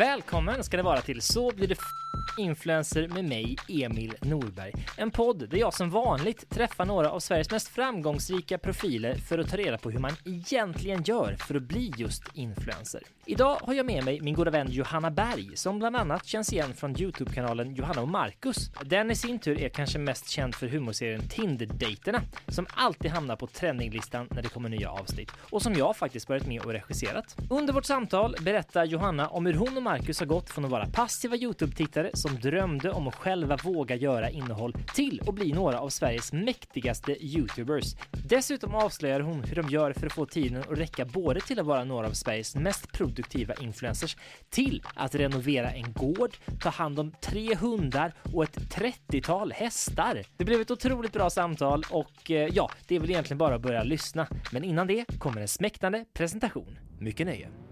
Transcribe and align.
Välkommen 0.00 0.64
ska 0.64 0.76
det 0.76 0.82
vara 0.82 1.00
till 1.00 1.22
Så 1.22 1.52
blir 1.56 1.68
det 1.68 1.76
influencer 2.38 3.08
med 3.08 3.24
mig, 3.24 3.56
Emil 3.68 4.14
Norberg. 4.20 4.72
En 4.96 5.10
podd 5.10 5.48
där 5.48 5.58
jag 5.58 5.74
som 5.74 5.90
vanligt 5.90 6.50
träffar 6.50 6.84
några 6.84 7.10
av 7.10 7.20
Sveriges 7.20 7.50
mest 7.50 7.68
framgångsrika 7.68 8.58
profiler 8.58 9.14
för 9.14 9.38
att 9.38 9.50
ta 9.50 9.56
reda 9.56 9.78
på 9.78 9.90
hur 9.90 9.98
man 9.98 10.12
egentligen 10.24 11.02
gör 11.02 11.36
för 11.36 11.54
att 11.54 11.62
bli 11.62 11.92
just 11.96 12.22
influencer. 12.34 13.02
Idag 13.26 13.58
har 13.62 13.74
jag 13.74 13.86
med 13.86 14.04
mig 14.04 14.20
min 14.20 14.34
goda 14.34 14.50
vän 14.50 14.66
Johanna 14.70 15.10
Berg 15.10 15.56
som 15.56 15.78
bland 15.78 15.96
annat 15.96 16.26
känns 16.26 16.52
igen 16.52 16.74
från 16.74 17.00
Youtube-kanalen 17.00 17.74
Johanna 17.74 18.02
och 18.02 18.08
Marcus. 18.08 18.70
Den 18.84 19.10
i 19.10 19.14
sin 19.14 19.38
tur 19.38 19.60
är 19.60 19.68
kanske 19.68 19.98
mest 19.98 20.28
känd 20.28 20.54
för 20.54 20.66
humorserien 20.66 21.20
Tinder-dejterna 21.28 22.20
som 22.48 22.66
alltid 22.74 23.10
hamnar 23.10 23.36
på 23.36 23.46
trendinglistan 23.46 24.28
när 24.30 24.42
det 24.42 24.48
kommer 24.48 24.68
nya 24.68 24.90
avsnitt 24.90 25.30
och 25.50 25.62
som 25.62 25.74
jag 25.74 25.96
faktiskt 25.96 26.28
varit 26.28 26.46
med 26.46 26.62
och 26.62 26.72
regisserat. 26.72 27.36
Under 27.50 27.72
vårt 27.72 27.84
samtal 27.84 28.36
berättar 28.40 28.84
Johanna 28.84 29.28
om 29.28 29.46
hur 29.46 29.54
hon 29.54 29.76
och 29.76 29.82
Marcus 29.82 30.20
har 30.20 30.26
gått 30.26 30.50
från 30.50 30.64
att 30.64 30.70
vara 30.70 30.86
passiva 30.86 31.36
Youtube-tittare 31.36 32.10
som 32.20 32.40
drömde 32.40 32.90
om 32.90 33.08
att 33.08 33.14
själva 33.14 33.56
våga 33.56 33.96
göra 33.96 34.30
innehåll 34.30 34.72
till 34.94 35.22
att 35.26 35.34
bli 35.34 35.52
några 35.52 35.80
av 35.80 35.88
Sveriges 35.88 36.32
mäktigaste 36.32 37.24
Youtubers. 37.24 37.94
Dessutom 38.28 38.74
avslöjar 38.74 39.20
hon 39.20 39.44
hur 39.44 39.56
de 39.56 39.68
gör 39.68 39.92
för 39.92 40.06
att 40.06 40.12
få 40.12 40.26
tiden 40.26 40.62
att 40.62 40.78
räcka 40.78 41.04
både 41.04 41.40
till 41.40 41.60
att 41.60 41.66
vara 41.66 41.84
några 41.84 42.06
av 42.06 42.12
Sveriges 42.12 42.56
mest 42.56 42.92
produktiva 42.92 43.54
influencers 43.54 44.16
till 44.50 44.82
att 44.94 45.14
renovera 45.14 45.70
en 45.70 45.92
gård, 45.92 46.36
ta 46.60 46.68
hand 46.68 46.98
om 46.98 47.12
tre 47.20 47.54
hundar 47.54 48.12
och 48.32 48.44
ett 48.44 48.56
30-tal 48.56 49.52
hästar. 49.52 50.22
Det 50.36 50.44
blev 50.44 50.60
ett 50.60 50.70
otroligt 50.70 51.12
bra 51.12 51.30
samtal 51.30 51.84
och 51.90 52.30
eh, 52.30 52.48
ja, 52.52 52.70
det 52.86 52.96
är 52.96 53.00
väl 53.00 53.10
egentligen 53.10 53.38
bara 53.38 53.54
att 53.54 53.62
börja 53.62 53.82
lyssna. 53.82 54.26
Men 54.52 54.64
innan 54.64 54.86
det 54.86 55.04
kommer 55.18 55.40
en 55.40 55.48
smäktande 55.48 56.04
presentation. 56.14 56.78
Mycket 56.98 57.26
nöje! 57.26 57.69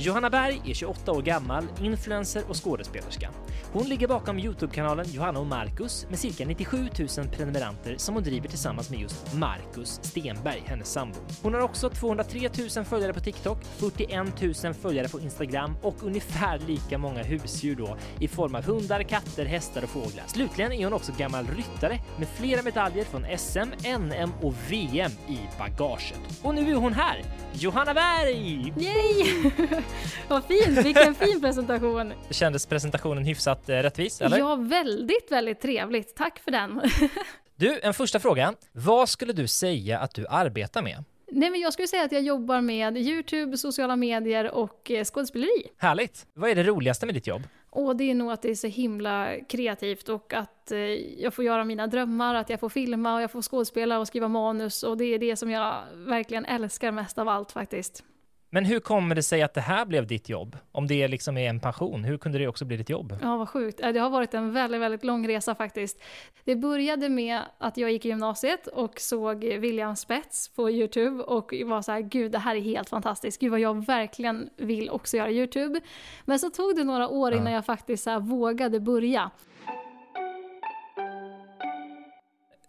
Johanna 0.00 0.30
Berg 0.30 0.60
är 0.64 0.74
28 0.74 1.12
år 1.12 1.22
gammal, 1.22 1.64
influencer 1.82 2.42
och 2.48 2.64
skådespelerska. 2.64 3.30
Hon 3.72 3.88
ligger 3.88 4.08
bakom 4.08 4.38
Youtube-kanalen 4.38 5.06
Johanna 5.08 5.40
och 5.40 5.46
Marcus 5.46 6.06
med 6.08 6.18
cirka 6.18 6.44
97 6.44 6.88
000 6.98 7.28
prenumeranter 7.28 7.94
som 7.96 8.14
hon 8.14 8.24
driver 8.24 8.48
tillsammans 8.48 8.90
med 8.90 9.00
just 9.00 9.34
Marcus 9.34 10.00
Stenberg, 10.02 10.62
hennes 10.66 10.92
sambo. 10.92 11.18
Hon 11.42 11.54
har 11.54 11.60
också 11.60 11.90
203 11.90 12.48
000 12.76 12.84
följare 12.84 13.12
på 13.12 13.20
TikTok, 13.20 13.58
41 13.64 14.64
000 14.64 14.74
följare 14.74 15.08
på 15.08 15.20
Instagram 15.20 15.76
och 15.82 15.94
ungefär 16.02 16.58
lika 16.58 16.98
många 16.98 17.22
husdjur 17.22 17.76
då 17.76 17.96
i 18.20 18.28
form 18.28 18.54
av 18.54 18.64
hundar, 18.64 19.02
katter, 19.02 19.44
hästar 19.44 19.82
och 19.82 19.90
fåglar. 19.90 20.24
Slutligen 20.26 20.72
är 20.72 20.84
hon 20.84 20.92
också 20.92 21.12
gammal 21.18 21.46
ryttare 21.46 21.98
med 22.18 22.28
flera 22.28 22.62
medaljer 22.62 23.04
från 23.04 23.26
SM, 23.38 23.98
NM 23.98 24.32
och 24.42 24.54
VM 24.68 25.12
i 25.28 25.38
bagaget. 25.58 26.20
Och 26.42 26.54
nu 26.54 26.70
är 26.70 26.74
hon 26.74 26.92
här! 26.92 27.24
Johanna 27.52 27.94
Berg! 27.94 28.74
Yay! 28.76 29.52
Vad 30.28 30.44
fint, 30.44 30.86
vilken 30.86 31.14
fin 31.14 31.40
presentation. 31.40 32.12
Kändes 32.30 32.66
presentationen 32.66 33.24
hyfsat 33.24 33.68
eh, 33.68 33.76
rättvis, 33.76 34.20
eller? 34.20 34.38
Ja, 34.38 34.54
väldigt, 34.54 35.32
väldigt 35.32 35.60
trevligt. 35.60 36.16
Tack 36.16 36.38
för 36.38 36.50
den. 36.50 36.80
Du, 37.56 37.80
en 37.82 37.94
första 37.94 38.20
fråga. 38.20 38.54
Vad 38.72 39.08
skulle 39.08 39.32
du 39.32 39.46
säga 39.46 39.98
att 39.98 40.14
du 40.14 40.26
arbetar 40.26 40.82
med? 40.82 41.04
Nej, 41.30 41.50
men 41.50 41.60
jag 41.60 41.72
skulle 41.72 41.88
säga 41.88 42.04
att 42.04 42.12
jag 42.12 42.22
jobbar 42.22 42.60
med 42.60 42.96
Youtube, 42.96 43.58
sociala 43.58 43.96
medier 43.96 44.50
och 44.54 44.90
eh, 44.90 45.04
skådespeleri. 45.04 45.66
Härligt! 45.76 46.26
Vad 46.34 46.50
är 46.50 46.54
det 46.54 46.62
roligaste 46.62 47.06
med 47.06 47.14
ditt 47.14 47.26
jobb? 47.26 47.42
Och 47.70 47.96
det 47.96 48.10
är 48.10 48.14
nog 48.14 48.32
att 48.32 48.42
det 48.42 48.50
är 48.50 48.54
så 48.54 48.66
himla 48.66 49.34
kreativt 49.48 50.08
och 50.08 50.32
att 50.32 50.70
eh, 50.72 50.78
jag 51.22 51.34
får 51.34 51.44
göra 51.44 51.64
mina 51.64 51.86
drömmar, 51.86 52.34
att 52.34 52.50
jag 52.50 52.60
får 52.60 52.68
filma 52.68 53.14
och 53.14 53.22
jag 53.22 53.30
får 53.30 53.42
skådespela 53.42 53.98
och 53.98 54.06
skriva 54.06 54.28
manus 54.28 54.82
och 54.82 54.96
det 54.96 55.04
är 55.04 55.18
det 55.18 55.36
som 55.36 55.50
jag 55.50 55.82
verkligen 55.94 56.44
älskar 56.44 56.92
mest 56.92 57.18
av 57.18 57.28
allt 57.28 57.52
faktiskt. 57.52 58.04
Men 58.50 58.64
hur 58.64 58.80
kommer 58.80 59.14
det 59.14 59.22
sig 59.22 59.42
att 59.42 59.54
det 59.54 59.60
här 59.60 59.84
blev 59.84 60.06
ditt 60.06 60.28
jobb? 60.28 60.56
Om 60.72 60.86
det 60.86 61.08
liksom 61.08 61.36
är 61.36 61.48
en 61.48 61.60
passion, 61.60 62.04
hur 62.04 62.18
kunde 62.18 62.38
det 62.38 62.48
också 62.48 62.64
bli 62.64 62.76
ditt 62.76 62.90
jobb? 62.90 63.18
Ja, 63.22 63.36
vad 63.36 63.48
sjukt. 63.48 63.80
Eh, 63.80 63.88
Det 63.92 64.00
har 64.00 64.10
varit 64.10 64.34
en 64.34 64.52
väldigt, 64.52 64.80
väldigt 64.80 65.04
lång 65.04 65.28
resa 65.28 65.54
faktiskt. 65.54 66.00
Det 66.44 66.56
började 66.56 67.08
med 67.08 67.40
att 67.58 67.76
jag 67.76 67.92
gick 67.92 68.04
i 68.04 68.08
gymnasiet 68.08 68.66
och 68.66 69.00
såg 69.00 69.44
William 69.44 69.96
Spets 69.96 70.48
på 70.48 70.70
YouTube 70.70 71.22
och 71.22 71.54
var 71.64 71.82
så 71.82 71.92
här, 71.92 72.00
gud 72.00 72.32
det 72.32 72.38
här 72.38 72.56
är 72.56 72.60
helt 72.60 72.88
fantastiskt, 72.88 73.40
gud 73.40 73.50
vad 73.50 73.60
jag 73.60 73.86
verkligen 73.86 74.50
vill 74.56 74.90
också 74.90 75.16
göra 75.16 75.30
YouTube. 75.30 75.80
Men 76.24 76.38
så 76.38 76.50
tog 76.50 76.76
det 76.76 76.84
några 76.84 77.08
år 77.08 77.32
innan 77.34 77.52
jag 77.52 77.64
faktiskt 77.66 78.04
så 78.04 78.20
vågade 78.20 78.80
börja. 78.80 79.30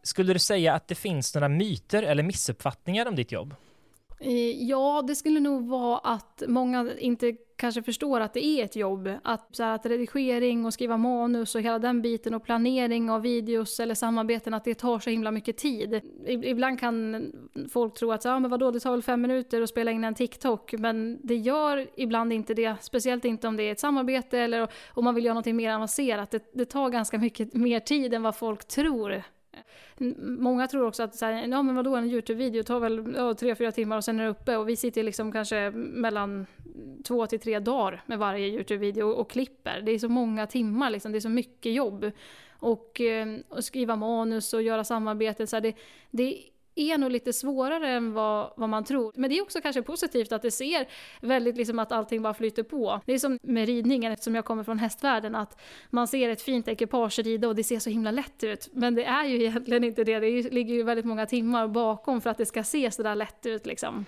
Skulle 0.03 0.33
du 0.33 0.39
säga 0.39 0.73
att 0.73 0.87
det 0.87 0.95
finns 0.95 1.35
några 1.35 1.49
myter 1.49 2.03
eller 2.03 2.23
missuppfattningar 2.23 3.05
om 3.05 3.15
ditt 3.15 3.31
jobb? 3.31 3.55
Eh, 4.19 4.63
ja, 4.63 5.03
det 5.07 5.15
skulle 5.15 5.39
nog 5.39 5.67
vara 5.67 5.97
att 5.97 6.43
många 6.47 6.89
inte 6.97 7.35
kanske 7.55 7.83
förstår 7.83 8.19
att 8.19 8.33
det 8.33 8.45
är 8.45 8.65
ett 8.65 8.75
jobb. 8.75 9.09
Att, 9.23 9.55
så 9.55 9.63
här, 9.63 9.75
att 9.75 9.85
redigering 9.85 10.65
och 10.65 10.73
skriva 10.73 10.97
manus 10.97 11.55
och 11.55 11.61
hela 11.61 11.79
den 11.79 12.01
biten 12.01 12.33
och 12.33 12.43
planering 12.43 13.09
av 13.09 13.21
videos 13.21 13.79
eller 13.79 13.95
samarbeten, 13.95 14.53
att 14.53 14.63
det 14.63 14.75
tar 14.75 14.99
så 14.99 15.09
himla 15.09 15.31
mycket 15.31 15.57
tid. 15.57 16.01
Ibland 16.27 16.79
kan 16.79 17.25
folk 17.71 17.93
tro 17.93 18.11
att 18.11 18.21
så, 18.21 18.29
ja, 18.29 18.33
ah, 18.33 18.39
men 18.39 18.51
vadå, 18.51 18.71
det 18.71 18.79
tar 18.79 18.91
väl 18.91 19.01
fem 19.01 19.21
minuter 19.21 19.61
att 19.61 19.69
spela 19.69 19.91
in 19.91 20.03
en 20.03 20.15
TikTok, 20.15 20.73
men 20.77 21.19
det 21.23 21.35
gör 21.35 21.87
ibland 21.95 22.33
inte 22.33 22.53
det. 22.53 22.75
Speciellt 22.81 23.25
inte 23.25 23.47
om 23.47 23.57
det 23.57 23.63
är 23.63 23.71
ett 23.71 23.79
samarbete 23.79 24.39
eller 24.39 24.67
om 24.89 25.05
man 25.05 25.15
vill 25.15 25.25
göra 25.25 25.35
något 25.35 25.45
mer 25.45 25.73
avancerat. 25.73 26.31
Det, 26.31 26.51
det 26.53 26.65
tar 26.65 26.89
ganska 26.89 27.17
mycket 27.17 27.53
mer 27.53 27.79
tid 27.79 28.13
än 28.13 28.23
vad 28.23 28.35
folk 28.35 28.67
tror. 28.67 29.23
Många 30.19 30.67
tror 30.67 30.85
också 30.85 31.03
att 31.03 31.15
så 31.15 31.25
här, 31.25 31.47
ja, 31.47 31.61
men 31.61 31.75
vadå, 31.75 31.95
en 31.95 32.09
YouTube-video 32.09 32.63
tar 32.63 32.79
väl 32.79 33.13
ja, 33.17 33.33
tre, 33.33 33.55
fyra 33.55 33.71
timmar 33.71 33.97
och 33.97 34.03
sen 34.03 34.19
är 34.19 34.23
det 34.23 34.29
uppe. 34.29 34.57
Och 34.57 34.69
vi 34.69 34.75
sitter 34.75 35.03
liksom 35.03 35.31
kanske 35.31 35.71
mellan 35.71 36.45
två 37.03 37.27
till 37.27 37.39
tre 37.39 37.59
dagar 37.59 38.03
med 38.05 38.19
varje 38.19 38.47
YouTube-video 38.47 39.03
och, 39.03 39.19
och 39.19 39.29
klipper. 39.29 39.81
Det 39.81 39.91
är 39.91 39.99
så 39.99 40.09
många 40.09 40.47
timmar, 40.47 40.89
liksom. 40.89 41.11
det 41.11 41.17
är 41.17 41.19
så 41.19 41.29
mycket 41.29 41.73
jobb. 41.73 42.11
Och, 42.59 43.01
eh, 43.01 43.27
och 43.49 43.63
skriva 43.63 43.95
manus 43.95 44.53
och 44.53 44.61
göra 44.61 44.83
samarbete. 44.83 45.47
Så 45.47 45.55
här, 45.55 45.61
det, 45.61 45.75
det 46.11 46.43
är 46.79 46.97
nog 46.97 47.11
lite 47.11 47.33
svårare 47.33 47.89
än 47.89 48.13
vad, 48.13 48.53
vad 48.55 48.69
man 48.69 48.83
tror. 48.83 49.11
Men 49.15 49.29
det 49.29 49.37
är 49.37 49.41
också 49.41 49.61
kanske 49.61 49.81
positivt 49.81 50.31
att 50.31 50.41
det 50.41 50.51
ser 50.51 50.87
väldigt 51.21 51.57
liksom 51.57 51.79
att 51.79 51.91
allting 51.91 52.21
bara 52.21 52.33
flyter 52.33 52.63
på. 52.63 53.01
Det 53.05 53.13
är 53.13 53.19
som 53.19 53.39
med 53.41 53.65
ridningen, 53.65 54.11
eftersom 54.11 54.35
jag 54.35 54.45
kommer 54.45 54.63
från 54.63 54.79
hästvärlden, 54.79 55.35
att 55.35 55.61
man 55.89 56.07
ser 56.07 56.29
ett 56.29 56.41
fint 56.41 56.67
ekipage 56.67 57.19
rida 57.19 57.47
och 57.47 57.55
det 57.55 57.63
ser 57.63 57.79
så 57.79 57.89
himla 57.89 58.11
lätt 58.11 58.43
ut. 58.43 58.69
Men 58.71 58.95
det 58.95 59.05
är 59.05 59.25
ju 59.25 59.35
egentligen 59.45 59.83
inte 59.83 60.03
det. 60.03 60.19
Det 60.19 60.51
ligger 60.51 60.75
ju 60.75 60.83
väldigt 60.83 61.05
många 61.05 61.25
timmar 61.25 61.67
bakom 61.67 62.21
för 62.21 62.29
att 62.29 62.37
det 62.37 62.45
ska 62.45 62.63
se 62.63 62.91
så 62.91 63.03
där 63.03 63.15
lätt 63.15 63.45
ut 63.45 63.65
liksom. 63.65 64.05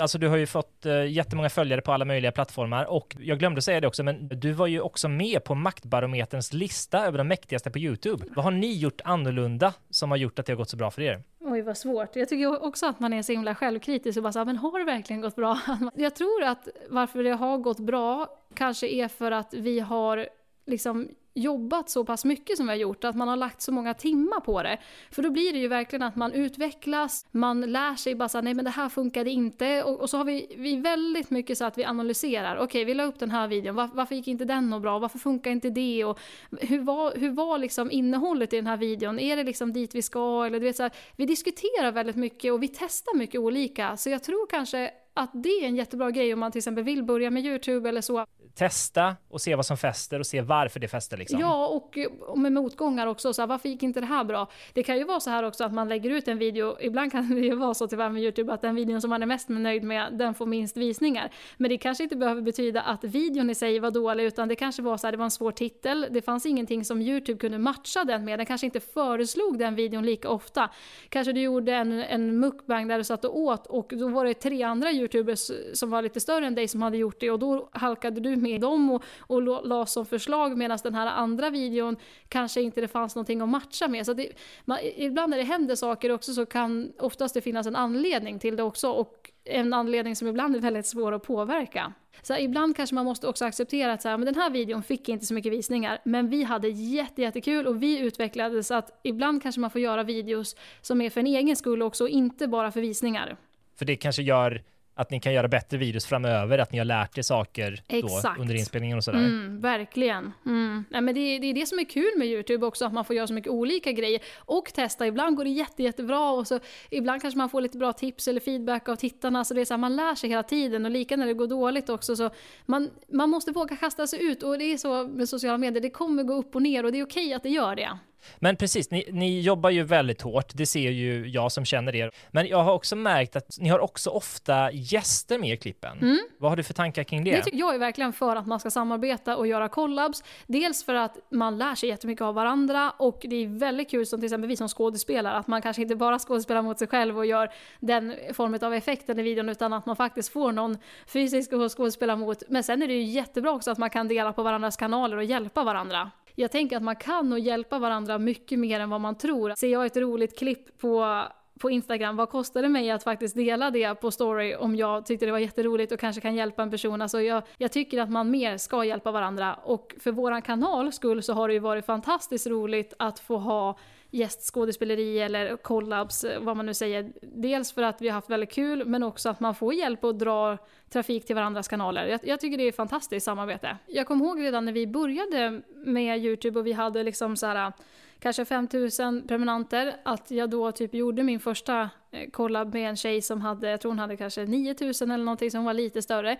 Alltså 0.00 0.18
du 0.18 0.28
har 0.28 0.36
ju 0.36 0.46
fått 0.46 0.86
eh, 0.86 1.04
jättemånga 1.04 1.48
följare 1.48 1.80
på 1.80 1.92
alla 1.92 2.04
möjliga 2.04 2.32
plattformar 2.32 2.84
och 2.84 3.16
jag 3.20 3.38
glömde 3.38 3.62
säga 3.62 3.80
det 3.80 3.86
också, 3.86 4.02
men 4.02 4.28
du 4.28 4.52
var 4.52 4.66
ju 4.66 4.80
också 4.80 5.08
med 5.08 5.44
på 5.44 5.54
Maktbarometerns 5.54 6.52
lista 6.52 7.06
över 7.06 7.18
de 7.18 7.28
mäktigaste 7.28 7.70
på 7.70 7.78
YouTube. 7.78 8.24
Vad 8.36 8.44
har 8.44 8.52
ni 8.52 8.76
gjort 8.76 9.00
annorlunda 9.04 9.74
som 9.90 10.10
har 10.10 10.18
gjort 10.18 10.38
att 10.38 10.46
det 10.46 10.52
har 10.52 10.56
gått 10.56 10.70
så 10.70 10.76
bra 10.76 10.90
för 10.90 11.02
er? 11.02 11.22
Oj 11.40 11.62
vad 11.62 11.78
svårt. 11.78 12.16
Jag 12.16 12.28
tycker 12.28 12.64
också 12.64 12.86
att 12.86 13.00
man 13.00 13.12
är 13.12 13.22
så 13.22 13.32
himla 13.32 13.54
självkritisk 13.54 14.16
och 14.16 14.22
bara 14.22 14.32
så 14.32 14.38
här, 14.38 14.46
men 14.46 14.56
har 14.56 14.78
det 14.78 14.84
verkligen 14.84 15.20
gått 15.22 15.36
bra? 15.36 15.60
Jag 15.94 16.14
tror 16.14 16.42
att 16.42 16.68
varför 16.88 17.22
det 17.22 17.30
har 17.30 17.58
gått 17.58 17.80
bra 17.80 18.28
kanske 18.54 18.88
är 18.88 19.08
för 19.08 19.30
att 19.30 19.54
vi 19.54 19.80
har 19.80 20.28
liksom 20.66 21.08
jobbat 21.38 21.90
så 21.90 22.04
pass 22.04 22.24
mycket 22.24 22.56
som 22.56 22.66
vi 22.66 22.72
har 22.72 22.78
gjort, 22.78 23.04
att 23.04 23.16
man 23.16 23.28
har 23.28 23.36
lagt 23.36 23.62
så 23.62 23.72
många 23.72 23.94
timmar 23.94 24.40
på 24.40 24.62
det. 24.62 24.78
För 25.10 25.22
då 25.22 25.30
blir 25.30 25.52
det 25.52 25.58
ju 25.58 25.68
verkligen 25.68 26.02
att 26.02 26.16
man 26.16 26.32
utvecklas, 26.32 27.26
man 27.30 27.60
lär 27.60 27.96
sig 27.96 28.14
bara 28.14 28.28
såhär, 28.28 28.42
nej 28.42 28.54
men 28.54 28.64
det 28.64 28.70
här 28.70 28.88
funkade 28.88 29.30
inte. 29.30 29.82
Och, 29.82 30.00
och 30.00 30.10
så 30.10 30.16
har 30.16 30.24
vi, 30.24 30.54
vi 30.58 30.76
väldigt 30.76 31.30
mycket 31.30 31.58
så 31.58 31.64
att 31.64 31.78
vi 31.78 31.84
analyserar, 31.84 32.56
okej 32.56 32.64
okay, 32.64 32.84
vi 32.84 32.94
la 32.94 33.04
upp 33.04 33.18
den 33.18 33.30
här 33.30 33.48
videon, 33.48 33.74
var, 33.74 33.90
varför 33.94 34.14
gick 34.14 34.28
inte 34.28 34.44
den 34.44 34.72
och 34.72 34.80
bra, 34.80 34.98
varför 34.98 35.18
funkar 35.18 35.50
inte 35.50 35.70
det? 35.70 36.04
Och 36.04 36.18
hur 36.60 36.80
var, 36.80 37.16
hur 37.16 37.30
var 37.30 37.58
liksom 37.58 37.90
innehållet 37.90 38.52
i 38.52 38.56
den 38.56 38.66
här 38.66 38.76
videon? 38.76 39.18
Är 39.18 39.36
det 39.36 39.44
liksom 39.44 39.72
dit 39.72 39.94
vi 39.94 40.02
ska? 40.02 40.46
Eller 40.46 40.60
du 40.60 40.66
vet 40.66 40.76
så 40.76 40.82
här, 40.82 40.92
vi 41.16 41.26
diskuterar 41.26 41.92
väldigt 41.92 42.16
mycket 42.16 42.52
och 42.52 42.62
vi 42.62 42.68
testar 42.68 43.16
mycket 43.16 43.40
olika. 43.40 43.96
Så 43.96 44.10
jag 44.10 44.22
tror 44.22 44.46
kanske 44.46 44.90
att 45.14 45.30
det 45.32 45.48
är 45.48 45.66
en 45.66 45.76
jättebra 45.76 46.10
grej 46.10 46.32
om 46.32 46.40
man 46.40 46.52
till 46.52 46.58
exempel 46.58 46.84
vill 46.84 47.04
börja 47.04 47.30
med 47.30 47.44
YouTube 47.44 47.88
eller 47.88 48.00
så 48.00 48.26
testa 48.58 49.16
och 49.28 49.40
se 49.40 49.54
vad 49.54 49.66
som 49.66 49.76
fäster 49.76 50.20
och 50.20 50.26
se 50.26 50.40
varför 50.40 50.80
det 50.80 50.88
fäster. 50.88 51.16
Liksom. 51.16 51.40
Ja, 51.40 51.66
och, 51.66 51.98
eh, 51.98 52.06
och 52.06 52.38
med 52.38 52.52
motgångar 52.52 53.06
också. 53.06 53.32
Så 53.32 53.42
här, 53.42 53.46
varför 53.46 53.68
gick 53.68 53.82
inte 53.82 54.00
det 54.00 54.06
här 54.06 54.24
bra? 54.24 54.48
Det 54.72 54.82
kan 54.82 54.98
ju 54.98 55.04
vara 55.04 55.20
så 55.20 55.30
här 55.30 55.42
också 55.42 55.64
att 55.64 55.72
man 55.72 55.88
lägger 55.88 56.10
ut 56.10 56.28
en 56.28 56.38
video, 56.38 56.76
ibland 56.80 57.12
kan 57.12 57.30
det 57.34 57.40
ju 57.40 57.54
vara 57.54 57.74
så 57.74 57.88
tyvärr 57.88 58.08
med 58.08 58.22
YouTube 58.22 58.52
att 58.52 58.62
den 58.62 58.74
videon 58.74 59.00
som 59.00 59.10
man 59.10 59.22
är 59.22 59.26
mest 59.26 59.48
nöjd 59.48 59.82
med, 59.82 60.12
den 60.12 60.34
får 60.34 60.46
minst 60.46 60.76
visningar. 60.76 61.30
Men 61.56 61.68
det 61.70 61.78
kanske 61.78 62.04
inte 62.04 62.16
behöver 62.16 62.42
betyda 62.42 62.82
att 62.82 63.04
videon 63.04 63.50
i 63.50 63.54
sig 63.54 63.78
var 63.78 63.90
dålig, 63.90 64.24
utan 64.24 64.48
det 64.48 64.56
kanske 64.56 64.82
var 64.82 64.96
så 64.96 65.06
här, 65.06 65.12
det 65.12 65.18
var 65.18 65.24
en 65.24 65.30
svår 65.30 65.52
titel, 65.52 66.06
det 66.10 66.22
fanns 66.22 66.46
ingenting 66.46 66.84
som 66.84 67.02
YouTube 67.02 67.38
kunde 67.38 67.58
matcha 67.58 68.04
den 68.04 68.24
med, 68.24 68.38
den 68.38 68.46
kanske 68.46 68.66
inte 68.66 68.80
föreslog 68.80 69.58
den 69.58 69.74
videon 69.74 70.06
lika 70.06 70.28
ofta. 70.28 70.70
Kanske 71.08 71.32
du 71.32 71.40
gjorde 71.40 71.74
en, 71.74 71.92
en 71.92 72.40
mukbang 72.40 72.88
där 72.88 72.98
du 72.98 73.04
satt 73.04 73.24
och 73.24 73.38
åt 73.38 73.66
och 73.66 73.92
då 73.96 74.08
var 74.08 74.24
det 74.24 74.34
tre 74.34 74.62
andra 74.62 74.92
YouTubers 74.92 75.50
som 75.72 75.90
var 75.90 76.02
lite 76.02 76.20
större 76.20 76.46
än 76.46 76.54
dig 76.54 76.68
som 76.68 76.82
hade 76.82 76.96
gjort 76.96 77.20
det 77.20 77.30
och 77.30 77.38
då 77.38 77.68
halkade 77.72 78.20
du 78.20 78.36
med 78.48 78.60
dem 78.60 78.90
och, 78.90 79.02
och 79.18 79.66
la 79.66 79.86
som 79.86 80.06
förslag 80.06 80.58
medan 80.58 80.78
den 80.82 80.94
här 80.94 81.06
andra 81.06 81.50
videon 81.50 81.96
kanske 82.28 82.60
inte 82.62 82.80
det 82.80 82.88
fanns 82.88 83.14
någonting 83.14 83.40
att 83.40 83.48
matcha 83.48 83.88
med. 83.88 84.06
Så 84.06 84.12
det, 84.12 84.28
man, 84.64 84.78
ibland 84.96 85.30
när 85.30 85.38
det 85.38 85.44
händer 85.44 85.74
saker 85.74 86.12
också 86.12 86.32
så 86.32 86.46
kan 86.46 86.92
oftast 86.98 87.34
det 87.34 87.40
finnas 87.40 87.66
en 87.66 87.76
anledning 87.76 88.38
till 88.38 88.56
det 88.56 88.62
också 88.62 88.90
och 88.90 89.30
en 89.44 89.72
anledning 89.72 90.16
som 90.16 90.28
ibland 90.28 90.56
är 90.56 90.60
väldigt 90.60 90.86
svår 90.86 91.12
att 91.12 91.22
påverka. 91.22 91.92
Så 92.22 92.32
här, 92.32 92.40
ibland 92.40 92.76
kanske 92.76 92.94
man 92.94 93.04
måste 93.04 93.26
också 93.26 93.44
acceptera 93.44 93.92
att 93.92 94.02
så 94.02 94.08
här, 94.08 94.16
men 94.16 94.26
den 94.26 94.34
här 94.34 94.50
videon 94.50 94.82
fick 94.82 95.08
inte 95.08 95.26
så 95.26 95.34
mycket 95.34 95.52
visningar, 95.52 96.00
men 96.04 96.30
vi 96.30 96.42
hade 96.42 96.68
jätte, 96.68 97.22
jättekul 97.22 97.66
och 97.66 97.82
vi 97.82 97.98
utvecklades 97.98 98.70
att 98.70 99.00
ibland 99.04 99.42
kanske 99.42 99.60
man 99.60 99.70
får 99.70 99.80
göra 99.80 100.02
videos 100.02 100.56
som 100.80 101.00
är 101.00 101.10
för 101.10 101.20
en 101.20 101.26
egen 101.26 101.56
skull 101.56 101.82
också, 101.82 102.04
och 102.04 102.10
inte 102.10 102.48
bara 102.48 102.72
för 102.72 102.80
visningar. 102.80 103.36
För 103.76 103.84
det 103.84 103.96
kanske 103.96 104.22
gör 104.22 104.62
att 104.98 105.10
ni 105.10 105.20
kan 105.20 105.32
göra 105.32 105.48
bättre 105.48 105.78
videos 105.78 106.06
framöver, 106.06 106.58
att 106.58 106.72
ni 106.72 106.78
har 106.78 106.84
lärt 106.84 107.18
er 107.18 107.22
saker 107.22 107.82
då 107.88 108.22
under 108.38 108.54
inspelningen 108.54 108.98
och 108.98 109.04
sådär. 109.04 109.18
Mm, 109.18 109.60
verkligen. 109.60 110.32
Mm. 110.46 110.84
Nej, 110.90 111.00
men 111.00 111.14
det, 111.14 111.38
det, 111.38 111.46
är 111.46 111.54
det 111.54 111.66
som 111.66 111.78
är 111.78 111.84
kul 111.84 112.12
med 112.16 112.26
YouTube 112.28 112.66
också, 112.66 112.86
att 112.86 112.92
man 112.92 113.04
får 113.04 113.16
göra 113.16 113.26
så 113.26 113.34
mycket 113.34 113.50
olika 113.50 113.92
grejer 113.92 114.20
och 114.36 114.72
testa. 114.74 115.06
Ibland 115.06 115.36
går 115.36 115.44
det 115.44 115.50
jätte, 115.50 115.82
jättebra 115.82 116.30
och 116.30 116.46
så 116.46 116.60
ibland 116.90 117.22
kanske 117.22 117.38
man 117.38 117.48
får 117.48 117.60
lite 117.60 117.78
bra 117.78 117.92
tips 117.92 118.28
eller 118.28 118.40
feedback 118.40 118.88
av 118.88 118.96
tittarna. 118.96 119.44
Så 119.44 119.54
det 119.54 119.60
är 119.60 119.64
så 119.64 119.74
här, 119.74 119.78
man 119.78 119.96
lär 119.96 120.14
sig 120.14 120.30
hela 120.30 120.42
tiden 120.42 120.84
och 120.84 120.90
lika 120.90 121.16
när 121.16 121.26
det 121.26 121.34
går 121.34 121.46
dåligt 121.46 121.88
också. 121.88 122.16
Så 122.16 122.30
man, 122.66 122.90
man 123.12 123.30
måste 123.30 123.52
våga 123.52 123.76
kasta 123.76 124.06
sig 124.06 124.24
ut 124.24 124.42
och 124.42 124.58
det 124.58 124.64
är 124.64 124.76
så 124.76 125.08
med 125.08 125.28
sociala 125.28 125.58
medier, 125.58 125.82
det 125.82 125.90
kommer 125.90 126.22
gå 126.22 126.34
upp 126.34 126.54
och 126.54 126.62
ner 126.62 126.84
och 126.84 126.92
det 126.92 126.98
är 126.98 127.04
okej 127.04 127.34
att 127.34 127.42
det 127.42 127.50
gör 127.50 127.76
det. 127.76 127.98
Men 128.38 128.56
precis, 128.56 128.90
ni, 128.90 129.04
ni, 129.12 129.40
jobbar 129.40 129.70
ju 129.70 129.82
väldigt 129.82 130.22
hårt, 130.22 130.52
det 130.54 130.66
ser 130.66 130.90
ju 130.90 131.28
jag 131.28 131.52
som 131.52 131.64
känner 131.64 131.96
er. 131.96 132.10
Men 132.30 132.46
jag 132.46 132.62
har 132.62 132.72
också 132.72 132.96
märkt 132.96 133.36
att 133.36 133.56
ni 133.58 133.68
har 133.68 133.78
också 133.78 134.10
ofta 134.10 134.72
gäster 134.72 135.38
med 135.38 135.52
i 135.52 135.56
klippen. 135.56 135.98
Mm. 135.98 136.18
Vad 136.38 136.50
har 136.50 136.56
du 136.56 136.62
för 136.62 136.74
tankar 136.74 137.04
kring 137.04 137.24
det? 137.24 137.30
det 137.30 137.42
tycker 137.42 137.58
jag 137.58 137.74
är 137.74 137.78
verkligen 137.78 138.12
för 138.12 138.36
att 138.36 138.46
man 138.46 138.60
ska 138.60 138.70
samarbeta 138.70 139.36
och 139.36 139.46
göra 139.46 139.68
collabs. 139.68 140.24
Dels 140.46 140.84
för 140.84 140.94
att 140.94 141.16
man 141.30 141.58
lär 141.58 141.74
sig 141.74 141.88
jättemycket 141.88 142.22
av 142.22 142.34
varandra 142.34 142.90
och 142.90 143.18
det 143.22 143.36
är 143.36 143.46
väldigt 143.46 143.90
kul 143.90 144.06
som 144.06 144.20
till 144.20 144.26
exempel 144.26 144.48
vi 144.48 144.56
som 144.56 144.68
skådespelare, 144.68 145.36
att 145.36 145.46
man 145.46 145.62
kanske 145.62 145.82
inte 145.82 145.96
bara 145.96 146.18
skådespelar 146.18 146.62
mot 146.62 146.78
sig 146.78 146.88
själv 146.88 147.18
och 147.18 147.26
gör 147.26 147.52
den 147.80 148.14
formen 148.32 148.64
av 148.64 148.74
effekten 148.74 149.18
i 149.18 149.22
videon 149.22 149.48
utan 149.48 149.72
att 149.72 149.86
man 149.86 149.96
faktiskt 149.96 150.32
får 150.32 150.52
någon 150.52 150.78
fysisk 151.06 151.52
att 151.52 151.72
skådespela 151.72 152.16
mot. 152.16 152.42
Men 152.48 152.64
sen 152.64 152.82
är 152.82 152.88
det 152.88 152.94
ju 152.94 153.02
jättebra 153.02 153.50
också 153.50 153.70
att 153.70 153.78
man 153.78 153.90
kan 153.90 154.08
dela 154.08 154.32
på 154.32 154.42
varandras 154.42 154.76
kanaler 154.76 155.16
och 155.16 155.24
hjälpa 155.24 155.64
varandra 155.64 156.10
jag 156.38 156.50
tänker 156.50 156.76
att 156.76 156.82
man 156.82 156.96
kan 156.96 157.30
nog 157.30 157.38
hjälpa 157.38 157.78
varandra 157.78 158.18
mycket 158.18 158.58
mer 158.58 158.80
än 158.80 158.90
vad 158.90 159.00
man 159.00 159.18
tror. 159.18 159.54
Ser 159.56 159.68
jag 159.68 159.86
ett 159.86 159.96
roligt 159.96 160.38
klipp 160.38 160.78
på 160.78 161.22
på 161.58 161.70
Instagram, 161.70 162.16
vad 162.16 162.30
kostar 162.30 162.62
det 162.62 162.68
mig 162.68 162.90
att 162.90 163.04
faktiskt 163.04 163.36
dela 163.36 163.70
det 163.70 163.94
på 163.94 164.10
story 164.10 164.54
om 164.54 164.76
jag 164.76 165.06
tyckte 165.06 165.26
det 165.26 165.32
var 165.32 165.38
jätteroligt 165.38 165.92
och 165.92 166.00
kanske 166.00 166.20
kan 166.20 166.34
hjälpa 166.34 166.62
en 166.62 166.70
person. 166.70 167.02
Alltså 167.02 167.20
jag, 167.20 167.42
jag 167.56 167.72
tycker 167.72 168.00
att 168.00 168.10
man 168.10 168.30
mer 168.30 168.56
ska 168.56 168.84
hjälpa 168.84 169.12
varandra 169.12 169.54
och 169.54 169.94
för 170.00 170.12
våran 170.12 170.42
kanal 170.42 170.92
skull 170.92 171.22
så 171.22 171.32
har 171.32 171.48
det 171.48 171.54
ju 171.54 171.60
varit 171.60 171.86
fantastiskt 171.86 172.46
roligt 172.46 172.94
att 172.98 173.18
få 173.18 173.36
ha 173.36 173.78
gästskådespeleri 174.10 175.20
eller 175.20 175.56
collabs, 175.56 176.24
eh, 176.24 176.40
vad 176.40 176.56
man 176.56 176.66
nu 176.66 176.74
säger. 176.74 177.12
Dels 177.22 177.72
för 177.72 177.82
att 177.82 178.02
vi 178.02 178.08
har 178.08 178.14
haft 178.14 178.30
väldigt 178.30 178.52
kul, 178.52 178.84
men 178.86 179.02
också 179.02 179.28
att 179.28 179.40
man 179.40 179.54
får 179.54 179.74
hjälp 179.74 180.04
att 180.04 180.18
dra 180.18 180.58
trafik 180.90 181.26
till 181.26 181.34
varandras 181.34 181.68
kanaler. 181.68 182.06
Jag, 182.06 182.20
jag 182.22 182.40
tycker 182.40 182.58
det 182.58 182.64
är 182.64 182.68
ett 182.68 182.76
fantastiskt 182.76 183.24
samarbete. 183.24 183.76
Jag 183.86 184.06
kommer 184.06 184.24
ihåg 184.24 184.40
redan 184.40 184.64
när 184.64 184.72
vi 184.72 184.86
började 184.86 185.62
med 185.74 186.18
YouTube 186.18 186.58
och 186.58 186.66
vi 186.66 186.72
hade 186.72 187.02
liksom 187.02 187.36
så 187.36 187.46
här 187.46 187.72
kanske 188.20 188.44
5000 188.44 189.26
prenumeranter, 189.28 189.96
att 190.02 190.30
jag 190.30 190.50
då 190.50 190.72
typ 190.72 190.94
gjorde 190.94 191.22
min 191.22 191.40
första 191.40 191.90
eh, 192.10 192.30
collab 192.30 192.74
med 192.74 192.88
en 192.88 192.96
tjej 192.96 193.22
som 193.22 193.40
hade, 193.40 193.70
jag 193.70 193.80
tror 193.80 193.90
hon 193.90 193.98
hade 193.98 194.16
kanske 194.16 194.44
9000 194.44 195.10
eller 195.10 195.24
någonting 195.24 195.50
som 195.50 195.64
var 195.64 195.74
lite 195.74 196.02
större. 196.02 196.36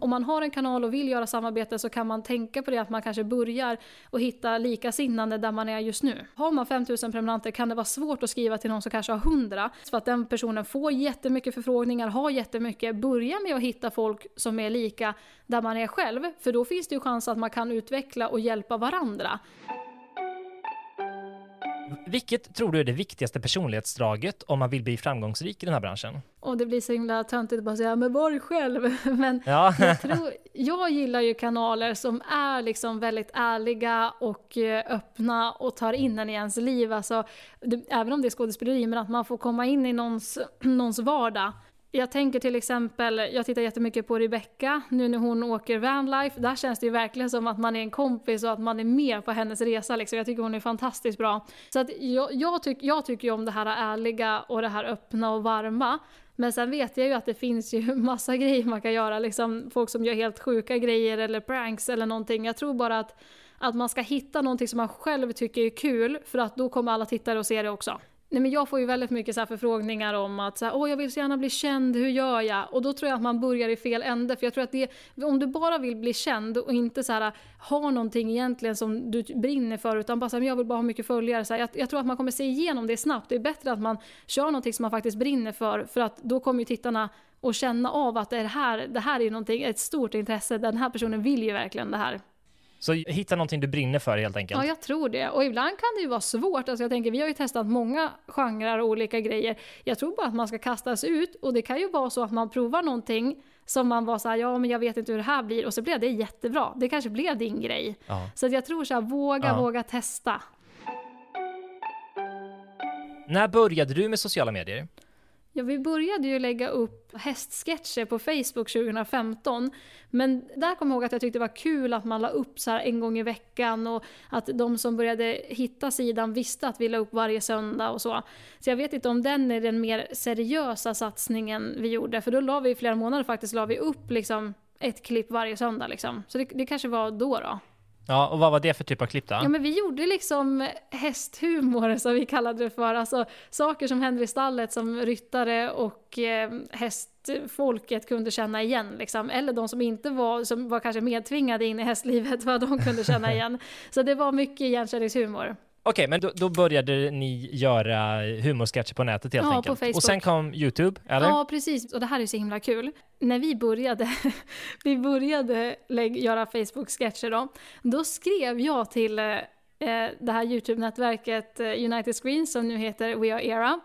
Om 0.00 0.10
man 0.10 0.24
har 0.24 0.42
en 0.42 0.50
kanal 0.50 0.84
och 0.84 0.94
vill 0.94 1.08
göra 1.08 1.26
samarbete 1.26 1.78
så 1.78 1.88
kan 1.88 2.06
man 2.06 2.22
tänka 2.22 2.62
på 2.62 2.70
det 2.70 2.78
att 2.78 2.90
man 2.90 3.02
kanske 3.02 3.24
börjar 3.24 3.76
och 4.10 4.20
hitta 4.20 4.58
likasinnande 4.58 5.38
där 5.38 5.52
man 5.52 5.68
är 5.68 5.78
just 5.78 6.02
nu. 6.02 6.26
Har 6.34 6.50
man 6.50 6.66
5000 6.66 7.12
prenumeranter 7.12 7.50
kan 7.50 7.68
det 7.68 7.74
vara 7.74 7.84
svårt 7.84 8.22
att 8.22 8.30
skriva 8.30 8.58
till 8.58 8.70
någon 8.70 8.82
som 8.82 8.90
kanske 8.90 9.12
har 9.12 9.18
100 9.18 9.70
Så 9.82 9.96
att 9.96 10.04
den 10.04 10.26
personen 10.26 10.64
får 10.64 10.92
jättemycket 10.92 11.54
förfrågningar, 11.54 12.08
har 12.08 12.30
jättemycket. 12.30 12.96
Börja 12.96 13.40
med 13.40 13.54
att 13.54 13.62
hitta 13.62 13.90
folk 13.90 14.26
som 14.36 14.60
är 14.60 14.70
lika 14.70 15.14
där 15.46 15.62
man 15.62 15.76
är 15.76 15.86
själv, 15.86 16.22
för 16.40 16.52
då 16.52 16.64
finns 16.64 16.88
det 16.88 16.94
ju 16.94 17.00
chans 17.00 17.28
att 17.28 17.38
man 17.38 17.50
kan 17.50 17.72
utveckla 17.72 18.28
och 18.28 18.40
hjälpa 18.40 18.76
varandra. 18.76 19.40
Vilket 22.06 22.54
tror 22.54 22.72
du 22.72 22.80
är 22.80 22.84
det 22.84 22.92
viktigaste 22.92 23.40
personlighetsdraget 23.40 24.42
om 24.42 24.58
man 24.58 24.70
vill 24.70 24.82
bli 24.82 24.96
framgångsrik 24.96 25.62
i 25.62 25.66
den 25.66 25.72
här 25.72 25.80
branschen? 25.80 26.18
Och 26.40 26.56
det 26.56 26.66
blir 26.66 26.80
så 26.80 26.92
himla 26.92 27.24
töntigt 27.24 27.58
att 27.58 27.64
bara 27.64 27.76
säga 27.76 27.96
men 27.96 28.12
var 28.12 28.30
dig 28.30 28.40
själv. 28.40 28.96
men 29.04 29.42
ja. 29.46 29.74
jag, 29.78 30.00
tror, 30.00 30.30
jag 30.52 30.90
gillar 30.90 31.20
ju 31.20 31.34
kanaler 31.34 31.94
som 31.94 32.20
är 32.20 32.62
liksom 32.62 33.00
väldigt 33.00 33.30
ärliga 33.34 34.14
och 34.20 34.58
eh, 34.58 34.84
öppna 34.88 35.52
och 35.52 35.76
tar 35.76 35.92
in 35.92 36.18
en 36.18 36.30
i 36.30 36.32
ens 36.32 36.56
liv. 36.56 36.92
Alltså, 36.92 37.24
det, 37.60 37.80
även 37.90 38.12
om 38.12 38.22
det 38.22 38.28
är 38.28 38.30
skådespeleri, 38.30 38.86
men 38.86 38.98
att 38.98 39.08
man 39.08 39.24
får 39.24 39.36
komma 39.36 39.66
in 39.66 39.86
i 39.86 39.92
någons, 39.92 40.38
någons 40.60 40.98
vardag 40.98 41.52
jag 41.92 42.10
tänker 42.10 42.40
till 42.40 42.56
exempel, 42.56 43.18
jag 43.32 43.46
tittar 43.46 43.62
jättemycket 43.62 44.06
på 44.06 44.18
Rebecca 44.18 44.82
nu 44.88 45.08
när 45.08 45.18
hon 45.18 45.42
åker 45.42 45.78
vanlife. 45.78 46.40
Där 46.40 46.56
känns 46.56 46.78
det 46.78 46.86
ju 46.86 46.92
verkligen 46.92 47.30
som 47.30 47.46
att 47.46 47.58
man 47.58 47.76
är 47.76 47.80
en 47.80 47.90
kompis 47.90 48.44
och 48.44 48.50
att 48.50 48.60
man 48.60 48.80
är 48.80 48.84
med 48.84 49.24
på 49.24 49.32
hennes 49.32 49.60
resa. 49.60 49.96
Liksom. 49.96 50.16
Jag 50.16 50.26
tycker 50.26 50.42
hon 50.42 50.54
är 50.54 50.60
fantastiskt 50.60 51.18
bra. 51.18 51.46
Så 51.70 51.78
att 51.78 51.90
jag, 52.00 52.34
jag, 52.34 52.62
tyck, 52.62 52.78
jag 52.80 53.06
tycker 53.06 53.28
ju 53.28 53.34
om 53.34 53.44
det 53.44 53.50
här 53.50 53.66
ärliga 53.66 54.40
och 54.40 54.62
det 54.62 54.68
här 54.68 54.84
öppna 54.84 55.32
och 55.32 55.42
varma. 55.42 55.98
Men 56.36 56.52
sen 56.52 56.70
vet 56.70 56.96
jag 56.96 57.06
ju 57.06 57.12
att 57.12 57.26
det 57.26 57.34
finns 57.34 57.74
ju 57.74 57.94
massa 57.94 58.36
grejer 58.36 58.64
man 58.64 58.80
kan 58.80 58.92
göra. 58.92 59.18
Liksom 59.18 59.70
folk 59.74 59.90
som 59.90 60.04
gör 60.04 60.14
helt 60.14 60.40
sjuka 60.40 60.78
grejer 60.78 61.18
eller 61.18 61.40
pranks 61.40 61.88
eller 61.88 62.06
någonting. 62.06 62.44
Jag 62.44 62.56
tror 62.56 62.74
bara 62.74 62.98
att, 62.98 63.22
att 63.58 63.74
man 63.74 63.88
ska 63.88 64.00
hitta 64.00 64.42
någonting 64.42 64.68
som 64.68 64.76
man 64.76 64.88
själv 64.88 65.32
tycker 65.32 65.60
är 65.60 65.76
kul 65.76 66.18
för 66.24 66.38
att 66.38 66.56
då 66.56 66.68
kommer 66.68 66.92
alla 66.92 67.06
tittare 67.06 67.40
att 67.40 67.46
se 67.46 67.62
det 67.62 67.70
också. 67.70 68.00
Nej, 68.32 68.42
men 68.42 68.50
jag 68.50 68.68
får 68.68 68.80
ju 68.80 68.86
väldigt 68.86 69.10
mycket 69.10 69.34
så 69.34 69.46
förfrågningar 69.46 70.14
om 70.14 70.40
att 70.40 70.58
så 70.58 70.64
här, 70.64 70.76
Åh, 70.76 70.90
jag 70.90 70.96
vill 70.96 71.12
så 71.12 71.20
gärna 71.20 71.36
bli 71.36 71.50
känd, 71.50 71.96
hur 71.96 72.08
gör 72.08 72.40
jag? 72.40 72.74
Och 72.74 72.82
då 72.82 72.92
tror 72.92 73.08
jag 73.08 73.16
att 73.16 73.22
man 73.22 73.40
börjar 73.40 73.68
i 73.68 73.76
fel 73.76 74.02
ände. 74.02 74.36
För 74.36 74.46
jag 74.46 74.54
tror 74.54 74.64
att 74.64 74.72
det, 74.72 74.90
om 75.22 75.38
du 75.38 75.46
bara 75.46 75.78
vill 75.78 75.96
bli 75.96 76.12
känd 76.12 76.58
och 76.58 76.72
inte 76.72 77.04
så 77.04 77.12
här, 77.12 77.32
har 77.58 77.90
någonting 77.90 78.30
egentligen 78.30 78.76
som 78.76 79.10
du 79.10 79.22
brinner 79.22 79.76
för 79.76 79.96
utan 79.96 80.20
bara 80.20 80.30
så 80.30 80.36
här, 80.36 80.44
jag 80.44 80.56
vill 80.56 80.66
bara 80.66 80.78
ha 80.78 80.82
mycket 80.82 81.06
följare. 81.06 81.44
Så 81.44 81.54
här, 81.54 81.60
jag, 81.60 81.68
jag, 81.72 81.90
tror 81.90 82.00
att 82.00 82.06
man 82.06 82.16
kommer 82.16 82.30
se 82.30 82.44
igenom 82.44 82.86
det 82.86 82.96
snabbt. 82.96 83.28
Det 83.28 83.34
är 83.34 83.40
bättre 83.40 83.72
att 83.72 83.80
man 83.80 83.96
kör 84.26 84.44
någonting 84.44 84.72
som 84.72 84.82
man 84.82 84.90
faktiskt 84.90 85.18
brinner 85.18 85.52
för. 85.52 85.84
För 85.84 86.00
att 86.00 86.16
då 86.16 86.40
kommer 86.40 86.60
ju 86.60 86.64
tittarna 86.64 87.08
att 87.42 87.54
känna 87.54 87.90
av 87.90 88.16
att 88.16 88.30
det 88.30 88.36
här, 88.36 88.86
det 88.90 89.00
här 89.00 89.20
är 89.20 89.30
någonting, 89.30 89.62
ett 89.62 89.78
stort 89.78 90.14
intresse. 90.14 90.58
Den 90.58 90.76
här 90.76 90.90
personen 90.90 91.22
vill 91.22 91.42
ju 91.42 91.52
verkligen 91.52 91.90
det 91.90 91.96
här. 91.96 92.20
Så 92.82 92.92
hitta 92.92 93.36
någonting 93.36 93.60
du 93.60 93.66
brinner 93.66 93.98
för 93.98 94.18
helt 94.18 94.36
enkelt. 94.36 94.62
Ja, 94.62 94.68
jag 94.68 94.80
tror 94.80 95.08
det. 95.08 95.28
Och 95.28 95.44
ibland 95.44 95.70
kan 95.70 95.88
det 95.96 96.02
ju 96.02 96.08
vara 96.08 96.20
svårt. 96.20 96.68
Alltså 96.68 96.84
jag 96.84 96.90
tänker, 96.90 97.10
vi 97.10 97.20
har 97.20 97.28
ju 97.28 97.34
testat 97.34 97.66
många 97.66 98.10
genrer 98.26 98.78
och 98.78 98.88
olika 98.88 99.20
grejer. 99.20 99.58
Jag 99.84 99.98
tror 99.98 100.16
bara 100.16 100.26
att 100.26 100.34
man 100.34 100.48
ska 100.48 100.58
kastas 100.58 101.04
ut 101.04 101.36
och 101.42 101.54
det 101.54 101.62
kan 101.62 101.78
ju 101.78 101.90
vara 101.90 102.10
så 102.10 102.22
att 102.24 102.32
man 102.32 102.50
provar 102.50 102.82
någonting 102.82 103.42
som 103.66 103.88
man 103.88 104.04
var 104.04 104.18
såhär, 104.18 104.36
ja 104.36 104.58
men 104.58 104.70
jag 104.70 104.78
vet 104.78 104.96
inte 104.96 105.12
hur 105.12 105.16
det 105.16 105.24
här 105.24 105.42
blir 105.42 105.66
och 105.66 105.74
så 105.74 105.82
blev 105.82 106.00
det 106.00 106.06
jättebra. 106.06 106.72
Det 106.76 106.88
kanske 106.88 107.10
blev 107.10 107.36
din 107.36 107.60
grej. 107.60 107.96
Ja. 108.06 108.30
Så 108.34 108.46
jag 108.46 108.64
tror 108.64 108.84
såhär, 108.84 109.00
våga, 109.00 109.48
ja. 109.48 109.60
våga 109.60 109.82
testa. 109.82 110.42
När 113.28 113.48
började 113.48 113.94
du 113.94 114.08
med 114.08 114.18
sociala 114.18 114.52
medier? 114.52 114.88
Ja, 115.52 115.62
vi 115.62 115.78
började 115.78 116.28
ju 116.28 116.38
lägga 116.38 116.68
upp 116.68 117.16
hästsketcher 117.16 118.04
på 118.04 118.18
Facebook 118.18 118.70
2015. 118.72 119.70
Men 120.10 120.48
där 120.56 120.74
kom 120.74 120.88
jag 120.88 120.94
ihåg 120.94 121.04
att 121.04 121.12
jag 121.12 121.20
tyckte 121.20 121.38
det 121.38 121.40
var 121.40 121.56
kul 121.56 121.92
att 121.92 122.04
man 122.04 122.20
la 122.20 122.28
upp 122.28 122.60
så 122.60 122.70
här 122.70 122.80
en 122.80 123.00
gång 123.00 123.18
i 123.18 123.22
veckan 123.22 123.86
och 123.86 124.04
att 124.28 124.46
de 124.46 124.78
som 124.78 124.96
började 124.96 125.42
hitta 125.48 125.90
sidan 125.90 126.32
visste 126.32 126.68
att 126.68 126.80
vi 126.80 126.88
la 126.88 126.98
upp 126.98 127.12
varje 127.12 127.40
söndag 127.40 127.90
och 127.90 128.02
så. 128.02 128.22
Så 128.60 128.70
jag 128.70 128.76
vet 128.76 128.92
inte 128.92 129.08
om 129.08 129.22
den 129.22 129.50
är 129.50 129.60
den 129.60 129.80
mer 129.80 130.08
seriösa 130.12 130.94
satsningen 130.94 131.76
vi 131.78 131.88
gjorde, 131.88 132.20
för 132.20 132.30
då 132.30 132.40
la 132.40 132.60
vi 132.60 132.70
i 132.70 132.74
flera 132.74 132.94
månader 132.94 133.24
faktiskt 133.24 133.54
la 133.54 133.66
vi 133.66 133.78
upp 133.78 134.10
liksom 134.10 134.54
ett 134.80 135.02
klipp 135.02 135.30
varje 135.30 135.56
söndag 135.56 135.88
liksom. 135.88 136.22
Så 136.28 136.38
det, 136.38 136.44
det 136.44 136.66
kanske 136.66 136.88
var 136.88 137.10
då 137.10 137.40
då. 137.40 137.58
Ja, 138.10 138.28
och 138.28 138.38
vad 138.38 138.52
var 138.52 138.60
det 138.60 138.74
för 138.74 138.84
typ 138.84 139.02
av 139.02 139.06
klipp 139.06 139.28
då? 139.28 139.34
Ja 139.34 139.48
men 139.48 139.62
vi 139.62 139.78
gjorde 139.78 140.06
liksom 140.06 140.68
hästhumor 140.90 141.96
som 141.96 142.14
vi 142.14 142.26
kallade 142.26 142.64
det 142.64 142.70
för. 142.70 142.94
Alltså 142.94 143.24
saker 143.50 143.86
som 143.86 144.02
händer 144.02 144.22
i 144.22 144.26
stallet 144.26 144.72
som 144.72 145.00
ryttare 145.00 145.70
och 145.70 146.18
eh, 146.18 146.50
hästfolket 146.70 148.08
kunde 148.08 148.30
känna 148.30 148.62
igen 148.62 148.94
liksom. 148.98 149.30
Eller 149.30 149.52
de 149.52 149.68
som 149.68 149.80
inte 149.80 150.10
var, 150.10 150.44
som 150.44 150.68
var 150.68 150.80
kanske 150.80 151.00
medtvingade 151.00 151.64
in 151.64 151.80
i 151.80 151.82
hästlivet, 151.82 152.44
vad 152.44 152.60
de 152.60 152.78
kunde 152.78 153.04
känna 153.04 153.32
igen. 153.34 153.58
Så 153.90 154.02
det 154.02 154.14
var 154.14 154.32
mycket 154.32 154.60
igenkänningshumor. 154.60 155.56
Okej, 155.82 156.08
men 156.08 156.20
då, 156.20 156.30
då, 156.34 156.48
började 156.48 157.10
ni 157.10 157.50
göra 157.52 158.22
humorsketcher 158.42 158.94
på 158.94 159.04
nätet 159.04 159.34
helt 159.34 159.46
ja, 159.46 159.56
enkelt? 159.56 159.66
På 159.66 159.76
Facebook. 159.76 159.96
Och 159.96 160.02
sen 160.02 160.20
kom 160.20 160.54
YouTube, 160.54 161.00
eller? 161.08 161.28
Ja, 161.28 161.46
precis. 161.50 161.92
Och 161.92 162.00
det 162.00 162.06
här 162.06 162.20
är 162.20 162.26
så 162.26 162.36
himla 162.36 162.60
kul. 162.60 162.92
När 163.18 163.38
vi 163.38 163.56
började, 163.56 164.08
vi 164.84 164.98
började 164.98 165.76
göra 166.14 166.46
Facebook-sketcher 166.46 167.30
då, 167.30 167.48
då 167.82 168.04
skrev 168.04 168.60
jag 168.60 168.90
till 168.90 169.18
eh, 169.18 169.24
det 170.20 170.32
här 170.32 170.44
YouTube-nätverket 170.44 171.60
eh, 171.60 171.66
United 171.66 172.16
Screens 172.16 172.52
som 172.52 172.68
nu 172.68 172.76
heter 172.76 173.16
We 173.16 173.34
Are 173.34 173.46
Era. 173.46 173.80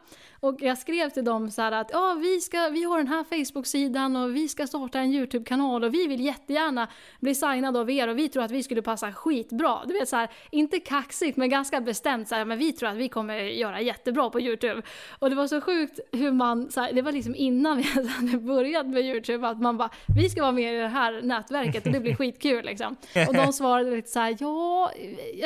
Och 0.45 0.61
jag 0.61 0.77
skrev 0.77 1.09
till 1.09 1.25
dem 1.25 1.51
så 1.51 1.61
att 1.61 1.89
ja, 1.93 2.17
vi, 2.21 2.41
ska, 2.41 2.69
vi 2.69 2.83
har 2.83 2.97
den 2.97 3.07
här 3.07 3.23
Facebook-sidan 3.23 4.15
och 4.15 4.35
vi 4.35 4.47
ska 4.47 4.67
starta 4.67 4.99
en 4.99 5.13
YouTube-kanal 5.13 5.83
och 5.83 5.93
vi 5.93 6.07
vill 6.07 6.21
jättegärna 6.25 6.87
bli 7.19 7.35
signade 7.35 7.79
av 7.79 7.89
er 7.89 8.07
och 8.07 8.17
vi 8.17 8.29
tror 8.29 8.43
att 8.43 8.51
vi 8.51 8.63
skulle 8.63 8.81
passa 8.81 9.13
skitbra. 9.13 9.79
Du 9.85 9.93
vet 9.93 10.09
så 10.09 10.15
här, 10.15 10.29
inte 10.51 10.79
kaxigt 10.79 11.37
men 11.37 11.49
ganska 11.49 11.81
bestämt 11.81 12.27
så 12.27 12.35
här, 12.35 12.45
men 12.45 12.57
vi 12.57 12.73
tror 12.73 12.89
att 12.89 12.97
vi 12.97 13.09
kommer 13.09 13.39
göra 13.39 13.81
jättebra 13.81 14.29
på 14.29 14.41
YouTube. 14.41 14.81
Och 15.19 15.29
det 15.29 15.35
var 15.35 15.47
så 15.47 15.61
sjukt 15.61 15.99
hur 16.11 16.31
man, 16.31 16.71
så 16.71 16.81
här, 16.81 16.93
det 16.93 17.01
var 17.01 17.11
liksom 17.11 17.35
innan 17.35 17.77
vi 17.81 17.83
ens 17.83 18.09
hade 18.09 18.37
börjat 18.37 18.87
med 18.87 19.05
YouTube 19.05 19.47
att 19.47 19.61
man 19.61 19.77
bara, 19.77 19.89
vi 20.17 20.29
ska 20.29 20.41
vara 20.41 20.51
med 20.51 20.73
i 20.73 20.77
det 20.77 20.87
här 20.87 21.21
nätverket 21.21 21.85
och 21.85 21.91
det 21.91 21.99
blir 21.99 22.15
skitkul 22.15 22.65
liksom. 22.65 22.95
Och 23.27 23.33
de 23.33 23.53
svarade 23.53 23.95
lite 23.95 24.09
så 24.09 24.19
här, 24.19 24.37
ja, 24.39 24.91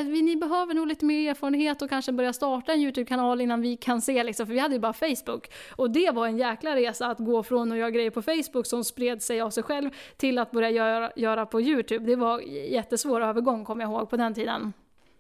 ni 0.06 0.36
behöver 0.36 0.74
nog 0.74 0.88
lite 0.88 1.06
mer 1.06 1.30
erfarenhet 1.30 1.82
och 1.82 1.90
kanske 1.90 2.12
börja 2.12 2.34
starta 2.34 2.74
en 2.74 2.80
YouTube-kanal 2.80 3.42
innan 3.42 3.62
vi 3.62 3.78
kan 3.78 4.02
se 4.02 4.24
liksom, 4.24 4.46
för 4.46 4.54
vi 4.54 4.60
hade 4.60 4.76
ju 4.76 4.80
bara 4.80 4.89
bara 4.90 5.16
Facebook. 5.16 5.52
Och 5.76 5.92
det 5.92 6.12
var 6.12 6.28
en 6.28 6.38
jäkla 6.38 6.76
resa 6.76 7.08
att 7.08 7.20
gå 7.20 7.44
från 7.44 7.72
att 7.72 7.78
göra 7.78 7.92
grejer 7.92 8.10
på 8.10 8.22
Facebook 8.22 8.66
som 8.66 8.84
spred 8.84 9.22
sig 9.22 9.42
av 9.42 9.50
sig 9.50 9.64
själv 9.64 9.90
till 10.18 10.38
att 10.38 10.52
börja 10.52 10.70
göra, 10.70 11.12
göra 11.16 11.46
på 11.46 11.62
YouTube. 11.62 12.06
Det 12.06 12.16
var 12.16 12.40
jättesvår 12.70 13.22
övergång 13.22 13.66
kommer 13.66 13.84
jag 13.84 13.92
ihåg 13.92 14.10
på 14.10 14.18
den 14.18 14.34
tiden. 14.34 14.74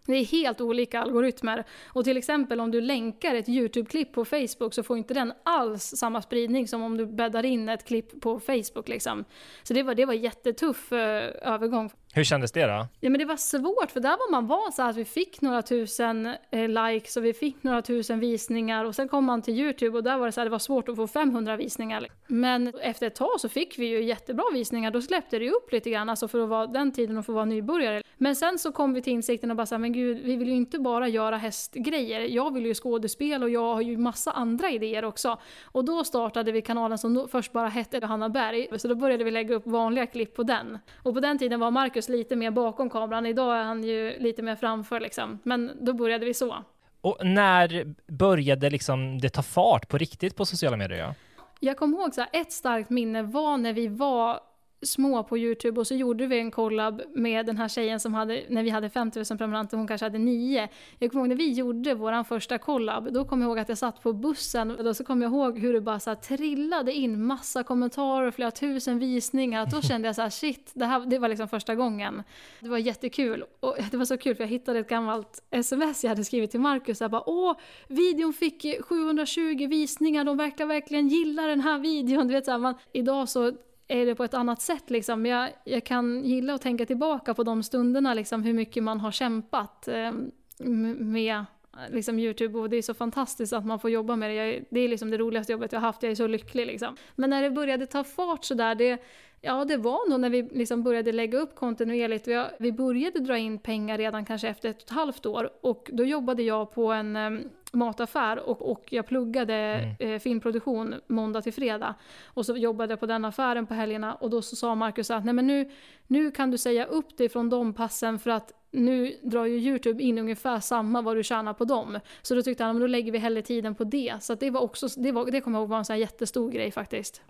Det 0.05 0.15
är 0.15 0.25
helt 0.25 0.61
olika 0.61 1.01
algoritmer. 1.01 1.63
Och 1.87 2.03
till 2.03 2.17
exempel 2.17 2.59
om 2.59 2.71
du 2.71 2.81
länkar 2.81 3.35
ett 3.35 3.49
YouTube-klipp 3.49 4.13
på 4.13 4.25
Facebook 4.25 4.73
så 4.73 4.83
får 4.83 4.97
inte 4.97 5.13
den 5.13 5.33
alls 5.43 5.83
samma 5.83 6.21
spridning 6.21 6.67
som 6.67 6.81
om 6.81 6.97
du 6.97 7.05
bäddar 7.05 7.45
in 7.45 7.69
ett 7.69 7.85
klipp 7.85 8.21
på 8.21 8.39
Facebook. 8.39 8.87
Liksom. 8.87 9.25
Så 9.63 9.73
det 9.73 9.83
var, 9.83 9.95
det 9.95 10.05
var 10.05 10.13
jättetuff 10.13 10.91
eh, 10.91 11.53
övergång. 11.53 11.89
Hur 12.13 12.23
kändes 12.23 12.51
det 12.51 12.65
då? 12.65 12.87
Ja 12.99 13.09
men 13.09 13.19
det 13.19 13.25
var 13.25 13.37
svårt 13.37 13.91
för 13.91 13.99
där 13.99 14.09
var 14.09 14.31
man 14.31 14.47
van 14.47 14.71
så 14.71 14.81
att 14.81 14.95
vi 14.95 15.05
fick 15.05 15.41
några 15.41 15.61
tusen 15.61 16.25
eh, 16.51 16.67
likes 16.67 17.17
och 17.17 17.25
vi 17.25 17.33
fick 17.33 17.63
några 17.63 17.81
tusen 17.81 18.19
visningar 18.19 18.85
och 18.85 18.95
sen 18.95 19.07
kom 19.07 19.25
man 19.25 19.41
till 19.41 19.53
YouTube 19.53 19.97
och 19.97 20.03
där 20.03 20.17
var 20.17 20.25
det 20.25 20.31
så 20.31 20.39
här, 20.39 20.45
det 20.45 20.51
var 20.51 20.59
svårt 20.59 20.89
att 20.89 20.95
få 20.95 21.07
500 21.07 21.55
visningar. 21.55 22.07
Men 22.27 22.73
efter 22.81 23.07
ett 23.07 23.15
tag 23.15 23.39
så 23.39 23.49
fick 23.49 23.79
vi 23.79 23.85
ju 23.85 24.03
jättebra 24.03 24.43
visningar, 24.53 24.91
då 24.91 25.01
släppte 25.01 25.39
det 25.39 25.49
upp 25.49 25.71
lite 25.71 25.89
grann 25.89 26.09
alltså 26.09 26.27
för 26.27 26.43
att 26.43 26.49
vara 26.49 26.67
den 26.67 26.91
tiden 26.91 27.17
och 27.17 27.25
få 27.25 27.33
vara 27.33 27.45
nybörjare. 27.45 28.01
Men 28.17 28.35
sen 28.35 28.59
så 28.59 28.71
kom 28.71 28.93
vi 28.93 29.01
till 29.01 29.13
insikten 29.13 29.51
och 29.51 29.57
bara 29.57 29.65
så 29.65 29.75
här, 29.75 29.79
men 29.79 29.93
gud, 29.93 30.19
vi 30.23 30.35
vill 30.35 30.47
ju 30.47 30.55
inte 30.55 30.79
bara 30.79 31.07
göra 31.07 31.37
hästgrejer. 31.37 32.19
Jag 32.19 32.53
vill 32.53 32.65
ju 32.65 32.73
skådespel 32.73 33.43
och 33.43 33.49
jag 33.49 33.73
har 33.73 33.81
ju 33.81 33.97
massa 33.97 34.31
andra 34.31 34.69
idéer 34.69 35.05
också. 35.05 35.39
Och 35.65 35.85
då 35.85 36.03
startade 36.03 36.51
vi 36.51 36.61
kanalen 36.61 36.97
som 36.97 37.27
först 37.31 37.51
bara 37.51 37.67
hette 37.67 38.05
Hanna 38.05 38.29
Berg, 38.29 38.79
så 38.79 38.87
då 38.87 38.95
började 38.95 39.23
vi 39.23 39.31
lägga 39.31 39.55
upp 39.55 39.67
vanliga 39.67 40.05
klipp 40.05 40.35
på 40.35 40.43
den. 40.43 40.77
Och 41.03 41.13
på 41.13 41.19
den 41.19 41.37
tiden 41.37 41.59
var 41.59 41.71
Marcus 41.71 41.98
Marcus 41.99 42.09
lite 42.09 42.35
mer 42.35 42.51
bakom 42.51 42.89
kameran. 42.89 43.25
Idag 43.25 43.57
är 43.57 43.63
han 43.63 43.83
ju 43.83 44.19
lite 44.19 44.41
mer 44.41 44.55
framför 44.55 44.99
liksom. 44.99 45.39
Men 45.43 45.71
då 45.81 45.93
började 45.93 46.25
vi 46.25 46.33
så. 46.33 46.63
Och 47.01 47.17
när 47.25 47.95
började 48.07 48.69
liksom 48.69 49.19
det 49.19 49.29
ta 49.29 49.41
fart 49.41 49.87
på 49.87 49.97
riktigt 49.97 50.35
på 50.35 50.45
sociala 50.45 50.77
medier? 50.77 50.99
Ja? 50.99 51.13
Jag 51.59 51.77
kommer 51.77 51.97
ihåg 51.97 52.13
så 52.13 52.21
här, 52.21 52.29
ett 52.33 52.51
starkt 52.51 52.89
minne 52.89 53.23
var 53.23 53.57
när 53.57 53.73
vi 53.73 53.87
var 53.87 54.39
små 54.81 55.23
på 55.23 55.37
Youtube 55.37 55.79
och 55.79 55.87
så 55.87 55.95
gjorde 55.95 56.27
vi 56.27 56.39
en 56.39 56.51
collab 56.51 57.01
med 57.15 57.45
den 57.45 57.57
här 57.57 57.67
tjejen 57.67 57.99
som 57.99 58.13
hade, 58.13 58.43
när 58.49 58.63
vi 58.63 58.69
hade 58.69 58.89
5000 58.89 59.37
prenumeranter, 59.37 59.77
hon 59.77 59.87
kanske 59.87 60.05
hade 60.05 60.17
9. 60.17 60.67
Jag 60.99 61.11
kommer 61.11 61.21
ihåg 61.21 61.29
när 61.29 61.35
vi 61.35 61.51
gjorde 61.51 61.93
vår 61.93 62.23
första 62.23 62.57
collab, 62.57 63.13
då 63.13 63.25
kommer 63.25 63.45
jag 63.45 63.49
ihåg 63.49 63.59
att 63.59 63.69
jag 63.69 63.77
satt 63.77 64.01
på 64.01 64.13
bussen 64.13 64.71
och 64.71 64.83
då 64.83 64.93
så 64.93 65.03
kommer 65.03 65.25
jag 65.25 65.33
ihåg 65.33 65.59
hur 65.59 65.73
det 65.73 65.81
bara 65.81 65.99
så 65.99 66.15
trillade 66.15 66.93
in 66.93 67.25
massa 67.25 67.63
kommentarer, 67.63 68.31
flera 68.31 68.51
tusen 68.51 68.99
visningar. 68.99 69.65
Då 69.71 69.81
kände 69.81 70.07
jag 70.07 70.15
så 70.15 70.21
här, 70.21 70.29
shit, 70.29 70.71
det, 70.73 70.85
här, 70.85 71.05
det 71.05 71.19
var 71.19 71.29
liksom 71.29 71.47
första 71.47 71.75
gången. 71.75 72.23
Det 72.59 72.69
var 72.69 72.77
jättekul. 72.77 73.43
Och 73.59 73.75
det 73.91 73.97
var 73.97 74.05
så 74.05 74.17
kul 74.17 74.35
för 74.35 74.43
jag 74.43 74.49
hittade 74.49 74.79
ett 74.79 74.89
gammalt 74.89 75.43
sms 75.51 76.03
jag 76.03 76.09
hade 76.09 76.23
skrivit 76.23 76.51
till 76.51 76.59
Marcus. 76.59 77.01
Jag 77.01 77.11
bara, 77.11 77.29
åh, 77.29 77.57
videon 77.87 78.33
fick 78.33 78.65
720 78.81 79.67
visningar, 79.67 80.23
de 80.23 80.37
verkar 80.37 80.65
verkligen 80.65 81.07
gilla 81.07 81.41
den 81.41 81.61
här 81.61 81.79
videon. 81.79 82.27
Du 82.27 82.33
vet, 82.33 82.45
så 82.45 82.51
här, 82.51 82.57
man, 82.57 82.75
idag 82.91 83.29
så 83.29 83.53
är 83.89 84.05
det 84.05 84.15
på 84.15 84.23
ett 84.23 84.33
annat 84.33 84.61
sätt 84.61 84.89
liksom. 84.89 85.25
Jag, 85.25 85.49
jag 85.63 85.83
kan 85.83 86.25
gilla 86.25 86.53
att 86.53 86.61
tänka 86.61 86.85
tillbaka 86.85 87.33
på 87.33 87.43
de 87.43 87.63
stunderna 87.63 88.13
liksom, 88.13 88.43
hur 88.43 88.53
mycket 88.53 88.83
man 88.83 88.99
har 88.99 89.11
kämpat 89.11 89.87
eh, 89.87 90.11
med 90.97 91.45
liksom 91.89 92.19
Youtube 92.19 92.59
och 92.59 92.69
det 92.69 92.77
är 92.77 92.81
så 92.81 92.93
fantastiskt 92.93 93.53
att 93.53 93.65
man 93.65 93.79
får 93.79 93.89
jobba 93.89 94.15
med 94.15 94.29
det. 94.29 94.33
Jag, 94.33 94.63
det 94.69 94.79
är 94.79 94.87
liksom 94.87 95.09
det 95.09 95.17
roligaste 95.17 95.51
jobbet 95.51 95.71
jag 95.71 95.79
har 95.79 95.87
haft, 95.87 96.03
jag 96.03 96.11
är 96.11 96.15
så 96.15 96.27
lycklig 96.27 96.67
liksom. 96.67 96.95
Men 97.15 97.29
när 97.29 97.43
det 97.43 97.51
började 97.51 97.85
ta 97.85 98.03
fart 98.03 98.45
sådär, 98.45 98.75
det, 98.75 99.01
ja 99.41 99.65
det 99.65 99.77
var 99.77 100.09
nog 100.09 100.19
när 100.19 100.29
vi 100.29 100.41
liksom 100.41 100.83
började 100.83 101.11
lägga 101.11 101.39
upp 101.39 101.55
kontinuerligt. 101.55 102.27
Vi, 102.27 102.45
vi 102.59 102.71
började 102.71 103.19
dra 103.19 103.37
in 103.37 103.59
pengar 103.59 103.97
redan 103.97 104.25
kanske 104.25 104.47
efter 104.47 104.69
ett 104.69 104.75
och 104.75 104.83
ett 104.83 104.89
halvt 104.89 105.25
år 105.25 105.49
och 105.61 105.89
då 105.93 106.03
jobbade 106.03 106.43
jag 106.43 106.71
på 106.71 106.91
en 106.91 107.15
eh, 107.15 107.39
mataffär 107.73 108.49
och, 108.49 108.71
och 108.71 108.85
jag 108.89 109.07
pluggade 109.07 109.53
mm. 109.53 109.95
eh, 109.99 110.19
filmproduktion 110.19 110.95
måndag 111.07 111.41
till 111.41 111.53
fredag. 111.53 111.95
Och 112.25 112.45
så 112.45 112.57
jobbade 112.57 112.91
jag 112.91 112.99
på 112.99 113.05
den 113.05 113.25
affären 113.25 113.67
på 113.67 113.73
helgerna 113.73 114.15
och 114.15 114.29
då 114.29 114.41
så 114.41 114.55
sa 114.55 114.75
Marcus 114.75 115.11
att 115.11 115.25
nej 115.25 115.33
men 115.33 115.47
nu, 115.47 115.71
nu 116.07 116.31
kan 116.31 116.51
du 116.51 116.57
säga 116.57 116.85
upp 116.85 117.17
dig 117.17 117.29
från 117.29 117.49
de 117.49 117.73
passen 117.73 118.19
för 118.19 118.29
att 118.29 118.53
nu 118.71 119.15
drar 119.23 119.45
ju 119.45 119.57
Youtube 119.57 120.03
in 120.03 120.17
ungefär 120.17 120.59
samma 120.59 121.01
vad 121.01 121.15
du 121.15 121.23
tjänar 121.23 121.53
på 121.53 121.65
dem. 121.65 121.99
Så 122.21 122.35
då 122.35 122.41
tyckte 122.41 122.63
han 122.63 122.75
att 122.75 122.81
då 122.81 122.87
lägger 122.87 123.11
vi 123.11 123.17
hellre 123.17 123.41
tiden 123.41 123.75
på 123.75 123.83
det. 123.83 124.15
Så 124.21 124.35
det 124.35 124.49
var 124.49 124.61
också, 124.61 124.87
det, 124.87 125.11
var, 125.11 125.31
det 125.31 125.41
kommer 125.41 125.57
jag 125.57 125.63
ihåg 125.63 125.69
var 125.69 125.77
en 125.77 125.85
sån 125.85 125.99
jättestor 125.99 126.51
grej 126.51 126.71
faktiskt. 126.71 127.21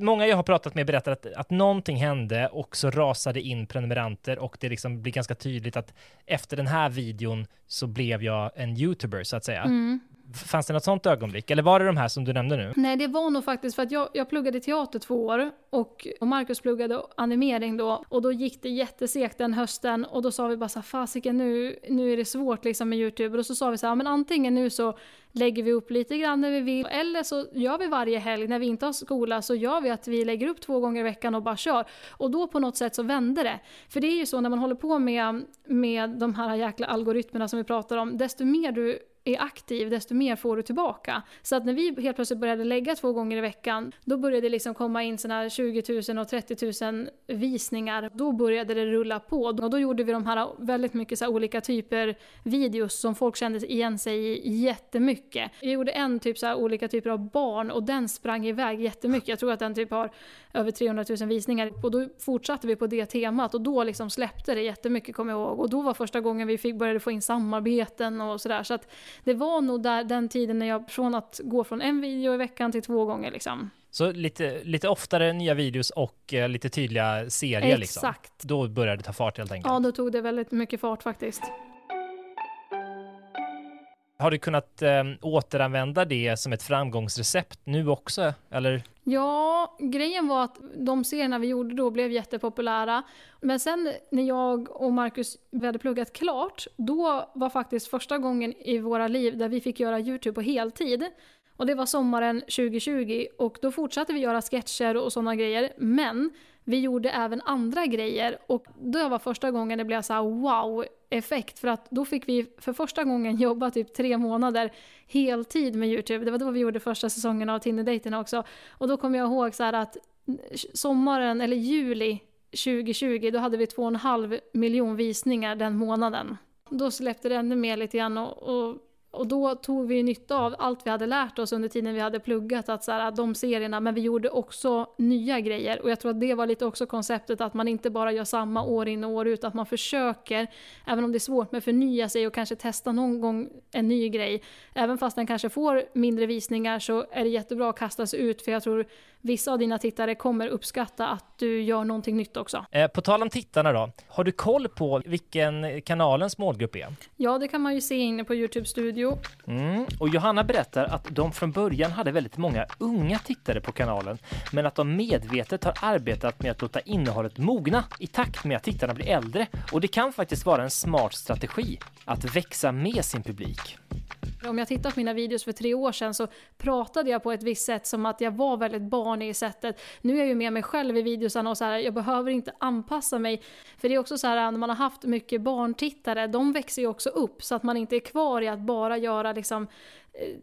Många 0.00 0.26
jag 0.26 0.36
har 0.36 0.42
pratat 0.42 0.74
med 0.74 0.86
berättar 0.86 1.12
att, 1.12 1.26
att 1.26 1.50
någonting 1.50 1.96
hände 1.96 2.48
och 2.48 2.76
så 2.76 2.90
rasade 2.90 3.40
in 3.40 3.66
prenumeranter 3.66 4.38
och 4.38 4.56
det 4.60 4.68
liksom 4.68 5.02
blir 5.02 5.12
ganska 5.12 5.34
tydligt 5.34 5.76
att 5.76 5.94
efter 6.26 6.56
den 6.56 6.66
här 6.66 6.88
videon 6.88 7.46
så 7.66 7.86
blev 7.86 8.22
jag 8.22 8.50
en 8.54 8.76
youtuber 8.76 9.24
så 9.24 9.36
att 9.36 9.44
säga. 9.44 9.62
Mm. 9.62 10.00
Fanns 10.34 10.66
det 10.66 10.72
något 10.72 10.84
sånt 10.84 11.06
ögonblick? 11.06 11.50
Eller 11.50 11.62
var 11.62 11.80
det 11.80 11.86
de 11.86 11.96
här 11.96 12.08
som 12.08 12.24
du 12.24 12.32
nämnde 12.32 12.56
nu? 12.56 12.72
Nej, 12.76 12.96
det 12.96 13.06
var 13.06 13.30
nog 13.30 13.44
faktiskt 13.44 13.76
för 13.76 13.82
att 13.82 13.90
jag, 13.90 14.08
jag 14.12 14.28
pluggade 14.28 14.60
teater 14.60 14.98
två 14.98 15.26
år 15.26 15.50
och, 15.70 16.06
och 16.20 16.26
Marcus 16.26 16.60
pluggade 16.60 17.02
animering 17.16 17.76
då. 17.76 18.04
Och 18.08 18.22
då 18.22 18.32
gick 18.32 18.62
det 18.62 18.68
jättesegt 18.68 19.38
den 19.38 19.54
hösten 19.54 20.04
och 20.04 20.22
då 20.22 20.30
sa 20.30 20.46
vi 20.46 20.56
bara 20.56 20.68
så 20.68 20.82
fasiken 20.82 21.38
nu, 21.38 21.78
nu 21.88 22.12
är 22.12 22.16
det 22.16 22.24
svårt 22.24 22.64
liksom 22.64 22.88
med 22.88 22.98
YouTube. 22.98 23.38
Och 23.38 23.46
så 23.46 23.54
sa 23.54 23.70
vi 23.70 23.78
så 23.78 23.86
här, 23.86 23.94
men 23.94 24.06
antingen 24.06 24.54
nu 24.54 24.70
så 24.70 24.98
lägger 25.32 25.62
vi 25.62 25.72
upp 25.72 25.90
lite 25.90 26.18
grann 26.18 26.40
när 26.40 26.50
vi 26.50 26.60
vill. 26.60 26.86
Eller 26.86 27.22
så 27.22 27.46
gör 27.52 27.78
vi 27.78 27.86
varje 27.86 28.18
helg 28.18 28.48
när 28.48 28.58
vi 28.58 28.66
inte 28.66 28.86
har 28.86 28.92
skola 28.92 29.42
så 29.42 29.54
gör 29.54 29.80
vi 29.80 29.90
att 29.90 30.08
vi 30.08 30.24
lägger 30.24 30.46
upp 30.48 30.60
två 30.60 30.80
gånger 30.80 31.00
i 31.00 31.02
veckan 31.02 31.34
och 31.34 31.42
bara 31.42 31.56
kör. 31.56 31.84
Och 32.10 32.30
då 32.30 32.46
på 32.46 32.58
något 32.58 32.76
sätt 32.76 32.94
så 32.94 33.02
vände 33.02 33.42
det. 33.42 33.60
För 33.88 34.00
det 34.00 34.06
är 34.06 34.16
ju 34.16 34.26
så 34.26 34.40
när 34.40 34.50
man 34.50 34.58
håller 34.58 34.74
på 34.74 34.98
med, 34.98 35.44
med 35.66 36.10
de 36.10 36.34
här 36.34 36.54
jäkla 36.54 36.86
algoritmerna 36.86 37.48
som 37.48 37.56
vi 37.56 37.64
pratar 37.64 37.96
om, 37.96 38.18
desto 38.18 38.44
mer 38.44 38.72
du 38.72 38.98
är 39.24 39.42
aktiv, 39.42 39.90
desto 39.90 40.14
mer 40.14 40.36
får 40.36 40.56
du 40.56 40.62
tillbaka. 40.62 41.22
Så 41.42 41.56
att 41.56 41.64
när 41.64 41.72
vi 41.72 42.02
helt 42.02 42.16
plötsligt 42.16 42.38
började 42.40 42.64
lägga 42.64 42.94
två 42.94 43.12
gånger 43.12 43.36
i 43.36 43.40
veckan, 43.40 43.92
då 44.04 44.16
började 44.16 44.40
det 44.40 44.48
liksom 44.48 44.74
komma 44.74 45.02
in 45.02 45.18
såna 45.18 45.50
20 45.50 46.02
000 46.08 46.18
och 46.18 46.28
30 46.28 46.84
000 46.92 47.08
visningar. 47.26 48.10
Då 48.14 48.32
började 48.32 48.74
det 48.74 48.86
rulla 48.86 49.20
på. 49.20 49.42
Och 49.42 49.70
då 49.70 49.78
gjorde 49.78 50.04
vi 50.04 50.12
de 50.12 50.26
här 50.26 50.48
väldigt 50.58 50.94
mycket 50.94 51.18
så 51.18 51.28
olika 51.28 51.60
typer 51.60 52.18
videos 52.42 53.00
som 53.00 53.14
folk 53.14 53.36
kände 53.36 53.72
igen 53.72 53.98
sig 53.98 54.18
i 54.18 54.56
jättemycket. 54.56 55.52
Jag 55.60 55.72
gjorde 55.72 55.92
en 55.92 56.18
typ 56.20 56.38
så 56.38 56.54
olika 56.54 56.88
typer 56.88 57.10
av 57.10 57.30
barn 57.30 57.70
och 57.70 57.82
den 57.82 58.08
sprang 58.08 58.46
iväg 58.46 58.80
jättemycket. 58.80 59.28
Jag 59.28 59.38
tror 59.38 59.52
att 59.52 59.58
den 59.58 59.74
typ 59.74 59.90
har 59.90 60.10
över 60.54 60.70
300 60.70 61.04
000 61.20 61.28
visningar. 61.28 61.72
Och 61.82 61.90
då 61.90 62.08
fortsatte 62.18 62.66
vi 62.66 62.76
på 62.76 62.86
det 62.86 63.06
temat 63.06 63.54
och 63.54 63.60
då 63.60 63.84
liksom 63.84 64.10
släppte 64.10 64.54
det 64.54 64.62
jättemycket 64.62 65.16
kommer 65.16 65.32
jag 65.32 65.40
ihåg. 65.40 65.60
Och 65.60 65.70
då 65.70 65.82
var 65.82 65.94
första 65.94 66.20
gången 66.20 66.48
vi 66.48 66.58
fick 66.58 66.74
började 66.74 67.00
få 67.00 67.10
in 67.10 67.22
samarbeten 67.22 68.20
och 68.20 68.40
sådär. 68.40 68.62
Så 68.62 68.74
att 68.74 68.88
det 69.24 69.34
var 69.34 69.60
nog 69.60 69.82
där, 69.82 70.04
den 70.04 70.28
tiden 70.28 70.58
när 70.58 70.66
jag, 70.66 70.90
från 70.90 71.14
att 71.14 71.40
gå 71.44 71.64
från 71.64 71.82
en 71.82 72.00
video 72.00 72.34
i 72.34 72.36
veckan 72.36 72.72
till 72.72 72.82
två 72.82 73.04
gånger 73.04 73.30
liksom. 73.30 73.70
Så 73.90 74.12
lite, 74.12 74.60
lite 74.64 74.88
oftare 74.88 75.32
nya 75.32 75.54
videos 75.54 75.90
och 75.90 76.34
eh, 76.34 76.48
lite 76.48 76.68
tydliga 76.68 77.30
serier 77.30 77.78
liksom? 77.78 78.08
Exakt. 78.08 78.42
Då 78.42 78.68
började 78.68 78.96
det 78.96 79.02
ta 79.02 79.12
fart 79.12 79.38
helt 79.38 79.52
enkelt? 79.52 79.72
Ja, 79.72 79.80
då 79.80 79.92
tog 79.92 80.12
det 80.12 80.20
väldigt 80.20 80.50
mycket 80.50 80.80
fart 80.80 81.02
faktiskt. 81.02 81.42
Har 84.18 84.30
du 84.30 84.38
kunnat 84.38 84.82
eh, 84.82 85.04
återanvända 85.22 86.04
det 86.04 86.36
som 86.36 86.52
ett 86.52 86.62
framgångsrecept 86.62 87.60
nu 87.64 87.88
också, 87.88 88.34
eller? 88.50 88.82
Ja, 89.04 89.76
grejen 89.80 90.28
var 90.28 90.44
att 90.44 90.58
de 90.76 91.04
serierna 91.04 91.38
vi 91.38 91.46
gjorde 91.46 91.74
då 91.74 91.90
blev 91.90 92.12
jättepopulära. 92.12 93.02
Men 93.40 93.60
sen 93.60 93.92
när 94.10 94.22
jag 94.22 94.70
och 94.82 94.92
Marcus 94.92 95.36
hade 95.62 95.78
pluggat 95.78 96.12
klart, 96.12 96.66
då 96.76 97.30
var 97.34 97.50
faktiskt 97.50 97.88
första 97.88 98.18
gången 98.18 98.52
i 98.52 98.78
våra 98.78 99.08
liv 99.08 99.38
där 99.38 99.48
vi 99.48 99.60
fick 99.60 99.80
göra 99.80 100.00
YouTube 100.00 100.34
på 100.34 100.40
heltid. 100.40 101.04
Och 101.56 101.66
det 101.66 101.74
var 101.74 101.86
sommaren 101.86 102.40
2020 102.40 103.26
och 103.38 103.58
då 103.62 103.72
fortsatte 103.72 104.12
vi 104.12 104.20
göra 104.20 104.42
sketcher 104.42 104.96
och 104.96 105.12
sådana 105.12 105.36
grejer. 105.36 105.72
Men 105.78 106.30
vi 106.64 106.80
gjorde 106.80 107.10
även 107.10 107.40
andra 107.44 107.86
grejer 107.86 108.38
och 108.46 108.66
då 108.80 109.08
var 109.08 109.18
första 109.18 109.50
gången 109.50 109.78
det 109.78 109.84
blev 109.84 110.02
så 110.02 110.12
här 110.12 110.22
wow-effekt 110.22 111.58
för 111.58 111.68
att 111.68 111.90
då 111.90 112.04
fick 112.04 112.28
vi 112.28 112.46
för 112.58 112.72
första 112.72 113.04
gången 113.04 113.36
jobba 113.40 113.70
typ 113.70 113.94
tre 113.94 114.18
månader 114.18 114.72
heltid 115.06 115.76
med 115.76 115.88
YouTube. 115.88 116.24
Det 116.24 116.30
var 116.30 116.38
då 116.38 116.50
vi 116.50 116.60
gjorde 116.60 116.80
första 116.80 117.10
säsongen 117.10 117.50
av 117.50 117.58
Tinder-dejterna 117.58 118.20
också. 118.20 118.44
Och 118.70 118.88
då 118.88 118.96
kommer 118.96 119.18
jag 119.18 119.28
ihåg 119.28 119.54
så 119.54 119.64
att 119.64 119.96
sommaren, 120.74 121.40
eller 121.40 121.56
juli 121.56 122.20
2020, 122.50 123.30
då 123.32 123.38
hade 123.38 123.56
vi 123.56 123.66
två 123.66 123.82
och 123.82 123.88
en 123.88 123.96
halv 123.96 124.38
miljon 124.52 124.96
visningar 124.96 125.56
den 125.56 125.76
månaden. 125.76 126.36
Då 126.70 126.90
släppte 126.90 127.28
det 127.28 127.34
ännu 127.34 127.56
mer 127.56 127.76
lite 127.76 127.98
grann 127.98 128.18
och, 128.18 128.42
och 128.42 128.76
och 129.14 129.26
då 129.26 129.54
tog 129.54 129.88
vi 129.88 130.02
nytta 130.02 130.36
av 130.36 130.54
allt 130.58 130.86
vi 130.86 130.90
hade 130.90 131.06
lärt 131.06 131.38
oss 131.38 131.52
under 131.52 131.68
tiden 131.68 131.94
vi 131.94 132.00
hade 132.00 132.20
pluggat, 132.20 132.68
att 132.68 132.84
så 132.84 132.92
här, 132.92 133.10
de 133.10 133.34
serierna, 133.34 133.80
men 133.80 133.94
vi 133.94 134.00
gjorde 134.00 134.30
också 134.30 134.86
nya 134.98 135.40
grejer. 135.40 135.82
Och 135.82 135.90
jag 135.90 136.00
tror 136.00 136.10
att 136.10 136.20
det 136.20 136.34
var 136.34 136.46
lite 136.46 136.66
också 136.66 136.86
konceptet 136.86 137.40
att 137.40 137.54
man 137.54 137.68
inte 137.68 137.90
bara 137.90 138.12
gör 138.12 138.24
samma 138.24 138.64
år 138.64 138.88
in 138.88 139.04
och 139.04 139.10
år 139.10 139.28
ut, 139.28 139.44
att 139.44 139.54
man 139.54 139.66
försöker, 139.66 140.46
även 140.86 141.04
om 141.04 141.12
det 141.12 141.16
är 141.16 141.20
svårt 141.20 141.52
med 141.52 141.64
förnya 141.64 142.08
sig 142.08 142.26
och 142.26 142.34
kanske 142.34 142.56
testa 142.56 142.92
någon 142.92 143.20
gång 143.20 143.48
en 143.72 143.88
ny 143.88 144.08
grej. 144.08 144.42
Även 144.74 144.98
fast 144.98 145.16
den 145.16 145.26
kanske 145.26 145.48
får 145.48 145.82
mindre 145.92 146.26
visningar 146.26 146.78
så 146.78 147.06
är 147.10 147.24
det 147.24 147.30
jättebra 147.30 147.70
att 147.70 147.78
kasta 147.78 148.06
sig 148.06 148.20
ut, 148.20 148.42
för 148.42 148.52
jag 148.52 148.62
tror 148.62 148.86
vissa 149.20 149.52
av 149.52 149.58
dina 149.58 149.78
tittare 149.78 150.14
kommer 150.14 150.48
uppskatta 150.48 151.08
att 151.08 151.38
du 151.38 151.62
gör 151.62 151.84
någonting 151.84 152.16
nytt 152.16 152.36
också. 152.36 152.66
Eh, 152.70 152.88
på 152.88 153.00
tal 153.00 153.22
om 153.22 153.30
tittarna 153.30 153.72
då, 153.72 153.90
har 154.08 154.24
du 154.24 154.32
koll 154.32 154.68
på 154.68 155.02
vilken 155.06 155.82
kanalens 155.82 156.38
målgrupp 156.38 156.76
är? 156.76 156.86
Ja, 157.16 157.38
det 157.38 157.48
kan 157.48 157.60
man 157.60 157.74
ju 157.74 157.80
se 157.80 157.94
inne 157.94 158.24
på 158.24 158.34
Youtube 158.34 158.66
Studio. 158.66 159.03
Mm. 159.46 159.86
Och 159.98 160.08
Johanna 160.08 160.44
berättar 160.44 160.84
att 160.84 161.06
de 161.10 161.32
från 161.32 161.52
början 161.52 161.92
hade 161.92 162.12
väldigt 162.12 162.36
många 162.36 162.66
unga 162.78 163.18
tittare 163.18 163.60
på 163.60 163.72
kanalen, 163.72 164.18
men 164.52 164.66
att 164.66 164.74
de 164.74 164.96
medvetet 164.96 165.64
har 165.64 165.74
arbetat 165.82 166.42
med 166.42 166.50
att 166.50 166.62
låta 166.62 166.80
innehållet 166.80 167.38
mogna 167.38 167.84
i 167.98 168.06
takt 168.06 168.44
med 168.44 168.56
att 168.56 168.62
tittarna 168.62 168.94
blir 168.94 169.06
äldre. 169.06 169.46
Och 169.72 169.80
det 169.80 169.88
kan 169.88 170.12
faktiskt 170.12 170.46
vara 170.46 170.62
en 170.62 170.70
smart 170.70 171.14
strategi 171.14 171.78
att 172.04 172.36
växa 172.36 172.72
med 172.72 173.04
sin 173.04 173.22
publik. 173.22 173.78
Om 174.48 174.58
jag 174.58 174.68
tittar 174.68 174.90
på 174.90 175.00
mina 175.00 175.12
videos 175.12 175.44
för 175.44 175.52
tre 175.52 175.74
år 175.74 175.92
sedan 175.92 176.14
så 176.14 176.26
pratade 176.58 177.10
jag 177.10 177.22
på 177.22 177.32
ett 177.32 177.42
visst 177.42 177.66
sätt 177.66 177.86
som 177.86 178.06
att 178.06 178.20
jag 178.20 178.30
var 178.30 178.56
väldigt 178.56 178.82
barnig 178.82 179.28
i 179.28 179.34
sättet. 179.34 179.80
Nu 180.00 180.14
är 180.14 180.18
jag 180.18 180.26
ju 180.26 180.34
med 180.34 180.52
mig 180.52 180.62
själv 180.62 180.96
i 180.96 181.02
videosarna 181.02 181.50
och 181.50 181.58
så 181.58 181.64
här, 181.64 181.78
jag 181.78 181.94
behöver 181.94 182.30
inte 182.30 182.52
anpassa 182.58 183.18
mig. 183.18 183.42
För 183.78 183.88
det 183.88 183.94
är 183.94 183.98
också 183.98 184.18
så 184.18 184.26
här 184.26 184.50
när 184.50 184.58
man 184.58 184.68
har 184.68 184.76
haft 184.76 185.02
mycket 185.04 185.40
barntittare, 185.40 186.26
de 186.26 186.52
växer 186.52 186.82
ju 186.82 186.88
också 186.88 187.10
upp 187.10 187.42
så 187.42 187.54
att 187.54 187.62
man 187.62 187.76
inte 187.76 187.96
är 187.96 188.00
kvar 188.00 188.42
i 188.42 188.48
att 188.48 188.60
bara 188.60 188.98
göra 188.98 189.32
liksom 189.32 189.66
eh, 190.12 190.36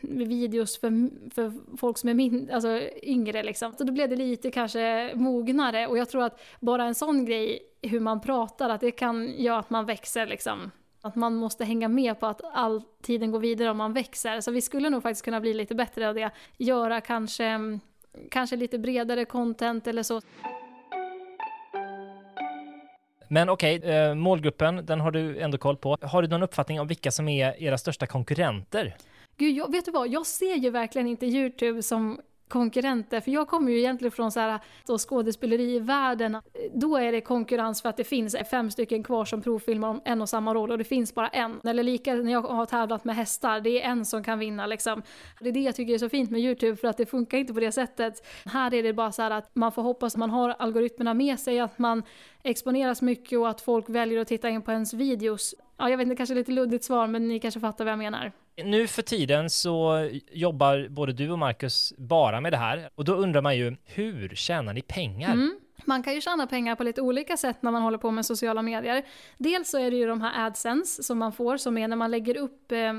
videos 0.00 0.78
för, 0.80 1.10
för 1.34 1.76
folk 1.76 1.98
som 1.98 2.08
är 2.08 2.14
min, 2.14 2.50
alltså 2.52 2.80
yngre 3.02 3.42
liksom. 3.42 3.72
Så 3.78 3.84
då 3.84 3.92
blev 3.92 4.08
det 4.08 4.16
lite 4.16 4.50
kanske 4.50 5.12
mognare 5.14 5.86
och 5.86 5.98
jag 5.98 6.08
tror 6.08 6.22
att 6.22 6.40
bara 6.60 6.84
en 6.84 6.94
sån 6.94 7.24
grej, 7.24 7.62
hur 7.82 8.00
man 8.00 8.20
pratar, 8.20 8.70
att 8.70 8.80
det 8.80 8.90
kan 8.90 9.34
göra 9.36 9.58
att 9.58 9.70
man 9.70 9.86
växer 9.86 10.26
liksom. 10.26 10.70
Att 11.02 11.16
man 11.16 11.34
måste 11.34 11.64
hänga 11.64 11.88
med 11.88 12.20
på 12.20 12.26
att 12.26 12.40
all 12.52 12.82
tiden 13.02 13.30
går 13.30 13.40
vidare 13.40 13.70
om 13.70 13.76
man 13.76 13.92
växer. 13.92 14.40
Så 14.40 14.50
vi 14.50 14.60
skulle 14.60 14.90
nog 14.90 15.02
faktiskt 15.02 15.24
kunna 15.24 15.40
bli 15.40 15.54
lite 15.54 15.74
bättre 15.74 16.08
av 16.08 16.14
det. 16.14 16.30
Göra 16.56 17.00
kanske, 17.00 17.78
kanske 18.30 18.56
lite 18.56 18.78
bredare 18.78 19.24
content 19.24 19.86
eller 19.86 20.02
så. 20.02 20.20
Men 23.28 23.48
okej, 23.48 23.78
okay, 23.78 23.90
eh, 23.90 24.14
målgruppen, 24.14 24.86
den 24.86 25.00
har 25.00 25.10
du 25.10 25.40
ändå 25.40 25.58
koll 25.58 25.76
på. 25.76 25.96
Har 26.02 26.22
du 26.22 26.28
någon 26.28 26.42
uppfattning 26.42 26.80
om 26.80 26.86
vilka 26.86 27.10
som 27.10 27.28
är 27.28 27.62
era 27.62 27.78
största 27.78 28.06
konkurrenter? 28.06 28.96
Gud, 29.36 29.56
jag, 29.56 29.72
vet 29.72 29.84
du 29.84 29.90
vad? 29.90 30.08
Jag 30.08 30.26
ser 30.26 30.54
ju 30.54 30.70
verkligen 30.70 31.06
inte 31.06 31.26
YouTube 31.26 31.82
som 31.82 32.20
konkurrenter. 32.50 33.20
För 33.20 33.30
jag 33.30 33.48
kommer 33.48 33.72
ju 33.72 33.78
egentligen 33.78 34.12
från 34.12 34.32
så 34.32 34.40
här, 34.40 34.60
då 34.86 34.98
skådespelerivärlden. 34.98 36.36
Då 36.74 36.96
är 36.96 37.12
det 37.12 37.20
konkurrens 37.20 37.82
för 37.82 37.88
att 37.88 37.96
det 37.96 38.04
finns 38.04 38.36
fem 38.50 38.70
stycken 38.70 39.02
kvar 39.02 39.24
som 39.24 39.42
provfilmar 39.42 39.88
om 39.88 40.00
en 40.04 40.22
och 40.22 40.28
samma 40.28 40.54
roll 40.54 40.70
och 40.70 40.78
det 40.78 40.84
finns 40.84 41.14
bara 41.14 41.28
en. 41.28 41.60
Eller 41.64 41.82
lika 41.82 42.14
när 42.14 42.32
jag 42.32 42.42
har 42.42 42.66
tävlat 42.66 43.04
med 43.04 43.16
hästar, 43.16 43.60
det 43.60 43.82
är 43.82 43.90
en 43.90 44.04
som 44.04 44.24
kan 44.24 44.38
vinna 44.38 44.66
liksom. 44.66 45.02
Det 45.40 45.48
är 45.48 45.52
det 45.52 45.60
jag 45.60 45.74
tycker 45.74 45.94
är 45.94 45.98
så 45.98 46.08
fint 46.08 46.30
med 46.30 46.40
YouTube 46.40 46.76
för 46.76 46.88
att 46.88 46.96
det 46.96 47.06
funkar 47.06 47.38
inte 47.38 47.54
på 47.54 47.60
det 47.60 47.72
sättet. 47.72 48.26
Här 48.44 48.74
är 48.74 48.82
det 48.82 48.92
bara 48.92 49.12
så 49.12 49.22
att 49.22 49.50
man 49.54 49.72
får 49.72 49.82
hoppas 49.82 50.14
att 50.14 50.18
man 50.18 50.30
har 50.30 50.56
algoritmerna 50.58 51.14
med 51.14 51.38
sig, 51.38 51.60
att 51.60 51.78
man 51.78 52.02
exponeras 52.42 53.02
mycket 53.02 53.38
och 53.38 53.48
att 53.48 53.60
folk 53.60 53.88
väljer 53.88 54.20
att 54.20 54.28
titta 54.28 54.48
in 54.48 54.62
på 54.62 54.72
ens 54.72 54.94
videos. 54.94 55.54
Ja, 55.76 55.90
jag 55.90 55.96
vet 55.96 56.04
inte, 56.04 56.16
kanske 56.16 56.34
lite 56.34 56.52
luddigt 56.52 56.84
svar, 56.84 57.06
men 57.06 57.28
ni 57.28 57.40
kanske 57.40 57.60
fattar 57.60 57.84
vad 57.84 57.92
jag 57.92 57.98
menar. 57.98 58.32
Nu 58.56 58.86
för 58.86 59.02
tiden 59.02 59.50
så 59.50 60.08
jobbar 60.32 60.88
både 60.88 61.12
du 61.12 61.30
och 61.30 61.38
Marcus 61.38 61.94
bara 61.98 62.40
med 62.40 62.52
det 62.52 62.56
här 62.56 62.90
och 62.94 63.04
då 63.04 63.14
undrar 63.14 63.42
man 63.42 63.56
ju, 63.56 63.76
hur 63.84 64.28
tjänar 64.28 64.74
ni 64.74 64.82
pengar? 64.82 65.32
Mm. 65.32 65.60
Man 65.84 66.02
kan 66.02 66.14
ju 66.14 66.20
tjäna 66.20 66.46
pengar 66.46 66.76
på 66.76 66.84
lite 66.84 67.02
olika 67.02 67.36
sätt 67.36 67.62
när 67.62 67.70
man 67.70 67.82
håller 67.82 67.98
på 67.98 68.10
med 68.10 68.26
sociala 68.26 68.62
medier. 68.62 69.02
Dels 69.38 69.70
så 69.70 69.78
är 69.78 69.90
det 69.90 69.96
ju 69.96 70.06
de 70.06 70.20
här 70.20 70.46
AdSense 70.46 71.02
som 71.02 71.18
man 71.18 71.32
får, 71.32 71.56
som 71.56 71.78
är 71.78 71.88
när 71.88 71.96
man 71.96 72.10
lägger 72.10 72.36
upp 72.36 72.72
eh, 72.72 72.92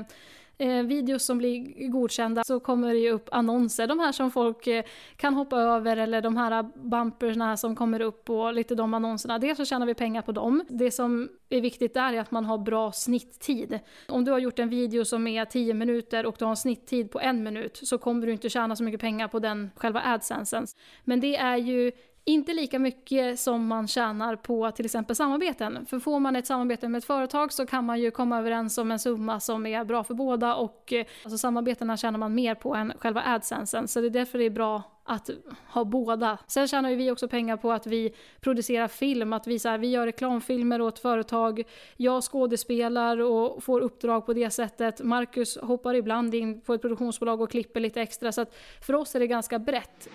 eh, 0.62 0.82
videos 0.82 1.24
som 1.24 1.38
blir 1.38 1.88
godkända 1.88 2.42
så 2.44 2.60
kommer 2.60 2.88
det 2.88 3.00
ju 3.00 3.10
upp 3.10 3.28
annonser, 3.32 3.86
de 3.86 3.98
här 3.98 4.12
som 4.12 4.30
folk 4.30 4.66
eh, 4.66 4.84
kan 5.16 5.34
hoppa 5.34 5.56
över 5.56 5.96
eller 5.96 6.20
de 6.20 6.36
här 6.36 6.62
bumpersna 6.74 7.56
som 7.56 7.76
kommer 7.76 8.00
upp 8.00 8.30
och 8.30 8.54
lite 8.54 8.74
de 8.74 8.94
annonserna. 8.94 9.38
Dels 9.38 9.56
så 9.56 9.64
tjänar 9.64 9.86
vi 9.86 9.94
pengar 9.94 10.22
på 10.22 10.32
dem. 10.32 10.64
Det 10.68 10.90
som 10.90 11.28
är 11.48 11.60
viktigt 11.60 11.94
där 11.94 12.12
är 12.12 12.20
att 12.20 12.30
man 12.30 12.44
har 12.44 12.58
bra 12.58 12.92
snitttid. 12.92 13.78
Om 14.08 14.24
du 14.24 14.32
har 14.32 14.38
gjort 14.38 14.58
en 14.58 14.68
video 14.68 15.04
som 15.04 15.26
är 15.26 15.44
10 15.44 15.74
minuter 15.74 16.26
och 16.26 16.36
du 16.38 16.44
har 16.44 16.50
en 16.50 16.56
snitttid 16.56 17.10
på 17.10 17.20
en 17.20 17.42
minut 17.42 17.80
så 17.82 17.98
kommer 17.98 18.26
du 18.26 18.32
inte 18.32 18.48
tjäna 18.48 18.76
så 18.76 18.84
mycket 18.84 19.00
pengar 19.00 19.28
på 19.28 19.38
den 19.38 19.70
själva 19.76 20.00
adsensen. 20.04 20.66
Men 21.04 21.20
det 21.20 21.36
är 21.36 21.56
ju 21.56 21.92
inte 22.24 22.52
lika 22.52 22.78
mycket 22.78 23.40
som 23.40 23.66
man 23.66 23.88
tjänar 23.88 24.36
på 24.36 24.70
till 24.70 24.84
exempel 24.84 25.16
samarbeten. 25.16 25.86
För 25.86 25.98
får 25.98 26.20
man 26.20 26.36
ett 26.36 26.46
samarbete 26.46 26.88
med 26.88 26.98
ett 26.98 27.04
företag 27.04 27.52
så 27.52 27.66
kan 27.66 27.84
man 27.84 28.00
ju 28.00 28.10
komma 28.10 28.38
överens 28.38 28.78
om 28.78 28.90
en 28.90 28.98
summa 28.98 29.40
som 29.40 29.66
är 29.66 29.84
bra 29.84 30.04
för 30.04 30.14
båda 30.14 30.54
och 30.54 30.92
eh, 30.92 31.06
alltså, 31.24 31.38
samarbetena 31.38 31.96
tjänar 31.96 32.18
man 32.18 32.34
mer 32.34 32.54
på 32.54 32.74
än 32.74 32.92
själva 32.98 33.22
adsensen. 33.26 33.88
Så 33.88 34.00
det 34.00 34.06
är 34.06 34.10
därför 34.10 34.38
det 34.38 34.44
är 34.44 34.50
bra 34.50 34.82
att 35.04 35.30
ha 35.68 35.84
båda. 35.84 36.38
Sen 36.46 36.68
tjänar 36.68 36.90
ju 36.90 36.96
vi 36.96 37.10
också 37.10 37.28
pengar 37.28 37.56
på 37.56 37.72
att 37.72 37.86
vi 37.86 38.14
producerar 38.40 38.88
film, 38.88 39.32
att 39.32 39.46
vi, 39.46 39.58
så 39.58 39.68
här, 39.68 39.78
vi 39.78 39.90
gör 39.90 40.06
reklamfilmer 40.06 40.80
åt 40.80 40.98
företag. 40.98 41.62
Jag 41.96 42.22
skådespelar 42.22 43.20
och 43.20 43.62
får 43.64 43.80
uppdrag 43.80 44.26
på 44.26 44.32
det 44.32 44.50
sättet. 44.50 45.00
Marcus 45.02 45.58
hoppar 45.58 45.94
ibland 45.94 46.34
in 46.34 46.60
på 46.60 46.74
ett 46.74 46.82
produktionsbolag 46.82 47.40
och 47.40 47.50
klipper 47.50 47.80
lite 47.80 48.00
extra. 48.00 48.32
Så 48.32 48.40
att 48.40 48.54
för 48.80 48.94
oss 48.94 49.14
är 49.14 49.20
det 49.20 49.26
ganska 49.26 49.58
brett. 49.58 50.08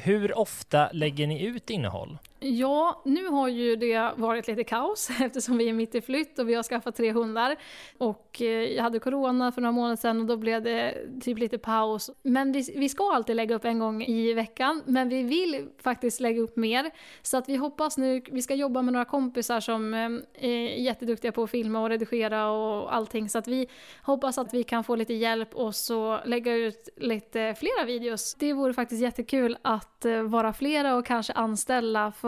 Hur 0.00 0.38
ofta 0.38 0.90
lägger 0.92 1.26
ni 1.26 1.42
ut 1.42 1.70
innehåll? 1.70 2.18
Ja, 2.40 3.02
nu 3.04 3.26
har 3.26 3.48
ju 3.48 3.76
det 3.76 4.12
varit 4.16 4.48
lite 4.48 4.64
kaos 4.64 5.10
eftersom 5.20 5.58
vi 5.58 5.68
är 5.68 5.72
mitt 5.72 5.94
i 5.94 6.00
flytt 6.00 6.38
och 6.38 6.48
vi 6.48 6.54
har 6.54 6.62
skaffat 6.62 6.96
tre 6.96 7.12
hundar. 7.12 7.56
Och 7.98 8.42
eh, 8.42 8.46
jag 8.46 8.82
hade 8.82 8.98
corona 8.98 9.52
för 9.52 9.60
några 9.60 9.72
månader 9.72 9.96
sedan 9.96 10.20
och 10.20 10.26
då 10.26 10.36
blev 10.36 10.62
det 10.62 10.94
typ 11.20 11.38
lite 11.38 11.58
paus. 11.58 12.10
Men 12.22 12.52
vi, 12.52 12.74
vi 12.76 12.88
ska 12.88 13.12
alltid 13.12 13.36
lägga 13.36 13.54
upp 13.54 13.64
en 13.64 13.78
gång 13.78 14.02
i 14.02 14.32
veckan, 14.32 14.82
men 14.86 15.08
vi 15.08 15.22
vill 15.22 15.68
faktiskt 15.82 16.20
lägga 16.20 16.40
upp 16.40 16.56
mer. 16.56 16.90
Så 17.22 17.36
att 17.36 17.48
vi 17.48 17.56
hoppas 17.56 17.98
nu, 17.98 18.22
vi 18.30 18.42
ska 18.42 18.54
jobba 18.54 18.82
med 18.82 18.92
några 18.92 19.04
kompisar 19.04 19.60
som 19.60 19.94
eh, 19.94 20.10
är 20.48 20.82
jätteduktiga 20.82 21.32
på 21.32 21.42
att 21.42 21.50
filma 21.50 21.80
och 21.80 21.88
redigera 21.88 22.50
och 22.50 22.94
allting. 22.94 23.28
Så 23.28 23.38
att 23.38 23.48
vi 23.48 23.68
hoppas 24.02 24.38
att 24.38 24.54
vi 24.54 24.62
kan 24.62 24.84
få 24.84 24.96
lite 24.96 25.14
hjälp 25.14 25.54
och 25.54 25.74
så 25.74 26.20
lägga 26.24 26.54
ut 26.54 26.88
lite 26.96 27.54
flera 27.58 27.84
videos. 27.86 28.34
Det 28.34 28.52
vore 28.52 28.74
faktiskt 28.74 29.02
jättekul 29.02 29.56
att 29.62 30.04
eh, 30.04 30.22
vara 30.22 30.52
flera 30.52 30.96
och 30.96 31.06
kanske 31.06 31.32
anställa 31.32 32.12
för 32.12 32.27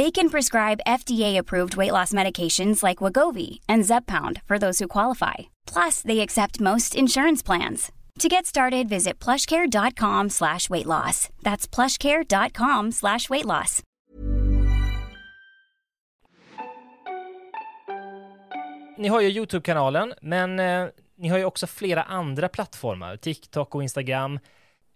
They 0.00 0.10
can 0.10 0.30
prescribe 0.30 0.86
FDA-approved 0.86 1.76
weight 1.76 1.92
loss 1.92 2.14
medications 2.14 2.82
like 2.82 3.04
Wagovi 3.04 3.58
and 3.68 3.84
Zeppound 3.84 4.40
for 4.46 4.58
those 4.58 4.78
who 4.78 4.88
qualify. 4.88 5.34
Plus, 5.72 6.00
they 6.00 6.20
accept 6.20 6.60
most 6.60 6.94
insurance 6.94 7.42
plans. 7.46 7.92
To 8.20 8.28
get 8.28 8.46
started, 8.46 8.88
visit 8.88 9.24
plushcare.com 9.24 10.30
slash 10.30 10.70
weight 10.70 10.86
loss. 10.86 11.28
That's 11.42 11.68
plushcare.com 11.74 12.92
slash 12.92 13.28
weight 13.28 13.44
loss. 13.44 13.82
Ni 18.98 19.08
har 19.08 19.20
ju 19.20 19.28
Youtube-kanalen, 19.28 20.14
men 20.22 20.60
eh, 20.60 20.86
ni 21.18 21.28
har 21.28 21.38
ju 21.38 21.44
också 21.44 21.66
flera 21.66 22.02
andra 22.02 22.48
plattformar, 22.48 23.16
TikTok 23.16 23.74
och 23.74 23.82
Instagram. 23.82 24.38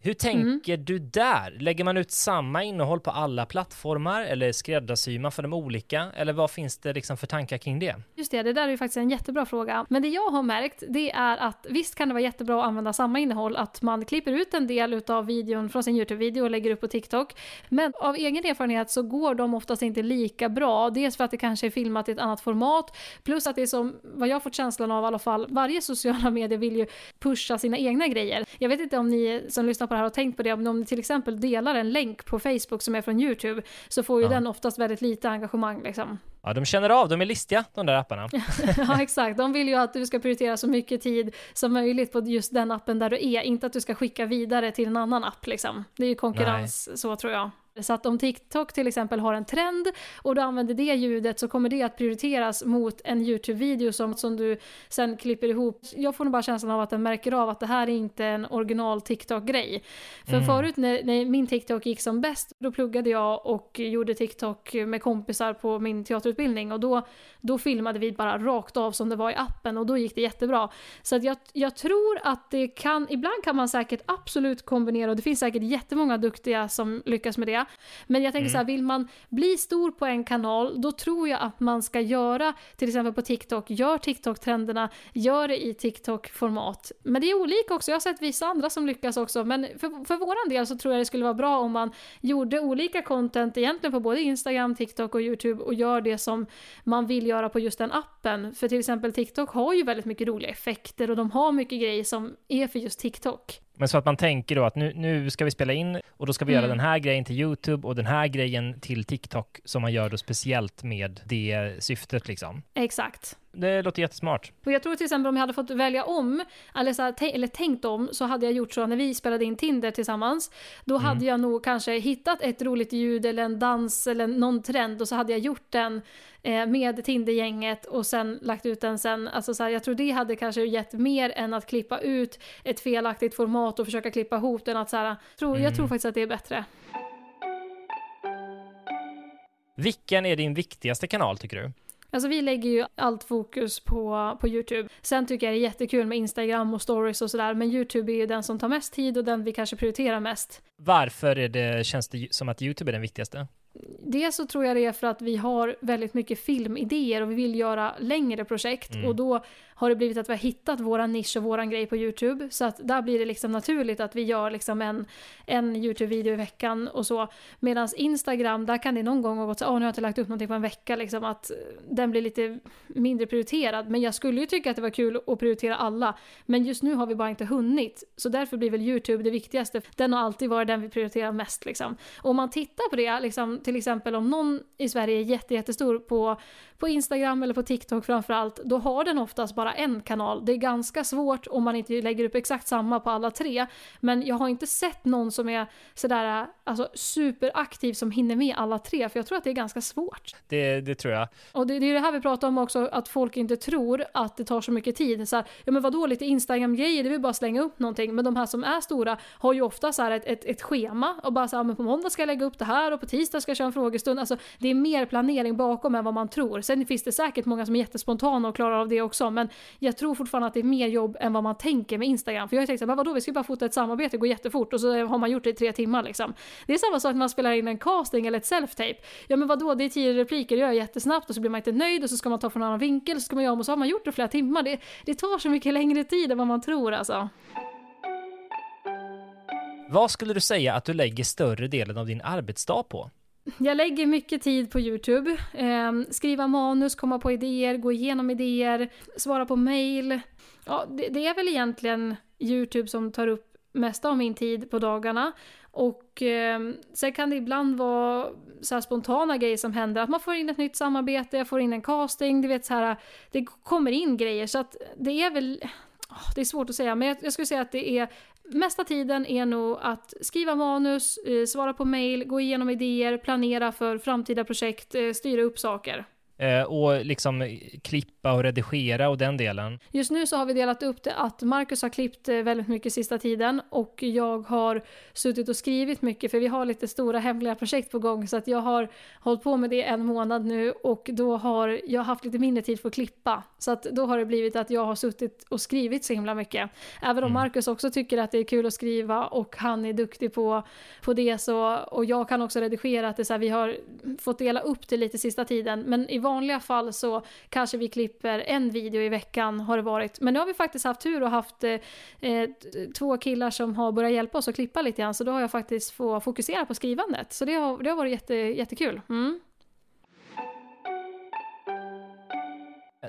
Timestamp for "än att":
131.37-131.67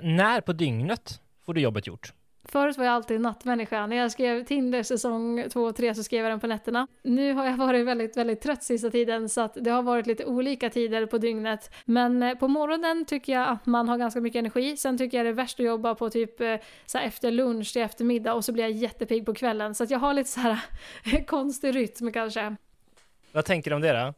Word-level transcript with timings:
När 0.02 0.42
på 0.42 0.54
dygnet 0.54 1.22
får 1.46 1.54
du 1.54 1.62
jobbet 1.62 1.88
gjort? 1.88 2.14
Förut 2.48 2.78
var 2.78 2.86
jag 2.86 2.94
alltid 2.94 3.22
nattmänniska. 3.22 3.88
När 3.88 3.96
jag 3.96 4.12
skrev 4.12 4.44
Tinder 4.44 4.84
säsong 4.84 5.50
2 5.50 5.64
och 5.64 5.76
3 5.76 5.96
så 5.96 6.04
skrev 6.04 6.24
jag 6.24 6.32
den 6.32 6.40
på 6.40 6.48
nätterna. 6.48 6.88
Nu 7.04 7.34
har 7.34 7.46
jag 7.46 7.58
varit 7.58 7.86
väldigt, 7.86 8.18
väldigt 8.18 8.42
trött 8.42 8.64
sista 8.64 8.90
tiden 8.90 9.30
så 9.30 9.42
att 9.42 9.58
det 9.62 9.70
har 9.70 9.84
varit 9.84 10.08
lite 10.08 10.26
olika 10.26 10.70
tider 10.70 11.06
på 11.06 11.18
dygnet. 11.18 11.72
Men 11.86 12.24
eh, 12.24 12.38
på 12.38 12.48
morgonen 12.48 13.06
tycker 13.06 13.34
jag 13.34 13.50
att 13.50 13.66
man 13.66 13.90
har 13.90 13.98
ganska 13.98 14.22
mycket 14.22 14.40
energi. 14.40 14.78
Sen 14.78 14.98
tycker 14.98 15.18
jag 15.18 15.26
det 15.26 15.30
är 15.30 15.34
värst 15.34 15.60
att 15.60 15.66
jobba 15.66 15.96
på 15.96 16.10
typ 16.10 16.42
eh, 16.42 16.56
så 16.86 16.98
efter 16.98 17.32
lunch 17.32 17.74
till 17.74 17.82
eftermiddag 17.82 18.34
och 18.34 18.46
så 18.46 18.52
blir 18.52 18.64
jag 18.64 18.72
jättepigg 18.72 19.26
på 19.26 19.34
kvällen. 19.34 19.76
Så 19.76 19.84
att 19.84 19.90
jag 19.90 20.00
har 20.00 20.14
lite 20.14 20.30
så 20.30 20.40
här 20.40 20.60
konstig 21.28 21.76
rytm 21.76 22.12
kanske. 22.12 22.56
Vad 23.32 23.46
tänker 23.46 23.72
du 23.72 23.76
om 23.76 23.82
det 23.82 23.94
då? 23.94 24.14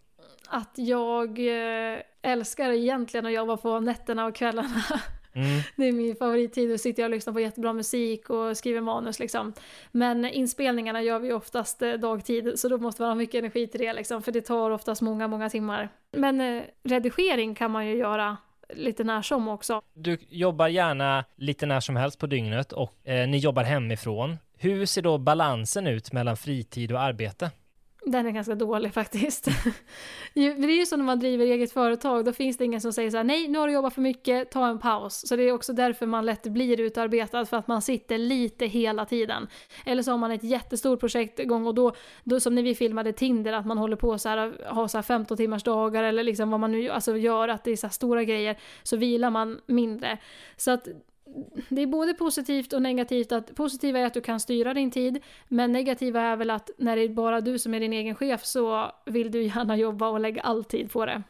Att 0.49 0.73
jag 0.75 1.39
eh, 1.39 1.99
älskar 2.21 2.71
egentligen 2.71 3.25
att 3.25 3.33
jobba 3.33 3.57
på 3.57 3.79
nätterna 3.79 4.25
och 4.25 4.35
kvällarna. 4.35 4.83
Mm. 5.37 5.61
Det 5.75 5.85
är 5.85 5.91
min 5.91 6.15
favorittid, 6.15 6.69
då 6.69 6.77
sitter 6.77 7.03
jag 7.03 7.09
och 7.09 7.15
lyssnar 7.15 7.33
på 7.33 7.39
jättebra 7.39 7.73
musik 7.73 8.29
och 8.29 8.57
skriver 8.57 8.81
manus 8.81 9.19
liksom. 9.19 9.53
Men 9.91 10.25
inspelningarna 10.25 11.01
gör 11.01 11.19
vi 11.19 11.33
oftast 11.33 11.81
eh, 11.81 11.93
dagtid, 11.93 12.59
så 12.59 12.69
då 12.69 12.77
måste 12.77 13.01
man 13.01 13.09
ha 13.09 13.15
mycket 13.15 13.39
energi 13.39 13.67
till 13.67 13.79
det 13.79 13.93
liksom, 13.93 14.21
för 14.21 14.31
det 14.31 14.41
tar 14.41 14.71
oftast 14.71 15.01
många, 15.01 15.27
många 15.27 15.49
timmar. 15.49 15.89
Men 16.11 16.41
eh, 16.41 16.63
redigering 16.83 17.55
kan 17.55 17.71
man 17.71 17.87
ju 17.87 17.95
göra 17.95 18.37
lite 18.73 19.03
när 19.03 19.21
som 19.21 19.47
också. 19.47 19.81
Du 19.93 20.17
jobbar 20.29 20.67
gärna 20.67 21.25
lite 21.35 21.65
när 21.65 21.79
som 21.79 21.95
helst 21.95 22.19
på 22.19 22.27
dygnet 22.27 22.71
och 22.71 23.07
eh, 23.07 23.27
ni 23.27 23.37
jobbar 23.37 23.63
hemifrån. 23.63 24.37
Hur 24.57 24.85
ser 24.85 25.01
då 25.01 25.17
balansen 25.17 25.87
ut 25.87 26.13
mellan 26.13 26.37
fritid 26.37 26.91
och 26.91 27.01
arbete? 27.01 27.51
Den 28.11 28.25
är 28.25 28.31
ganska 28.31 28.55
dålig 28.55 28.93
faktiskt. 28.93 29.45
det 30.33 30.41
är 30.41 30.79
ju 30.79 30.85
så 30.85 30.97
när 30.97 31.03
man 31.03 31.19
driver 31.19 31.45
eget 31.45 31.71
företag, 31.71 32.25
då 32.25 32.33
finns 32.33 32.57
det 32.57 32.65
ingen 32.65 32.81
som 32.81 32.93
säger 32.93 33.11
så 33.11 33.17
här, 33.17 33.23
nej 33.23 33.47
nu 33.47 33.59
har 33.59 33.67
du 33.67 33.73
jobbat 33.73 33.93
för 33.93 34.01
mycket, 34.01 34.51
ta 34.51 34.67
en 34.67 34.79
paus. 34.79 35.27
Så 35.27 35.35
det 35.35 35.43
är 35.43 35.51
också 35.51 35.73
därför 35.73 36.05
man 36.05 36.25
lätt 36.25 36.43
blir 36.43 36.79
utarbetad, 36.79 37.45
för 37.45 37.57
att 37.57 37.67
man 37.67 37.81
sitter 37.81 38.17
lite 38.17 38.65
hela 38.65 39.05
tiden. 39.05 39.47
Eller 39.85 40.03
så 40.03 40.11
har 40.11 40.17
man 40.17 40.31
ett 40.31 40.43
jättestort 40.43 40.99
projekt 40.99 41.39
igång 41.39 41.67
och 41.67 41.75
då, 41.75 41.91
då 42.23 42.39
som 42.39 42.55
när 42.55 42.63
vi 42.63 42.75
filmade 42.75 43.13
Tinder, 43.13 43.53
att 43.53 43.65
man 43.65 43.77
håller 43.77 43.95
på 43.95 44.17
så 44.19 44.29
här, 44.29 44.53
har 44.65 44.87
så 44.87 44.97
här 44.97 45.03
15 45.03 45.37
timmars 45.37 45.63
dagar 45.63 46.03
eller 46.03 46.23
liksom 46.23 46.51
vad 46.51 46.59
man 46.59 46.71
nu 46.71 46.89
alltså 46.89 47.17
gör, 47.17 47.47
att 47.47 47.63
det 47.63 47.71
är 47.71 47.75
så 47.75 47.87
här 47.87 47.91
stora 47.91 48.23
grejer, 48.23 48.57
så 48.83 48.97
vilar 48.97 49.29
man 49.29 49.61
mindre. 49.65 50.17
Så 50.57 50.71
att 50.71 50.87
det 51.69 51.81
är 51.81 51.87
både 51.87 52.13
positivt 52.13 52.73
och 52.73 52.81
negativt. 52.81 53.31
Att 53.31 53.55
positiva 53.55 53.99
är 53.99 54.05
att 54.05 54.13
du 54.13 54.21
kan 54.21 54.39
styra 54.39 54.73
din 54.73 54.91
tid, 54.91 55.23
men 55.47 55.71
negativa 55.71 56.21
är 56.21 56.35
väl 56.35 56.49
att 56.49 56.69
när 56.77 56.95
det 56.95 57.01
är 57.01 57.09
bara 57.09 57.41
du 57.41 57.59
som 57.59 57.73
är 57.73 57.79
din 57.79 57.93
egen 57.93 58.15
chef 58.15 58.45
så 58.45 58.91
vill 59.05 59.31
du 59.31 59.43
gärna 59.43 59.77
jobba 59.77 60.09
och 60.09 60.19
lägga 60.19 60.41
all 60.41 60.63
tid 60.63 60.91
på 60.91 61.05
det. 61.05 61.23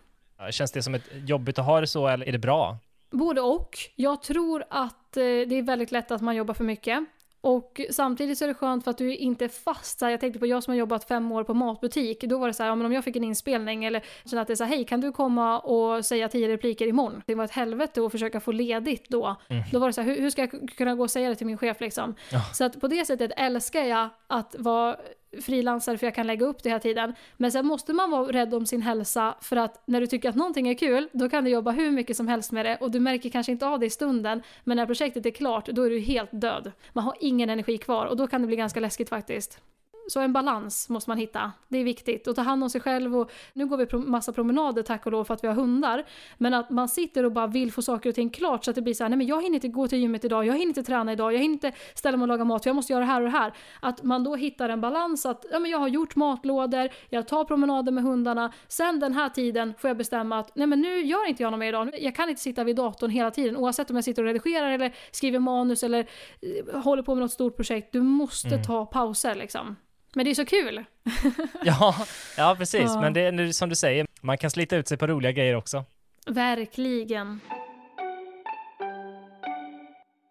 Känns 0.52 0.72
det 0.72 0.82
som 0.82 0.96
ett 0.96 1.10
jobbigt 1.28 1.60
att 1.60 1.66
ha 1.66 1.82
det 1.82 1.88
så, 1.88 2.08
eller 2.08 2.28
är 2.28 2.32
det 2.32 2.40
bra? 2.40 2.78
Både 3.12 3.42
och. 3.42 3.78
Jag 3.96 4.22
tror 4.22 4.64
att 4.70 5.18
eh, 5.18 5.22
det 5.24 5.56
är 5.56 5.62
väldigt 5.62 5.92
lätt 5.92 6.12
att 6.12 6.22
man 6.22 6.36
jobbar 6.36 6.54
för 6.54 6.64
mycket. 6.64 7.04
Och 7.42 7.82
samtidigt 7.90 8.38
så 8.38 8.46
är 8.46 8.48
det 8.48 8.54
skönt 8.54 8.84
för 8.84 8.92
att 8.92 8.98
du 8.98 9.16
inte 9.16 9.46
är 9.46 9.50
fast. 9.50 10.02
jag 10.02 10.20
tänkte 10.20 10.40
på 10.40 10.46
jag 10.46 10.64
som 10.64 10.72
har 10.72 10.78
jobbat 10.78 11.08
fem 11.08 11.32
år 11.32 11.44
på 11.44 11.54
matbutik. 11.54 12.22
Då 12.22 12.38
var 12.38 12.48
det 12.48 12.54
så 12.54 12.64
här, 12.64 12.70
ja, 12.70 12.76
men 12.76 12.86
om 12.86 12.94
jag 12.94 13.04
fick 13.04 13.16
en 13.16 13.24
inspelning 13.24 13.86
eller 13.86 14.04
kände 14.26 14.42
att 14.42 14.48
det 14.48 14.54
är 14.54 14.56
så 14.56 14.64
här, 14.64 14.76
hej 14.76 14.86
kan 14.86 15.02
du 15.02 15.12
komma 15.12 15.60
och 15.60 16.06
säga 16.06 16.28
tio 16.28 16.48
repliker 16.48 16.88
imorgon? 16.88 17.22
Det 17.26 17.36
var 17.36 17.46
ett 17.46 17.52
helvete 17.52 18.06
att 18.06 18.12
försöka 18.12 18.40
få 18.40 18.52
ledigt 18.52 19.10
då. 19.10 19.36
Mm. 19.50 19.64
Då 19.72 19.80
var 19.80 19.88
det 19.88 19.94
så 19.94 20.02
här, 20.02 20.10
hur, 20.10 20.22
hur, 20.22 20.30
ska 20.30 20.42
jag 20.42 20.70
kunna 20.78 20.96
gå 20.96 21.04
och 21.04 21.12
säga 21.12 21.30
det 21.30 21.36
till 21.36 21.48
min 21.48 21.58
chef 21.58 21.82
liksom? 21.82 22.16
Ja. 22.32 22.42
Så 22.54 22.64
att 22.64 22.82
på 22.82 22.88
det 22.88 23.06
sättet 23.06 23.32
älskar 23.38 23.84
jag 23.84 24.10
att 24.28 24.56
vara 24.60 24.98
frilansare 25.42 25.98
för 25.98 26.08
jag 26.08 26.16
kan 26.16 26.28
lägga 26.28 26.46
upp 26.46 26.64
det 26.64 26.70
hela 26.70 26.80
tiden. 26.80 27.14
Men 27.38 27.52
sen 27.52 27.66
måste 27.66 27.94
man 27.94 28.12
vara 28.12 28.32
rädd 28.32 28.54
om 28.54 28.66
sin 28.66 28.82
hälsa 28.82 29.36
för 29.42 29.56
att 29.56 29.84
när 29.86 30.02
du 30.02 30.08
tycker 30.08 30.30
att 30.30 30.36
någonting 30.36 30.68
är 30.68 30.74
kul, 30.74 31.10
då 31.12 31.30
kan 31.30 31.44
du 31.44 31.50
jobba 31.50 31.72
hur 31.72 31.92
mycket 31.92 32.18
som 32.18 32.28
helst 32.28 32.52
med 32.52 32.66
det 32.66 32.78
och 32.78 32.92
du 32.92 33.00
märker 33.00 33.30
kanske 33.30 33.52
inte 33.52 33.68
av 33.68 33.80
det 33.80 33.86
i 33.86 33.90
stunden, 33.90 34.42
men 34.64 34.78
när 34.78 34.86
projektet 34.86 35.26
är 35.26 35.32
klart, 35.32 35.66
då 35.66 35.84
är 35.84 35.90
du 35.90 36.00
helt 36.00 36.30
död. 36.32 36.72
Man 36.94 37.04
har 37.04 37.16
ingen 37.20 37.50
energi 37.50 37.78
kvar 37.78 38.06
och 38.06 38.18
då 38.18 38.28
kan 38.28 38.42
det 38.42 38.48
bli 38.48 38.56
ganska 38.56 38.80
läskigt 38.80 39.10
faktiskt. 39.10 39.60
Så 40.08 40.20
en 40.20 40.34
balans 40.34 40.90
måste 40.90 41.10
man 41.10 41.18
hitta. 41.18 41.52
Det 41.68 41.78
är 41.78 41.84
viktigt. 41.84 42.28
Och 42.28 42.36
ta 42.36 42.42
hand 42.42 42.64
om 42.64 42.70
sig 42.70 42.82
själv 42.82 43.18
och 43.18 43.32
nu 43.54 43.66
går 43.66 43.78
vi 43.78 43.86
på 43.86 44.00
massa 44.00 44.34
promenader 44.34 44.84
tack 44.84 45.06
och 45.06 45.12
lov 45.12 45.24
för 45.24 45.34
att 45.34 45.44
vi 45.44 45.48
har 45.48 45.56
hundar. 45.56 46.06
Men 46.38 46.54
att 46.54 46.70
man 46.70 46.90
sitter 46.90 47.24
och 47.24 47.32
bara 47.32 47.48
vill 47.48 47.72
få 47.72 47.82
saker 47.82 48.10
och 48.10 48.16
ting 48.16 48.30
klart 48.30 48.66
så 48.66 48.72
att 48.72 48.76
det 48.76 48.82
blir 48.82 48.94
så 48.94 49.04
här, 49.04 49.10
nej 49.10 49.18
men 49.18 49.28
jag 49.28 49.44
hinner 49.44 49.56
inte 49.56 49.68
gå 49.68 49.88
till 49.88 50.00
gymmet 50.00 50.26
idag, 50.26 50.46
jag 50.46 50.54
hinner 50.54 50.68
inte 50.68 50.84
träna 50.84 51.12
idag, 51.12 51.34
jag 51.34 51.40
hinner 51.40 51.54
inte 51.54 51.72
ställa 51.94 52.18
mig 52.18 52.24
och 52.24 52.28
laga 52.28 52.44
mat 52.44 52.64
för 52.64 52.70
jag 52.70 52.76
måste 52.76 52.94
göra 52.94 53.06
det 53.06 53.12
här 53.12 53.22
och 53.22 53.32
det 53.32 53.38
här. 53.38 53.54
Att 53.80 54.04
man 54.04 54.24
då 54.24 54.36
hittar 54.36 54.70
en 54.70 54.82
balans 54.82 55.26
att, 55.26 55.46
ja 55.52 55.60
men 55.60 55.72
jag 55.72 55.80
har 55.80 55.88
gjort 55.88 56.16
matlådor, 56.16 56.90
jag 57.10 57.28
tar 57.28 57.44
promenader 57.44 57.92
med 57.92 58.04
hundarna, 58.04 58.54
sen 58.68 59.00
den 59.00 59.14
här 59.14 59.30
tiden 59.30 59.74
får 59.78 59.90
jag 59.90 59.98
bestämma 59.98 60.40
att, 60.40 60.56
nej 60.56 60.68
men 60.68 60.82
nu 60.82 61.02
gör 61.02 61.30
inte 61.30 61.44
jag 61.44 61.52
något 61.52 61.60
mer 61.60 61.70
idag, 61.70 61.90
jag 62.00 62.16
kan 62.16 62.30
inte 62.30 62.42
sitta 62.42 62.64
vid 62.64 62.76
datorn 62.76 63.10
hela 63.10 63.32
tiden 63.32 63.58
oavsett 63.58 63.90
om 63.90 63.96
jag 63.96 64.06
sitter 64.06 64.22
och 64.22 64.28
redigerar 64.28 64.72
eller 64.72 64.96
skriver 65.12 65.40
manus 65.40 65.84
eller 65.84 66.00
eh, 66.42 66.82
håller 66.82 67.04
på 67.04 67.16
med 67.16 67.22
något 67.22 67.32
stort 67.32 67.56
projekt. 67.56 67.94
Du 67.94 68.02
måste 68.02 68.48
mm. 68.48 68.64
ta 68.64 68.86
pauser 68.86 69.36
liksom. 69.36 69.76
Men 70.18 70.26
det 70.26 70.32
är 70.32 70.36
så 70.36 70.46
kul! 70.46 70.86
ja, 71.64 72.08
ja, 72.38 72.56
precis. 72.58 72.82
Ja. 72.82 73.02
Men 73.02 73.14
det 73.14 73.22
är 73.22 73.52
som 73.52 73.70
du 73.70 73.76
säger, 73.76 74.08
man 74.22 74.38
kan 74.38 74.52
slita 74.52 74.76
ut 74.76 74.88
sig 74.88 74.98
på 74.98 75.08
roliga 75.08 75.32
grejer 75.32 75.56
också. 75.56 75.86
Verkligen. 76.28 77.40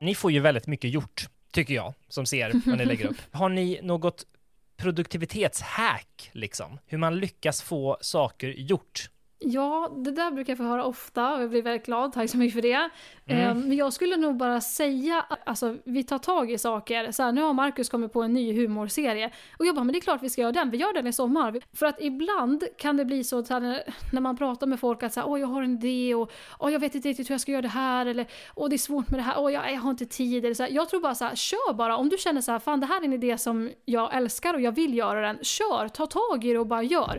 Ni 0.00 0.14
får 0.14 0.32
ju 0.32 0.40
väldigt 0.40 0.66
mycket 0.66 0.90
gjort, 0.90 1.26
tycker 1.52 1.74
jag, 1.74 1.94
som 2.08 2.26
ser 2.26 2.68
när 2.68 2.76
ni 2.76 2.84
lägger 2.84 3.06
upp. 3.06 3.16
Har 3.30 3.48
ni 3.48 3.80
något 3.82 4.26
produktivitetshack, 4.76 6.30
liksom? 6.32 6.78
Hur 6.86 6.98
man 6.98 7.18
lyckas 7.18 7.62
få 7.62 7.98
saker 8.00 8.48
gjort? 8.48 9.10
Ja, 9.38 9.92
det 9.96 10.10
där 10.10 10.30
brukar 10.30 10.50
jag 10.50 10.58
få 10.58 10.64
höra 10.64 10.84
ofta 10.84 11.34
och 11.34 11.42
jag 11.42 11.50
blir 11.50 11.62
väldigt 11.62 11.86
glad, 11.86 12.12
tack 12.12 12.30
så 12.30 12.36
mycket 12.36 12.54
för 12.54 12.62
det. 12.62 12.90
Mm. 13.26 13.50
Ehm, 13.50 13.60
men 13.60 13.76
jag 13.76 13.92
skulle 13.92 14.16
nog 14.16 14.36
bara 14.36 14.60
säga, 14.60 15.26
alltså 15.46 15.76
vi 15.84 16.04
tar 16.04 16.18
tag 16.18 16.50
i 16.50 16.58
saker. 16.58 17.12
Så 17.12 17.22
här, 17.22 17.32
nu 17.32 17.42
har 17.42 17.52
Marcus 17.52 17.88
kommit 17.88 18.12
på 18.12 18.22
en 18.22 18.32
ny 18.32 18.52
humorserie 18.52 19.30
och 19.58 19.66
jag 19.66 19.74
bara, 19.74 19.84
men 19.84 19.92
det 19.92 19.98
är 19.98 20.00
klart 20.00 20.22
vi 20.22 20.30
ska 20.30 20.40
göra 20.40 20.52
den, 20.52 20.70
vi 20.70 20.76
gör 20.76 20.92
den 20.92 21.06
i 21.06 21.12
sommar. 21.12 21.60
För 21.72 21.86
att 21.86 22.00
ibland 22.00 22.64
kan 22.78 22.96
det 22.96 23.04
bli 23.04 23.24
så, 23.24 23.44
så 23.44 23.54
här, 23.54 23.82
när 24.12 24.20
man 24.20 24.36
pratar 24.36 24.66
med 24.66 24.80
folk 24.80 25.02
att 25.02 25.12
så 25.12 25.20
här, 25.20 25.28
åh 25.28 25.40
jag 25.40 25.48
har 25.48 25.62
en 25.62 25.72
idé 25.72 26.14
och 26.14 26.32
åh 26.58 26.72
jag 26.72 26.80
vet 26.80 26.94
inte 26.94 27.08
riktigt 27.08 27.30
hur 27.30 27.34
jag 27.34 27.40
ska 27.40 27.52
göra 27.52 27.62
det 27.62 27.68
här 27.68 28.06
eller 28.06 28.26
åh 28.54 28.68
det 28.68 28.76
är 28.76 28.78
svårt 28.78 29.10
med 29.10 29.18
det 29.18 29.24
här, 29.24 29.34
åh 29.38 29.52
jag, 29.52 29.72
jag 29.72 29.80
har 29.80 29.90
inte 29.90 30.06
tid. 30.06 30.44
Eller 30.44 30.54
så 30.54 30.62
här. 30.62 30.70
Jag 30.70 30.88
tror 30.88 31.00
bara 31.00 31.14
så 31.14 31.24
här, 31.24 31.34
kör 31.34 31.74
bara. 31.74 31.96
Om 31.96 32.08
du 32.08 32.18
känner 32.18 32.40
så 32.40 32.52
här, 32.52 32.58
fan 32.58 32.80
det 32.80 32.86
här 32.86 33.00
är 33.00 33.04
en 33.04 33.12
idé 33.12 33.38
som 33.38 33.70
jag 33.84 34.16
älskar 34.16 34.54
och 34.54 34.60
jag 34.60 34.72
vill 34.72 34.94
göra 34.94 35.20
den, 35.20 35.38
kör, 35.42 35.88
ta 35.88 36.06
tag 36.06 36.44
i 36.44 36.52
det 36.52 36.58
och 36.58 36.66
bara 36.66 36.82
gör. 36.82 37.18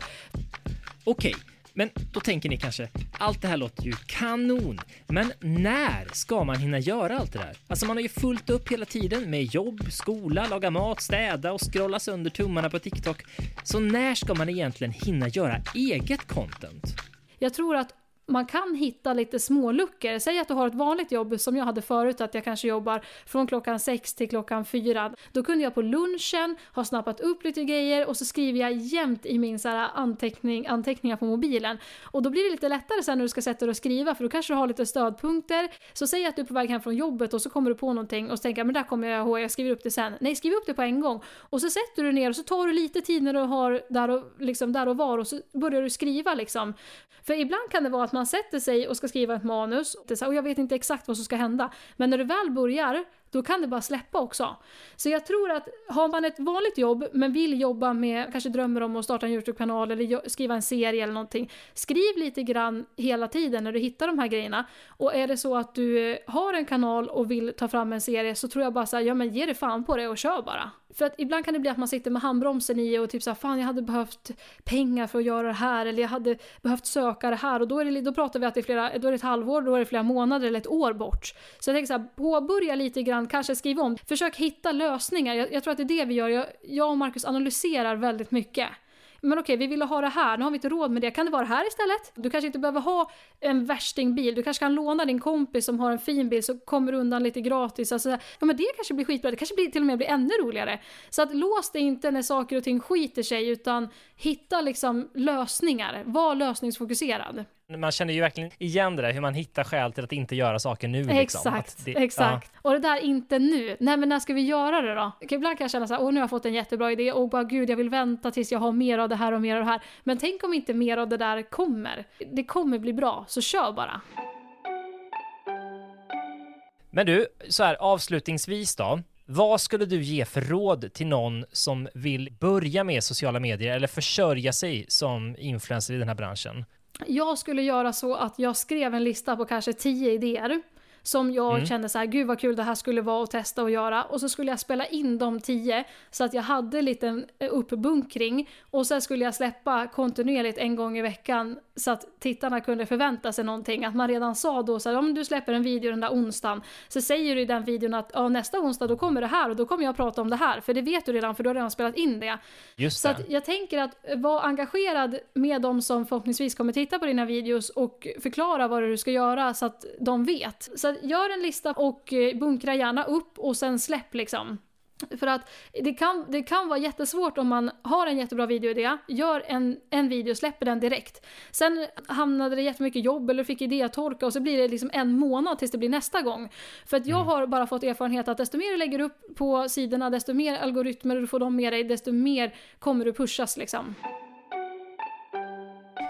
Okej. 1.05 1.35
Okay. 1.35 1.56
Men 1.77 1.89
då 2.11 2.19
tänker 2.19 2.49
ni 2.49 2.57
kanske, 2.57 2.89
allt 3.17 3.41
det 3.41 3.47
här 3.47 3.57
låter 3.57 3.83
ju 3.83 3.93
kanon. 4.05 4.79
Men 5.07 5.31
när 5.39 6.07
ska 6.13 6.43
man 6.43 6.57
hinna 6.59 6.79
göra 6.79 7.19
allt 7.19 7.33
det 7.33 7.39
där? 7.39 7.57
Alltså 7.67 7.85
man 7.85 7.97
har 7.97 8.01
ju 8.01 8.09
fullt 8.09 8.49
upp 8.49 8.71
hela 8.71 8.85
tiden 8.85 9.29
med 9.29 9.43
jobb, 9.43 9.91
skola, 9.91 10.47
laga 10.47 10.71
mat, 10.71 11.01
städa 11.01 11.51
och 11.51 11.61
scrolla 11.73 11.99
sönder 11.99 12.31
tummarna 12.31 12.69
på 12.69 12.79
TikTok. 12.79 13.23
Så 13.63 13.79
när 13.79 14.15
ska 14.15 14.33
man 14.33 14.49
egentligen 14.49 14.93
hinna 14.93 15.27
göra 15.27 15.61
eget 15.75 16.27
content? 16.27 16.95
Jag 17.39 17.53
tror 17.53 17.75
att 17.75 17.93
man 18.27 18.45
kan 18.45 18.75
hitta 18.75 19.13
lite 19.13 19.39
småluckor. 19.39 20.19
Säg 20.19 20.39
att 20.39 20.47
du 20.47 20.53
har 20.53 20.67
ett 20.67 20.75
vanligt 20.75 21.11
jobb 21.11 21.39
som 21.39 21.55
jag 21.55 21.65
hade 21.65 21.81
förut, 21.81 22.21
att 22.21 22.33
jag 22.33 22.43
kanske 22.43 22.67
jobbar 22.67 23.01
från 23.25 23.47
klockan 23.47 23.79
sex 23.79 24.13
till 24.13 24.29
klockan 24.29 24.65
fyra. 24.65 25.13
Då 25.31 25.43
kunde 25.43 25.63
jag 25.63 25.75
på 25.75 25.81
lunchen 25.81 26.55
ha 26.75 26.85
snappat 26.85 27.19
upp 27.19 27.43
lite 27.43 27.63
grejer 27.63 28.07
och 28.07 28.17
så 28.17 28.25
skriver 28.25 28.59
jag 28.59 28.71
jämt 28.71 29.25
i 29.25 29.39
min 29.39 29.59
så 29.59 29.69
här 29.69 29.89
anteckning, 29.93 30.67
anteckningar 30.67 31.17
på 31.17 31.25
mobilen. 31.25 31.77
Och 32.03 32.21
då 32.21 32.29
blir 32.29 32.43
det 32.43 32.49
lite 32.49 32.69
lättare 32.69 33.03
sen 33.03 33.17
när 33.17 33.25
du 33.25 33.29
ska 33.29 33.41
sätta 33.41 33.65
dig 33.65 33.69
och 33.69 33.77
skriva 33.77 34.15
för 34.15 34.23
då 34.23 34.29
kanske 34.29 34.53
du 34.53 34.57
har 34.57 34.67
lite 34.67 34.85
stödpunkter. 34.85 35.69
Så 35.93 36.07
säg 36.07 36.25
att 36.25 36.35
du 36.35 36.41
är 36.41 36.45
på 36.45 36.53
väg 36.53 36.69
hem 36.69 36.81
från 36.81 36.95
jobbet 36.95 37.33
och 37.33 37.41
så 37.41 37.49
kommer 37.49 37.69
du 37.69 37.75
på 37.75 37.93
någonting 37.93 38.31
och 38.31 38.37
så 38.37 38.41
tänker 38.41 38.59
jag 38.59 38.67
men 38.67 38.73
där 38.73 38.83
kommer 38.83 39.07
jag 39.07 39.27
ihåg, 39.27 39.39
jag 39.39 39.51
skriver 39.51 39.71
upp 39.71 39.83
det 39.83 39.91
sen. 39.91 40.13
Nej, 40.19 40.35
skriv 40.35 40.53
upp 40.53 40.65
det 40.65 40.73
på 40.73 40.81
en 40.81 41.01
gång. 41.01 41.23
Och 41.49 41.61
så 41.61 41.69
sätter 41.69 42.03
du 42.03 42.11
ner 42.11 42.29
och 42.29 42.35
så 42.35 42.43
tar 42.43 42.67
du 42.67 42.73
lite 42.73 43.01
tid 43.01 43.23
när 43.23 43.33
du 43.33 43.39
har 43.39 43.81
där 43.89 44.09
och, 44.09 44.23
liksom, 44.39 44.73
där 44.73 44.87
och 44.87 44.97
var 44.97 45.17
och 45.17 45.27
så 45.27 45.39
börjar 45.53 45.81
du 45.81 45.89
skriva 45.89 46.33
liksom. 46.33 46.73
För 47.23 47.33
ibland 47.33 47.69
kan 47.71 47.83
det 47.83 47.89
vara 47.89 48.03
att 48.03 48.13
man 48.17 48.25
sätter 48.25 48.59
sig 48.59 48.87
och 48.87 48.97
ska 48.97 49.07
skriva 49.07 49.35
ett 49.35 49.43
manus 49.43 49.95
och 49.95 50.33
jag 50.33 50.43
vet 50.43 50.57
inte 50.57 50.75
exakt 50.75 51.07
vad 51.07 51.17
som 51.17 51.25
ska 51.25 51.35
hända. 51.35 51.71
Men 51.95 52.09
när 52.09 52.17
du 52.17 52.23
väl 52.23 52.51
börjar, 52.51 53.05
då 53.31 53.43
kan 53.43 53.61
det 53.61 53.67
bara 53.67 53.81
släppa 53.81 54.19
också. 54.19 54.55
Så 54.95 55.09
jag 55.09 55.25
tror 55.25 55.51
att 55.51 55.67
har 55.87 56.07
man 56.07 56.25
ett 56.25 56.39
vanligt 56.39 56.77
jobb 56.77 57.05
men 57.13 57.33
vill 57.33 57.61
jobba 57.61 57.93
med, 57.93 58.31
kanske 58.31 58.49
drömmer 58.49 58.81
om 58.81 58.95
att 58.95 59.05
starta 59.05 59.25
en 59.25 59.31
YouTube-kanal 59.31 59.91
eller 59.91 60.29
skriva 60.29 60.55
en 60.55 60.61
serie 60.61 61.03
eller 61.03 61.13
någonting. 61.13 61.51
Skriv 61.73 62.17
lite 62.17 62.43
grann 62.43 62.85
hela 62.95 63.27
tiden 63.27 63.63
när 63.63 63.71
du 63.71 63.79
hittar 63.79 64.07
de 64.07 64.19
här 64.19 64.27
grejerna. 64.27 64.65
Och 64.87 65.15
är 65.15 65.27
det 65.27 65.37
så 65.37 65.55
att 65.57 65.75
du 65.75 66.17
har 66.27 66.53
en 66.53 66.65
kanal 66.65 67.09
och 67.09 67.31
vill 67.31 67.53
ta 67.57 67.67
fram 67.67 67.93
en 67.93 68.01
serie 68.01 68.35
så 68.35 68.47
tror 68.47 68.63
jag 68.63 68.73
bara 68.73 68.85
såhär, 68.85 69.03
ja 69.03 69.13
men 69.13 69.29
ge 69.29 69.45
dig 69.45 69.55
fan 69.55 69.83
på 69.83 69.97
det 69.97 70.07
och 70.07 70.17
kör 70.17 70.41
bara. 70.41 70.71
För 70.97 71.05
att 71.05 71.15
ibland 71.17 71.45
kan 71.45 71.53
det 71.53 71.59
bli 71.59 71.69
att 71.69 71.77
man 71.77 71.87
sitter 71.87 72.11
med 72.11 72.21
handbromsen 72.21 72.79
i 72.79 72.99
och 72.99 73.09
typ 73.09 73.23
såhär, 73.23 73.35
fan 73.35 73.59
jag 73.59 73.65
hade 73.65 73.81
behövt 73.81 74.31
pengar 74.63 75.07
för 75.07 75.19
att 75.19 75.25
göra 75.25 75.47
det 75.47 75.53
här 75.53 75.85
eller 75.85 76.01
jag 76.01 76.09
hade 76.09 76.37
behövt 76.61 76.85
söka 76.85 77.29
det 77.29 77.35
här 77.35 77.59
och 77.59 77.67
då, 77.67 77.79
är 77.79 77.85
det, 77.85 78.01
då 78.01 78.13
pratar 78.13 78.39
vi 78.39 78.45
att 78.45 78.53
det 78.53 78.59
är 78.59 78.63
flera, 78.63 78.97
då 78.97 79.07
är 79.07 79.11
det 79.11 79.15
ett 79.15 79.21
halvår, 79.21 79.61
då 79.61 79.75
är 79.75 79.79
det 79.79 79.85
flera 79.85 80.03
månader 80.03 80.47
eller 80.47 80.59
ett 80.59 80.67
år 80.67 80.93
bort. 80.93 81.25
Så 81.59 81.69
jag 81.69 81.75
tänker 81.75 81.87
såhär, 81.87 82.07
påbörja 82.15 82.75
lite 82.75 83.03
grann, 83.03 83.27
kanske 83.27 83.55
skriva 83.55 83.83
om. 83.83 83.97
Försök 83.97 84.35
hitta 84.35 84.71
lösningar, 84.71 85.35
jag, 85.35 85.53
jag 85.53 85.63
tror 85.63 85.71
att 85.71 85.77
det 85.77 85.83
är 85.83 85.97
det 85.97 86.05
vi 86.05 86.13
gör. 86.13 86.27
Jag, 86.27 86.45
jag 86.63 86.89
och 86.89 86.97
Marcus 86.97 87.25
analyserar 87.25 87.95
väldigt 87.95 88.31
mycket. 88.31 88.67
Men 89.21 89.39
okej, 89.39 89.57
vi 89.57 89.67
ville 89.67 89.85
ha 89.85 90.01
det 90.01 90.07
här, 90.07 90.37
nu 90.37 90.43
har 90.43 90.51
vi 90.51 90.55
inte 90.55 90.69
råd 90.69 90.91
med 90.91 91.01
det. 91.01 91.11
Kan 91.11 91.25
det 91.25 91.31
vara 91.31 91.41
det 91.41 91.47
här 91.47 91.67
istället? 91.67 92.11
Du 92.15 92.29
kanske 92.29 92.47
inte 92.47 92.59
behöver 92.59 92.81
ha 92.81 93.11
en 93.39 93.65
värstingbil, 93.65 94.35
du 94.35 94.43
kanske 94.43 94.59
kan 94.59 94.75
låna 94.75 95.05
din 95.05 95.19
kompis 95.19 95.65
som 95.65 95.79
har 95.79 95.91
en 95.91 95.99
fin 95.99 96.29
bil 96.29 96.43
så 96.43 96.57
kommer 96.59 96.91
du 96.91 96.97
undan 96.97 97.23
lite 97.23 97.41
gratis. 97.41 97.91
Alltså, 97.91 98.09
ja 98.09 98.45
men 98.45 98.57
det 98.57 98.65
kanske 98.75 98.93
blir 98.93 99.05
skitbra, 99.05 99.31
det 99.31 99.37
kanske 99.37 99.55
blir, 99.55 99.71
till 99.71 99.81
och 99.81 99.87
med 99.87 99.97
blir 99.97 100.07
ännu 100.07 100.33
roligare. 100.41 100.79
Så 101.09 101.21
att 101.21 101.35
lås 101.35 101.71
dig 101.71 101.81
inte 101.81 102.11
när 102.11 102.21
saker 102.21 102.57
och 102.57 102.63
ting 102.63 102.79
skiter 102.79 103.23
sig 103.23 103.49
utan 103.49 103.89
hitta 104.15 104.61
liksom 104.61 105.09
lösningar, 105.13 106.03
var 106.05 106.35
lösningsfokuserad. 106.35 107.45
Man 107.75 107.91
känner 107.91 108.13
ju 108.13 108.21
verkligen 108.21 108.51
igen 108.57 108.95
det 108.95 109.01
där, 109.01 109.13
hur 109.13 109.21
man 109.21 109.33
hittar 109.33 109.63
skäl 109.63 109.93
till 109.93 110.03
att 110.03 110.11
inte 110.11 110.35
göra 110.35 110.59
saker 110.59 110.87
nu. 110.87 111.03
Liksom. 111.03 111.19
Exakt, 111.19 111.85
det, 111.85 111.91
exakt. 111.91 112.51
Ja. 112.53 112.59
Och 112.61 112.71
det 112.71 112.79
där 112.79 112.99
inte 112.99 113.39
nu, 113.39 113.77
nej 113.79 113.97
men 113.97 114.09
när 114.09 114.19
ska 114.19 114.33
vi 114.33 114.41
göra 114.41 114.81
det 114.81 114.95
då? 114.95 115.11
Ibland 115.21 115.57
kan 115.57 115.63
jag 115.63 115.71
känna 115.71 115.87
så 115.87 115.93
här, 115.93 116.01
åh 116.01 116.11
nu 116.11 116.19
har 116.19 116.23
jag 116.23 116.29
fått 116.29 116.45
en 116.45 116.53
jättebra 116.53 116.91
idé, 116.91 117.11
och 117.11 117.29
bara 117.29 117.43
gud 117.43 117.69
jag 117.69 117.77
vill 117.77 117.89
vänta 117.89 118.31
tills 118.31 118.51
jag 118.51 118.59
har 118.59 118.71
mer 118.71 118.97
av 118.97 119.09
det 119.09 119.15
här 119.15 119.31
och 119.31 119.41
mer 119.41 119.55
av 119.55 119.65
det 119.65 119.71
här. 119.71 119.81
Men 120.03 120.17
tänk 120.17 120.43
om 120.43 120.53
inte 120.53 120.73
mer 120.73 120.97
av 120.97 121.09
det 121.09 121.17
där 121.17 121.41
kommer. 121.41 122.05
Det 122.31 122.43
kommer 122.43 122.79
bli 122.79 122.93
bra, 122.93 123.25
så 123.27 123.41
kör 123.41 123.71
bara. 123.71 124.01
Men 126.89 127.05
du, 127.05 127.27
så 127.49 127.63
här 127.63 127.75
avslutningsvis 127.75 128.75
då. 128.75 128.99
Vad 129.25 129.61
skulle 129.61 129.85
du 129.85 130.01
ge 130.01 130.25
för 130.25 130.41
råd 130.41 130.93
till 130.93 131.07
någon 131.07 131.45
som 131.51 131.87
vill 131.93 132.29
börja 132.39 132.83
med 132.83 133.03
sociala 133.03 133.39
medier 133.39 133.75
eller 133.75 133.87
försörja 133.87 134.53
sig 134.53 134.85
som 134.87 135.35
influencer 135.39 135.93
i 135.93 135.97
den 135.97 136.07
här 136.07 136.15
branschen? 136.15 136.65
Jag 137.05 137.37
skulle 137.37 137.61
göra 137.61 137.93
så 137.93 138.15
att 138.15 138.39
jag 138.39 138.55
skrev 138.55 138.95
en 138.95 139.03
lista 139.03 139.35
på 139.35 139.45
kanske 139.45 139.73
tio 139.73 140.11
idéer 140.11 140.61
som 141.03 141.31
jag 141.31 141.55
mm. 141.55 141.65
kände 141.65 141.89
så 141.89 141.97
här, 141.97 142.05
gud 142.05 142.27
vad 142.27 142.39
kul 142.39 142.55
det 142.55 142.63
här 142.63 142.75
skulle 142.75 143.01
vara 143.01 143.23
att 143.23 143.31
testa 143.31 143.63
och 143.63 143.71
göra. 143.71 144.03
Och 144.03 144.19
så 144.19 144.29
skulle 144.29 144.51
jag 144.51 144.59
spela 144.59 144.85
in 144.85 145.17
de 145.17 145.39
tio 145.39 145.83
så 146.11 146.23
att 146.23 146.33
jag 146.33 146.41
hade 146.41 146.81
lite 146.81 147.25
eh, 147.39 147.49
uppbunkring. 147.51 148.49
Och 148.71 148.87
sen 148.87 149.01
skulle 149.01 149.25
jag 149.25 149.35
släppa 149.35 149.87
kontinuerligt 149.87 150.57
en 150.57 150.75
gång 150.75 150.97
i 150.97 151.01
veckan 151.01 151.59
så 151.75 151.91
att 151.91 152.19
tittarna 152.19 152.61
kunde 152.61 152.85
förvänta 152.85 153.33
sig 153.33 153.43
någonting. 153.43 153.85
Att 153.85 153.95
man 153.95 154.07
redan 154.07 154.35
sa 154.35 154.61
då 154.61 154.79
så 154.79 154.89
här, 154.89 154.97
om 154.97 155.13
du 155.13 155.25
släpper 155.25 155.53
en 155.53 155.63
video 155.63 155.91
den 155.91 155.99
där 155.99 156.09
onsdagen 156.09 156.61
så 156.87 157.01
säger 157.01 157.35
du 157.35 157.41
i 157.41 157.45
den 157.45 157.63
videon 157.63 157.93
att 157.93 158.11
ja, 158.13 158.29
nästa 158.29 158.59
onsdag 158.59 158.87
då 158.87 158.97
kommer 158.97 159.21
det 159.21 159.27
här 159.27 159.49
och 159.49 159.55
då 159.55 159.65
kommer 159.65 159.83
jag 159.83 159.95
prata 159.95 160.21
om 160.21 160.29
det 160.29 160.35
här. 160.35 160.61
För 160.61 160.73
det 160.73 160.81
vet 160.81 161.05
du 161.05 161.11
redan 161.13 161.35
för 161.35 161.43
du 161.43 161.49
har 161.49 161.53
redan 161.53 161.71
spelat 161.71 161.95
in 161.95 162.19
det. 162.19 162.37
Just 162.75 162.99
så 162.99 163.09
att 163.09 163.29
jag 163.29 163.45
tänker 163.45 163.77
att 163.77 163.95
vara 164.15 164.41
engagerad 164.41 165.19
med 165.33 165.61
de 165.61 165.81
som 165.81 166.05
förhoppningsvis 166.05 166.55
kommer 166.55 166.73
titta 166.73 166.99
på 166.99 167.05
dina 167.05 167.25
videos 167.25 167.69
och 167.69 168.07
förklara 168.21 168.67
vad 168.67 168.83
du 168.83 168.97
ska 168.97 169.11
göra 169.11 169.53
så 169.53 169.65
att 169.65 169.85
de 169.99 170.25
vet. 170.25 170.69
Så 170.75 170.95
gör 171.01 171.29
en 171.29 171.41
lista 171.41 171.71
och 171.71 172.13
eh, 172.13 172.37
bunkra 172.37 172.75
gärna 172.75 173.03
upp 173.03 173.39
och 173.39 173.57
sen 173.57 173.79
släpp 173.79 174.13
liksom. 174.13 174.57
För 175.19 175.27
att 175.27 175.49
det 175.83 175.93
kan, 175.93 176.25
det 176.29 176.41
kan 176.41 176.67
vara 176.67 176.79
jättesvårt 176.79 177.37
om 177.37 177.47
man 177.47 177.71
har 177.81 178.07
en 178.07 178.17
jättebra 178.17 178.45
videoidé, 178.45 178.97
gör 179.07 179.43
en, 179.47 179.77
en 179.89 180.09
video, 180.09 180.35
släpper 180.35 180.65
den 180.65 180.79
direkt. 180.79 181.25
Sen 181.51 181.87
hamnade 182.07 182.55
det 182.55 182.61
jättemycket 182.61 183.03
jobb 183.03 183.29
eller 183.29 183.43
fick 183.43 183.61
idétorka 183.61 184.25
och 184.25 184.33
så 184.33 184.39
blir 184.39 184.57
det 184.57 184.67
liksom 184.67 184.89
en 184.93 185.19
månad 185.19 185.59
tills 185.59 185.71
det 185.71 185.77
blir 185.77 185.89
nästa 185.89 186.21
gång. 186.21 186.49
För 186.85 186.97
att 186.97 187.05
jag 187.05 187.21
mm. 187.21 187.27
har 187.27 187.47
bara 187.47 187.67
fått 187.67 187.83
erfarenhet 187.83 188.27
att 188.27 188.37
desto 188.37 188.57
mer 188.57 188.71
du 188.71 188.77
lägger 188.77 188.99
upp 188.99 189.35
på 189.35 189.69
sidorna, 189.69 190.09
desto 190.09 190.33
mer 190.33 190.57
algoritmer 190.57 191.15
du 191.15 191.27
får 191.27 191.39
dem 191.39 191.55
med 191.55 191.73
dig, 191.73 191.83
desto 191.83 192.11
mer 192.11 192.55
kommer 192.79 193.05
du 193.05 193.13
pushas 193.13 193.57
liksom 193.57 193.95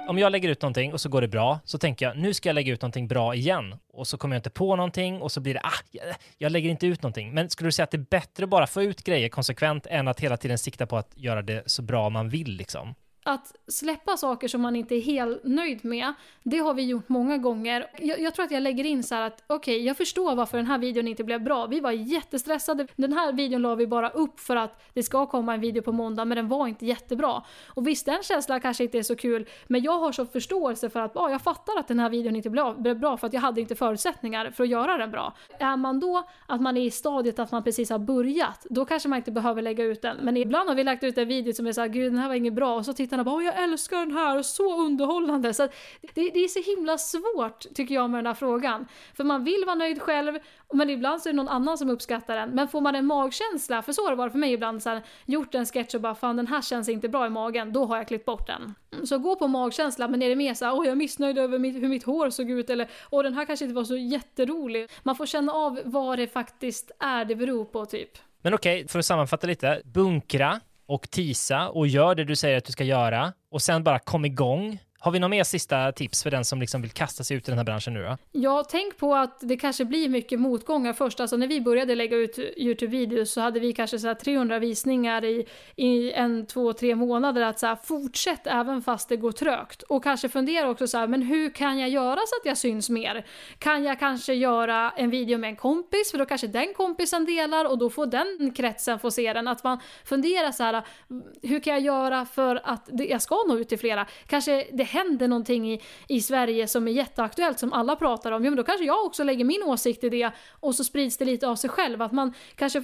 om 0.07 0.17
jag 0.17 0.31
lägger 0.31 0.49
ut 0.49 0.61
någonting 0.61 0.93
och 0.93 1.01
så 1.01 1.09
går 1.09 1.21
det 1.21 1.27
bra, 1.27 1.59
så 1.65 1.77
tänker 1.77 2.05
jag 2.05 2.17
nu 2.17 2.33
ska 2.33 2.49
jag 2.49 2.53
lägga 2.53 2.73
ut 2.73 2.81
någonting 2.81 3.07
bra 3.07 3.35
igen. 3.35 3.75
Och 3.93 4.07
så 4.07 4.17
kommer 4.17 4.35
jag 4.35 4.39
inte 4.39 4.49
på 4.49 4.75
någonting 4.75 5.21
och 5.21 5.31
så 5.31 5.39
blir 5.39 5.53
det, 5.53 5.61
ah, 5.63 5.79
jag, 5.91 6.03
jag 6.37 6.51
lägger 6.51 6.69
inte 6.69 6.87
ut 6.87 7.03
någonting. 7.03 7.33
Men 7.33 7.49
skulle 7.49 7.67
du 7.67 7.71
säga 7.71 7.83
att 7.83 7.91
det 7.91 7.97
är 7.97 8.05
bättre 8.09 8.43
att 8.43 8.49
bara 8.49 8.67
få 8.67 8.83
ut 8.83 9.03
grejer 9.03 9.29
konsekvent 9.29 9.85
än 9.85 10.07
att 10.07 10.19
hela 10.19 10.37
tiden 10.37 10.57
sikta 10.57 10.85
på 10.85 10.97
att 10.97 11.11
göra 11.15 11.41
det 11.41 11.63
så 11.65 11.81
bra 11.81 12.09
man 12.09 12.29
vill 12.29 12.51
liksom? 12.57 12.95
Att 13.27 13.55
släppa 13.67 14.17
saker 14.17 14.47
som 14.47 14.61
man 14.61 14.75
inte 14.75 14.95
är 14.95 15.01
helt 15.01 15.43
nöjd 15.43 15.85
med, 15.85 16.13
det 16.43 16.57
har 16.57 16.73
vi 16.73 16.85
gjort 16.85 17.09
många 17.09 17.37
gånger. 17.37 17.87
Jag, 17.99 18.19
jag 18.19 18.35
tror 18.35 18.45
att 18.45 18.51
jag 18.51 18.63
lägger 18.63 18.83
in 18.83 19.03
så 19.03 19.15
att 19.15 19.43
okej, 19.47 19.75
okay, 19.75 19.85
jag 19.85 19.97
förstår 19.97 20.35
varför 20.35 20.57
den 20.57 20.65
här 20.65 20.77
videon 20.77 21.07
inte 21.07 21.23
blev 21.23 21.43
bra. 21.43 21.65
Vi 21.65 21.79
var 21.79 21.91
jättestressade. 21.91 22.87
Den 22.95 23.13
här 23.13 23.33
videon 23.33 23.61
la 23.61 23.75
vi 23.75 23.87
bara 23.87 24.09
upp 24.09 24.39
för 24.39 24.55
att 24.55 24.81
det 24.93 25.03
ska 25.03 25.25
komma 25.25 25.53
en 25.53 25.61
video 25.61 25.83
på 25.83 25.91
måndag, 25.91 26.25
men 26.25 26.35
den 26.35 26.47
var 26.47 26.67
inte 26.67 26.85
jättebra. 26.85 27.43
Och 27.67 27.87
visst, 27.87 28.05
den 28.05 28.23
känslan 28.23 28.61
kanske 28.61 28.83
inte 28.83 28.97
är 28.97 29.03
så 29.03 29.15
kul, 29.15 29.49
men 29.67 29.81
jag 29.81 29.99
har 29.99 30.11
så 30.11 30.25
förståelse 30.25 30.89
för 30.89 30.99
att 30.99 31.17
ah, 31.17 31.29
jag 31.29 31.41
fattar 31.41 31.79
att 31.79 31.87
den 31.87 31.99
här 31.99 32.09
videon 32.09 32.35
inte 32.35 32.49
blev 32.49 32.99
bra 32.99 33.17
för 33.17 33.27
att 33.27 33.33
jag 33.33 33.41
hade 33.41 33.61
inte 33.61 33.75
förutsättningar 33.75 34.51
för 34.51 34.63
att 34.63 34.69
göra 34.69 34.97
den 34.97 35.11
bra. 35.11 35.33
Är 35.59 35.77
man 35.77 35.99
då 35.99 36.23
att 36.47 36.61
man 36.61 36.77
är 36.77 36.81
i 36.81 36.91
stadiet 36.91 37.39
att 37.39 37.51
man 37.51 37.63
precis 37.63 37.89
har 37.89 37.99
börjat, 37.99 38.65
då 38.69 38.85
kanske 38.85 39.09
man 39.09 39.17
inte 39.17 39.31
behöver 39.31 39.61
lägga 39.61 39.83
ut 39.83 40.01
den. 40.01 40.17
Men 40.21 40.37
ibland 40.37 40.69
har 40.69 40.75
vi 40.75 40.83
lagt 40.83 41.03
ut 41.03 41.17
en 41.17 41.27
video 41.27 41.53
som 41.53 41.67
är 41.67 41.71
såhär, 41.71 41.87
gud 41.87 42.11
den 42.11 42.19
här 42.19 42.27
var 42.27 42.35
inget 42.35 42.53
bra, 42.53 42.75
och 42.75 42.85
så 42.85 42.93
tittar 42.93 43.16
tittarna 43.17 43.23
bara 43.23 43.43
jag 43.43 43.63
älskar 43.63 43.97
den 43.97 44.11
här 44.11 44.37
och 44.37 44.45
så 44.45 44.81
underhållande. 44.81 45.53
Så 45.53 45.67
det, 46.13 46.29
det, 46.33 46.43
är 46.43 46.47
så 46.47 46.75
himla 46.75 46.97
svårt 46.97 47.65
tycker 47.75 47.95
jag 47.95 48.09
med 48.09 48.17
den 48.17 48.25
här 48.25 48.33
frågan. 48.33 48.87
För 49.13 49.23
man 49.23 49.43
vill 49.43 49.63
vara 49.65 49.75
nöjd 49.75 50.01
själv, 50.01 50.39
men 50.73 50.89
ibland 50.89 51.21
så 51.21 51.29
är 51.29 51.33
det 51.33 51.37
någon 51.37 51.47
annan 51.47 51.77
som 51.77 51.89
uppskattar 51.89 52.35
den. 52.35 52.49
Men 52.49 52.67
får 52.67 52.81
man 52.81 52.95
en 52.95 53.05
magkänsla, 53.05 53.81
för 53.81 53.93
så 53.93 54.03
har 54.03 54.09
det 54.09 54.15
varit 54.15 54.31
för 54.31 54.39
mig 54.39 54.53
ibland, 54.53 54.83
så 54.83 54.89
här, 54.89 55.01
gjort 55.25 55.55
en 55.55 55.65
sketch 55.65 55.95
och 55.95 56.01
bara 56.01 56.15
fan 56.15 56.37
den 56.37 56.47
här 56.47 56.61
känns 56.61 56.89
inte 56.89 57.09
bra 57.09 57.25
i 57.25 57.29
magen, 57.29 57.73
då 57.73 57.85
har 57.85 57.97
jag 57.97 58.07
klippt 58.07 58.25
bort 58.25 58.47
den. 58.47 58.75
Så 59.07 59.17
gå 59.17 59.35
på 59.35 59.47
magkänsla, 59.47 60.07
men 60.07 60.21
är 60.21 60.29
det 60.29 60.35
mer 60.35 60.53
så 60.53 60.65
här, 60.65 60.73
åh 60.73 60.85
jag 60.85 60.91
är 60.91 60.95
missnöjd 60.95 61.37
över 61.37 61.59
mitt, 61.59 61.75
hur 61.75 61.89
mitt 61.89 62.03
hår 62.03 62.29
såg 62.29 62.49
ut 62.49 62.69
eller 62.69 62.89
åh 63.11 63.23
den 63.23 63.33
här 63.33 63.45
kanske 63.45 63.65
inte 63.65 63.75
var 63.75 63.83
så 63.83 63.97
jätterolig. 63.97 64.89
Man 65.03 65.15
får 65.15 65.25
känna 65.25 65.51
av 65.51 65.79
vad 65.85 66.19
det 66.19 66.27
faktiskt 66.27 66.91
är 66.99 67.25
det 67.25 67.35
beror 67.35 67.65
på 67.65 67.85
typ. 67.85 68.09
Men 68.41 68.53
okej, 68.53 68.75
okay, 68.75 68.87
för 68.87 68.99
att 68.99 69.05
sammanfatta 69.05 69.47
lite. 69.47 69.81
Bunkra 69.85 70.59
och 70.87 71.09
tisa 71.09 71.69
och 71.69 71.87
gör 71.87 72.15
det 72.15 72.23
du 72.23 72.35
säger 72.35 72.57
att 72.57 72.65
du 72.65 72.71
ska 72.71 72.83
göra 72.83 73.33
och 73.51 73.61
sen 73.61 73.83
bara 73.83 73.99
kom 73.99 74.25
igång 74.25 74.79
har 74.99 75.11
vi 75.11 75.19
några 75.19 75.29
mer 75.29 75.43
sista 75.43 75.91
tips 75.91 76.23
för 76.23 76.31
den 76.31 76.45
som 76.45 76.59
liksom 76.59 76.81
vill 76.81 76.91
kasta 76.91 77.23
sig 77.23 77.37
ut 77.37 77.47
i 77.47 77.51
den 77.51 77.57
här 77.57 77.65
branschen 77.65 77.93
nu 77.93 78.03
då? 78.03 78.17
Ja, 78.31 78.63
tänk 78.69 78.97
på 78.97 79.15
att 79.15 79.39
det 79.41 79.57
kanske 79.57 79.85
blir 79.85 80.09
mycket 80.09 80.39
motgångar 80.39 80.93
först. 80.93 81.19
Alltså 81.19 81.37
när 81.37 81.47
vi 81.47 81.61
började 81.61 81.95
lägga 81.95 82.17
ut 82.17 82.37
YouTube-videos 82.37 83.25
så 83.25 83.41
hade 83.41 83.59
vi 83.59 83.73
kanske 83.73 83.99
så 83.99 84.15
300 84.15 84.59
visningar 84.59 85.25
i, 85.25 85.47
i 85.75 86.11
en, 86.11 86.45
två, 86.45 86.73
tre 86.73 86.95
månader. 86.95 87.41
Att 87.41 87.59
så 87.59 87.67
här, 87.67 87.75
fortsätt 87.75 88.47
även 88.47 88.81
fast 88.81 89.09
det 89.09 89.17
går 89.17 89.31
trögt. 89.31 89.81
Och 89.81 90.03
kanske 90.03 90.29
fundera 90.29 90.69
också 90.69 90.87
så 90.87 90.97
här, 90.97 91.07
men 91.07 91.21
hur 91.21 91.49
kan 91.49 91.79
jag 91.79 91.89
göra 91.89 92.15
så 92.15 92.35
att 92.41 92.45
jag 92.45 92.57
syns 92.57 92.89
mer? 92.89 93.25
Kan 93.59 93.83
jag 93.83 93.99
kanske 93.99 94.33
göra 94.33 94.91
en 94.97 95.09
video 95.09 95.37
med 95.37 95.49
en 95.49 95.55
kompis? 95.55 96.11
För 96.11 96.17
då 96.17 96.25
kanske 96.25 96.47
den 96.47 96.73
kompisen 96.73 97.25
delar 97.25 97.65
och 97.65 97.77
då 97.77 97.89
får 97.89 98.05
den 98.05 98.53
kretsen 98.55 98.99
få 98.99 99.11
se 99.11 99.33
den. 99.33 99.47
Att 99.47 99.63
man 99.63 99.79
funderar 100.05 100.51
så 100.51 100.63
här, 100.63 100.83
hur 101.41 101.59
kan 101.59 101.73
jag 101.73 101.83
göra 101.83 102.25
för 102.25 102.61
att 102.63 102.89
jag 102.91 103.21
ska 103.21 103.35
nå 103.47 103.57
ut 103.57 103.69
till 103.69 103.79
flera? 103.79 104.07
Kanske 104.27 104.67
det 104.73 104.86
händer 104.87 105.27
någonting 105.27 105.73
i, 105.73 105.81
i 106.07 106.21
Sverige 106.21 106.67
som 106.67 106.87
är 106.87 106.91
jätteaktuellt 106.91 107.59
som 107.59 107.73
alla 107.73 107.95
pratar 107.95 108.31
om, 108.31 108.45
ja 108.45 108.51
men 108.51 108.57
då 108.57 108.63
kanske 108.63 108.85
jag 108.85 109.05
också 109.05 109.23
lägger 109.23 109.45
min 109.45 109.63
åsikt 109.63 110.03
i 110.03 110.09
det 110.09 110.31
och 110.59 110.75
så 110.75 110.83
sprids 110.83 111.17
det 111.17 111.25
lite 111.25 111.47
av 111.47 111.55
sig 111.55 111.69
själv. 111.69 112.01
Att 112.01 112.11
man 112.11 112.33
kanske 112.55 112.83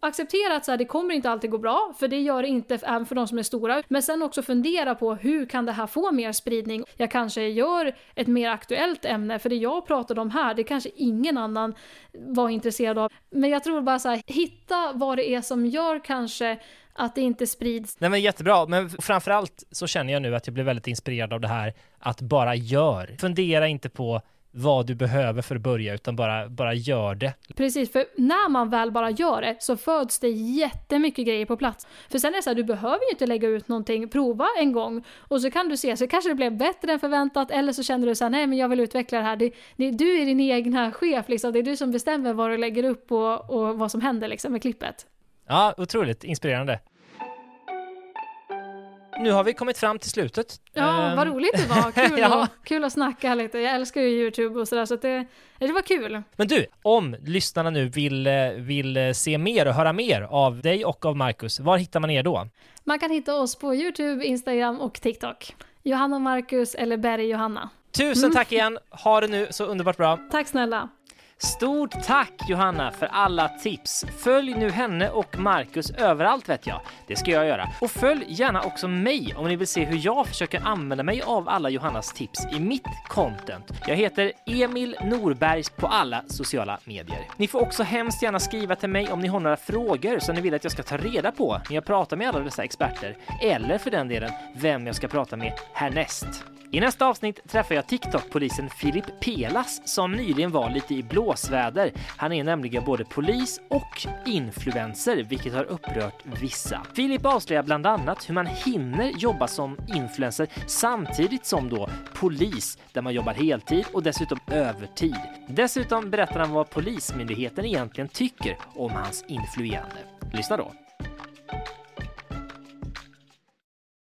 accepterar 0.00 0.56
att 0.56 0.64
så 0.64 0.70
här, 0.70 0.78
det 0.78 0.84
kommer 0.84 1.14
inte 1.14 1.30
alltid 1.30 1.50
gå 1.50 1.58
bra, 1.58 1.94
för 1.98 2.08
det 2.08 2.20
gör 2.20 2.42
det 2.42 2.48
inte 2.48 2.74
även 2.82 3.06
för 3.06 3.14
de 3.14 3.28
som 3.28 3.38
är 3.38 3.42
stora. 3.42 3.82
Men 3.88 4.02
sen 4.02 4.22
också 4.22 4.42
fundera 4.42 4.94
på 4.94 5.14
hur 5.14 5.46
kan 5.46 5.66
det 5.66 5.72
här 5.72 5.86
få 5.86 6.12
mer 6.12 6.32
spridning? 6.32 6.84
Jag 6.96 7.10
kanske 7.10 7.48
gör 7.48 7.96
ett 8.14 8.26
mer 8.26 8.50
aktuellt 8.50 9.04
ämne, 9.04 9.38
för 9.38 9.48
det 9.48 9.56
jag 9.56 9.86
pratade 9.86 10.20
om 10.20 10.30
här, 10.30 10.54
det 10.54 10.64
kanske 10.64 10.90
ingen 10.96 11.38
annan 11.38 11.74
var 12.12 12.48
intresserad 12.48 12.98
av. 12.98 13.12
Men 13.30 13.50
jag 13.50 13.64
tror 13.64 13.80
bara 13.80 13.98
så 13.98 14.08
här, 14.08 14.22
hitta 14.26 14.92
vad 14.94 15.18
det 15.18 15.34
är 15.34 15.40
som 15.40 15.66
gör 15.66 16.04
kanske 16.04 16.58
att 17.00 17.14
det 17.14 17.20
inte 17.20 17.46
sprids. 17.46 17.96
Nej 18.00 18.10
men 18.10 18.20
jättebra, 18.20 18.66
men 18.66 18.90
framförallt 18.90 19.64
så 19.70 19.86
känner 19.86 20.12
jag 20.12 20.22
nu 20.22 20.36
att 20.36 20.46
jag 20.46 20.54
blir 20.54 20.64
väldigt 20.64 20.86
inspirerad 20.86 21.32
av 21.32 21.40
det 21.40 21.48
här 21.48 21.74
att 21.98 22.20
bara 22.20 22.54
gör. 22.54 23.16
Fundera 23.20 23.68
inte 23.68 23.88
på 23.88 24.22
vad 24.52 24.86
du 24.86 24.94
behöver 24.94 25.42
för 25.42 25.56
att 25.56 25.62
börja, 25.62 25.94
utan 25.94 26.16
bara, 26.16 26.48
bara 26.48 26.74
gör 26.74 27.14
det. 27.14 27.34
Precis, 27.56 27.92
för 27.92 28.04
när 28.16 28.48
man 28.48 28.70
väl 28.70 28.92
bara 28.92 29.10
gör 29.10 29.40
det 29.40 29.56
så 29.60 29.76
föds 29.76 30.18
det 30.18 30.28
jättemycket 30.28 31.26
grejer 31.26 31.46
på 31.46 31.56
plats. 31.56 31.86
För 32.08 32.18
sen 32.18 32.32
är 32.32 32.36
det 32.36 32.42
så 32.42 32.50
här, 32.50 32.54
du 32.54 32.64
behöver 32.64 33.00
ju 33.00 33.10
inte 33.10 33.26
lägga 33.26 33.48
ut 33.48 33.68
någonting, 33.68 34.08
prova 34.08 34.46
en 34.58 34.72
gång 34.72 35.04
och 35.18 35.40
så 35.40 35.50
kan 35.50 35.68
du 35.68 35.76
se, 35.76 35.96
så 35.96 36.06
kanske 36.06 36.30
det 36.30 36.34
blev 36.34 36.56
bättre 36.56 36.92
än 36.92 37.00
förväntat 37.00 37.50
eller 37.50 37.72
så 37.72 37.82
känner 37.82 38.06
du 38.06 38.14
så 38.14 38.24
här, 38.24 38.30
nej 38.30 38.46
men 38.46 38.58
jag 38.58 38.68
vill 38.68 38.80
utveckla 38.80 39.18
det 39.18 39.24
här. 39.24 39.36
Det, 39.36 39.52
det, 39.76 39.90
du 39.90 40.20
är 40.22 40.26
din 40.26 40.40
egna 40.40 40.92
chef 40.92 41.28
liksom, 41.28 41.52
det 41.52 41.58
är 41.58 41.62
du 41.62 41.76
som 41.76 41.90
bestämmer 41.90 42.32
vad 42.32 42.50
du 42.50 42.56
lägger 42.56 42.84
upp 42.84 43.12
och, 43.12 43.50
och 43.50 43.78
vad 43.78 43.90
som 43.90 44.00
händer 44.00 44.28
liksom 44.28 44.52
med 44.52 44.62
klippet. 44.62 45.06
Ja, 45.48 45.74
otroligt 45.76 46.24
inspirerande. 46.24 46.80
Nu 49.18 49.32
har 49.32 49.44
vi 49.44 49.52
kommit 49.52 49.78
fram 49.78 49.98
till 49.98 50.10
slutet. 50.10 50.60
Ja, 50.72 51.12
vad 51.16 51.28
ehm. 51.28 51.34
roligt 51.34 51.52
det 51.54 51.66
var. 51.66 51.90
Kul, 52.08 52.18
ja. 52.18 52.42
att, 52.42 52.50
kul 52.64 52.84
att 52.84 52.92
snacka 52.92 53.34
lite. 53.34 53.58
Jag 53.58 53.74
älskar 53.74 54.00
ju 54.00 54.08
YouTube 54.08 54.60
och 54.60 54.68
sådär, 54.68 54.86
så 54.86 54.94
att 54.94 55.02
det, 55.02 55.26
det 55.58 55.72
var 55.72 55.82
kul. 55.82 56.22
Men 56.36 56.48
du, 56.48 56.66
om 56.82 57.16
lyssnarna 57.20 57.70
nu 57.70 57.88
vill, 57.88 58.28
vill 58.56 59.14
se 59.14 59.38
mer 59.38 59.68
och 59.68 59.74
höra 59.74 59.92
mer 59.92 60.22
av 60.22 60.60
dig 60.60 60.84
och 60.84 61.06
av 61.06 61.16
Marcus, 61.16 61.60
var 61.60 61.76
hittar 61.76 62.00
man 62.00 62.10
er 62.10 62.22
då? 62.22 62.48
Man 62.84 62.98
kan 62.98 63.10
hitta 63.10 63.34
oss 63.34 63.56
på 63.56 63.74
YouTube, 63.74 64.24
Instagram 64.24 64.80
och 64.80 65.00
TikTok. 65.00 65.54
Johanna 65.82 66.18
Marcus 66.18 66.74
eller 66.74 66.96
Berg 66.96 67.28
Johanna. 67.28 67.70
Tusen 67.92 68.24
mm. 68.24 68.34
tack 68.34 68.52
igen. 68.52 68.78
Ha 68.90 69.20
det 69.20 69.28
nu 69.28 69.46
så 69.50 69.64
underbart 69.64 69.96
bra. 69.96 70.18
Tack 70.30 70.48
snälla. 70.48 70.88
Stort 71.42 72.02
tack 72.02 72.32
Johanna 72.48 72.90
för 72.90 73.06
alla 73.06 73.48
tips. 73.48 74.04
Följ 74.18 74.54
nu 74.54 74.70
henne 74.70 75.10
och 75.10 75.38
Marcus 75.38 75.90
överallt 75.90 76.48
vet 76.48 76.66
jag. 76.66 76.80
Det 77.06 77.16
ska 77.16 77.30
jag 77.30 77.46
göra. 77.46 77.68
Och 77.80 77.90
följ 77.90 78.24
gärna 78.28 78.62
också 78.62 78.88
mig 78.88 79.34
om 79.36 79.48
ni 79.48 79.56
vill 79.56 79.66
se 79.66 79.84
hur 79.84 80.00
jag 80.06 80.26
försöker 80.26 80.60
använda 80.64 81.04
mig 81.04 81.22
av 81.22 81.48
alla 81.48 81.70
Johannas 81.70 82.12
tips 82.12 82.46
i 82.52 82.60
mitt 82.60 82.86
content. 83.08 83.72
Jag 83.86 83.96
heter 83.96 84.32
Emil 84.46 84.96
Norbergs 85.04 85.70
på 85.70 85.86
alla 85.86 86.24
sociala 86.26 86.78
medier. 86.84 87.26
Ni 87.36 87.48
får 87.48 87.60
också 87.60 87.82
hemskt 87.82 88.22
gärna 88.22 88.40
skriva 88.40 88.76
till 88.76 88.90
mig 88.90 89.12
om 89.12 89.20
ni 89.20 89.28
har 89.28 89.40
några 89.40 89.56
frågor 89.56 90.18
som 90.18 90.34
ni 90.34 90.40
vill 90.40 90.54
att 90.54 90.64
jag 90.64 90.72
ska 90.72 90.82
ta 90.82 90.96
reda 90.96 91.32
på 91.32 91.60
när 91.68 91.74
jag 91.74 91.84
pratar 91.84 92.16
med 92.16 92.28
alla 92.28 92.40
dessa 92.40 92.64
experter. 92.64 93.16
Eller 93.42 93.78
för 93.78 93.90
den 93.90 94.08
delen 94.08 94.30
vem 94.56 94.86
jag 94.86 94.96
ska 94.96 95.08
prata 95.08 95.36
med 95.36 95.52
härnäst. 95.72 96.44
I 96.72 96.80
nästa 96.80 97.06
avsnitt 97.06 97.48
träffar 97.48 97.74
jag 97.74 97.86
TikTok-polisen 97.86 98.70
Filip 98.70 99.20
Pelas 99.20 99.80
som 99.84 100.12
nyligen 100.12 100.50
var 100.50 100.70
lite 100.70 100.94
i 100.94 101.02
blåsväder. 101.02 101.92
Han 102.16 102.32
är 102.32 102.44
nämligen 102.44 102.84
både 102.84 103.04
polis 103.04 103.60
och 103.68 104.06
influencer, 104.26 105.22
vilket 105.22 105.54
har 105.54 105.64
upprört 105.64 106.22
vissa. 106.40 106.82
Filip 106.94 107.26
avslöjar 107.26 107.62
bland 107.62 107.86
annat 107.86 108.28
hur 108.28 108.34
man 108.34 108.46
hinner 108.46 109.10
jobba 109.10 109.46
som 109.46 109.76
influencer 109.94 110.48
samtidigt 110.66 111.46
som 111.46 111.68
då 111.68 111.88
polis, 112.14 112.78
där 112.92 113.02
man 113.02 113.14
jobbar 113.14 113.34
heltid 113.34 113.84
och 113.92 114.02
dessutom 114.02 114.38
övertid. 114.46 115.16
Dessutom 115.48 116.10
berättar 116.10 116.40
han 116.40 116.50
vad 116.50 116.70
Polismyndigheten 116.70 117.64
egentligen 117.64 118.08
tycker 118.08 118.56
om 118.74 118.90
hans 118.90 119.24
influerande. 119.28 119.96
Lyssna 120.32 120.56
då. 120.56 120.72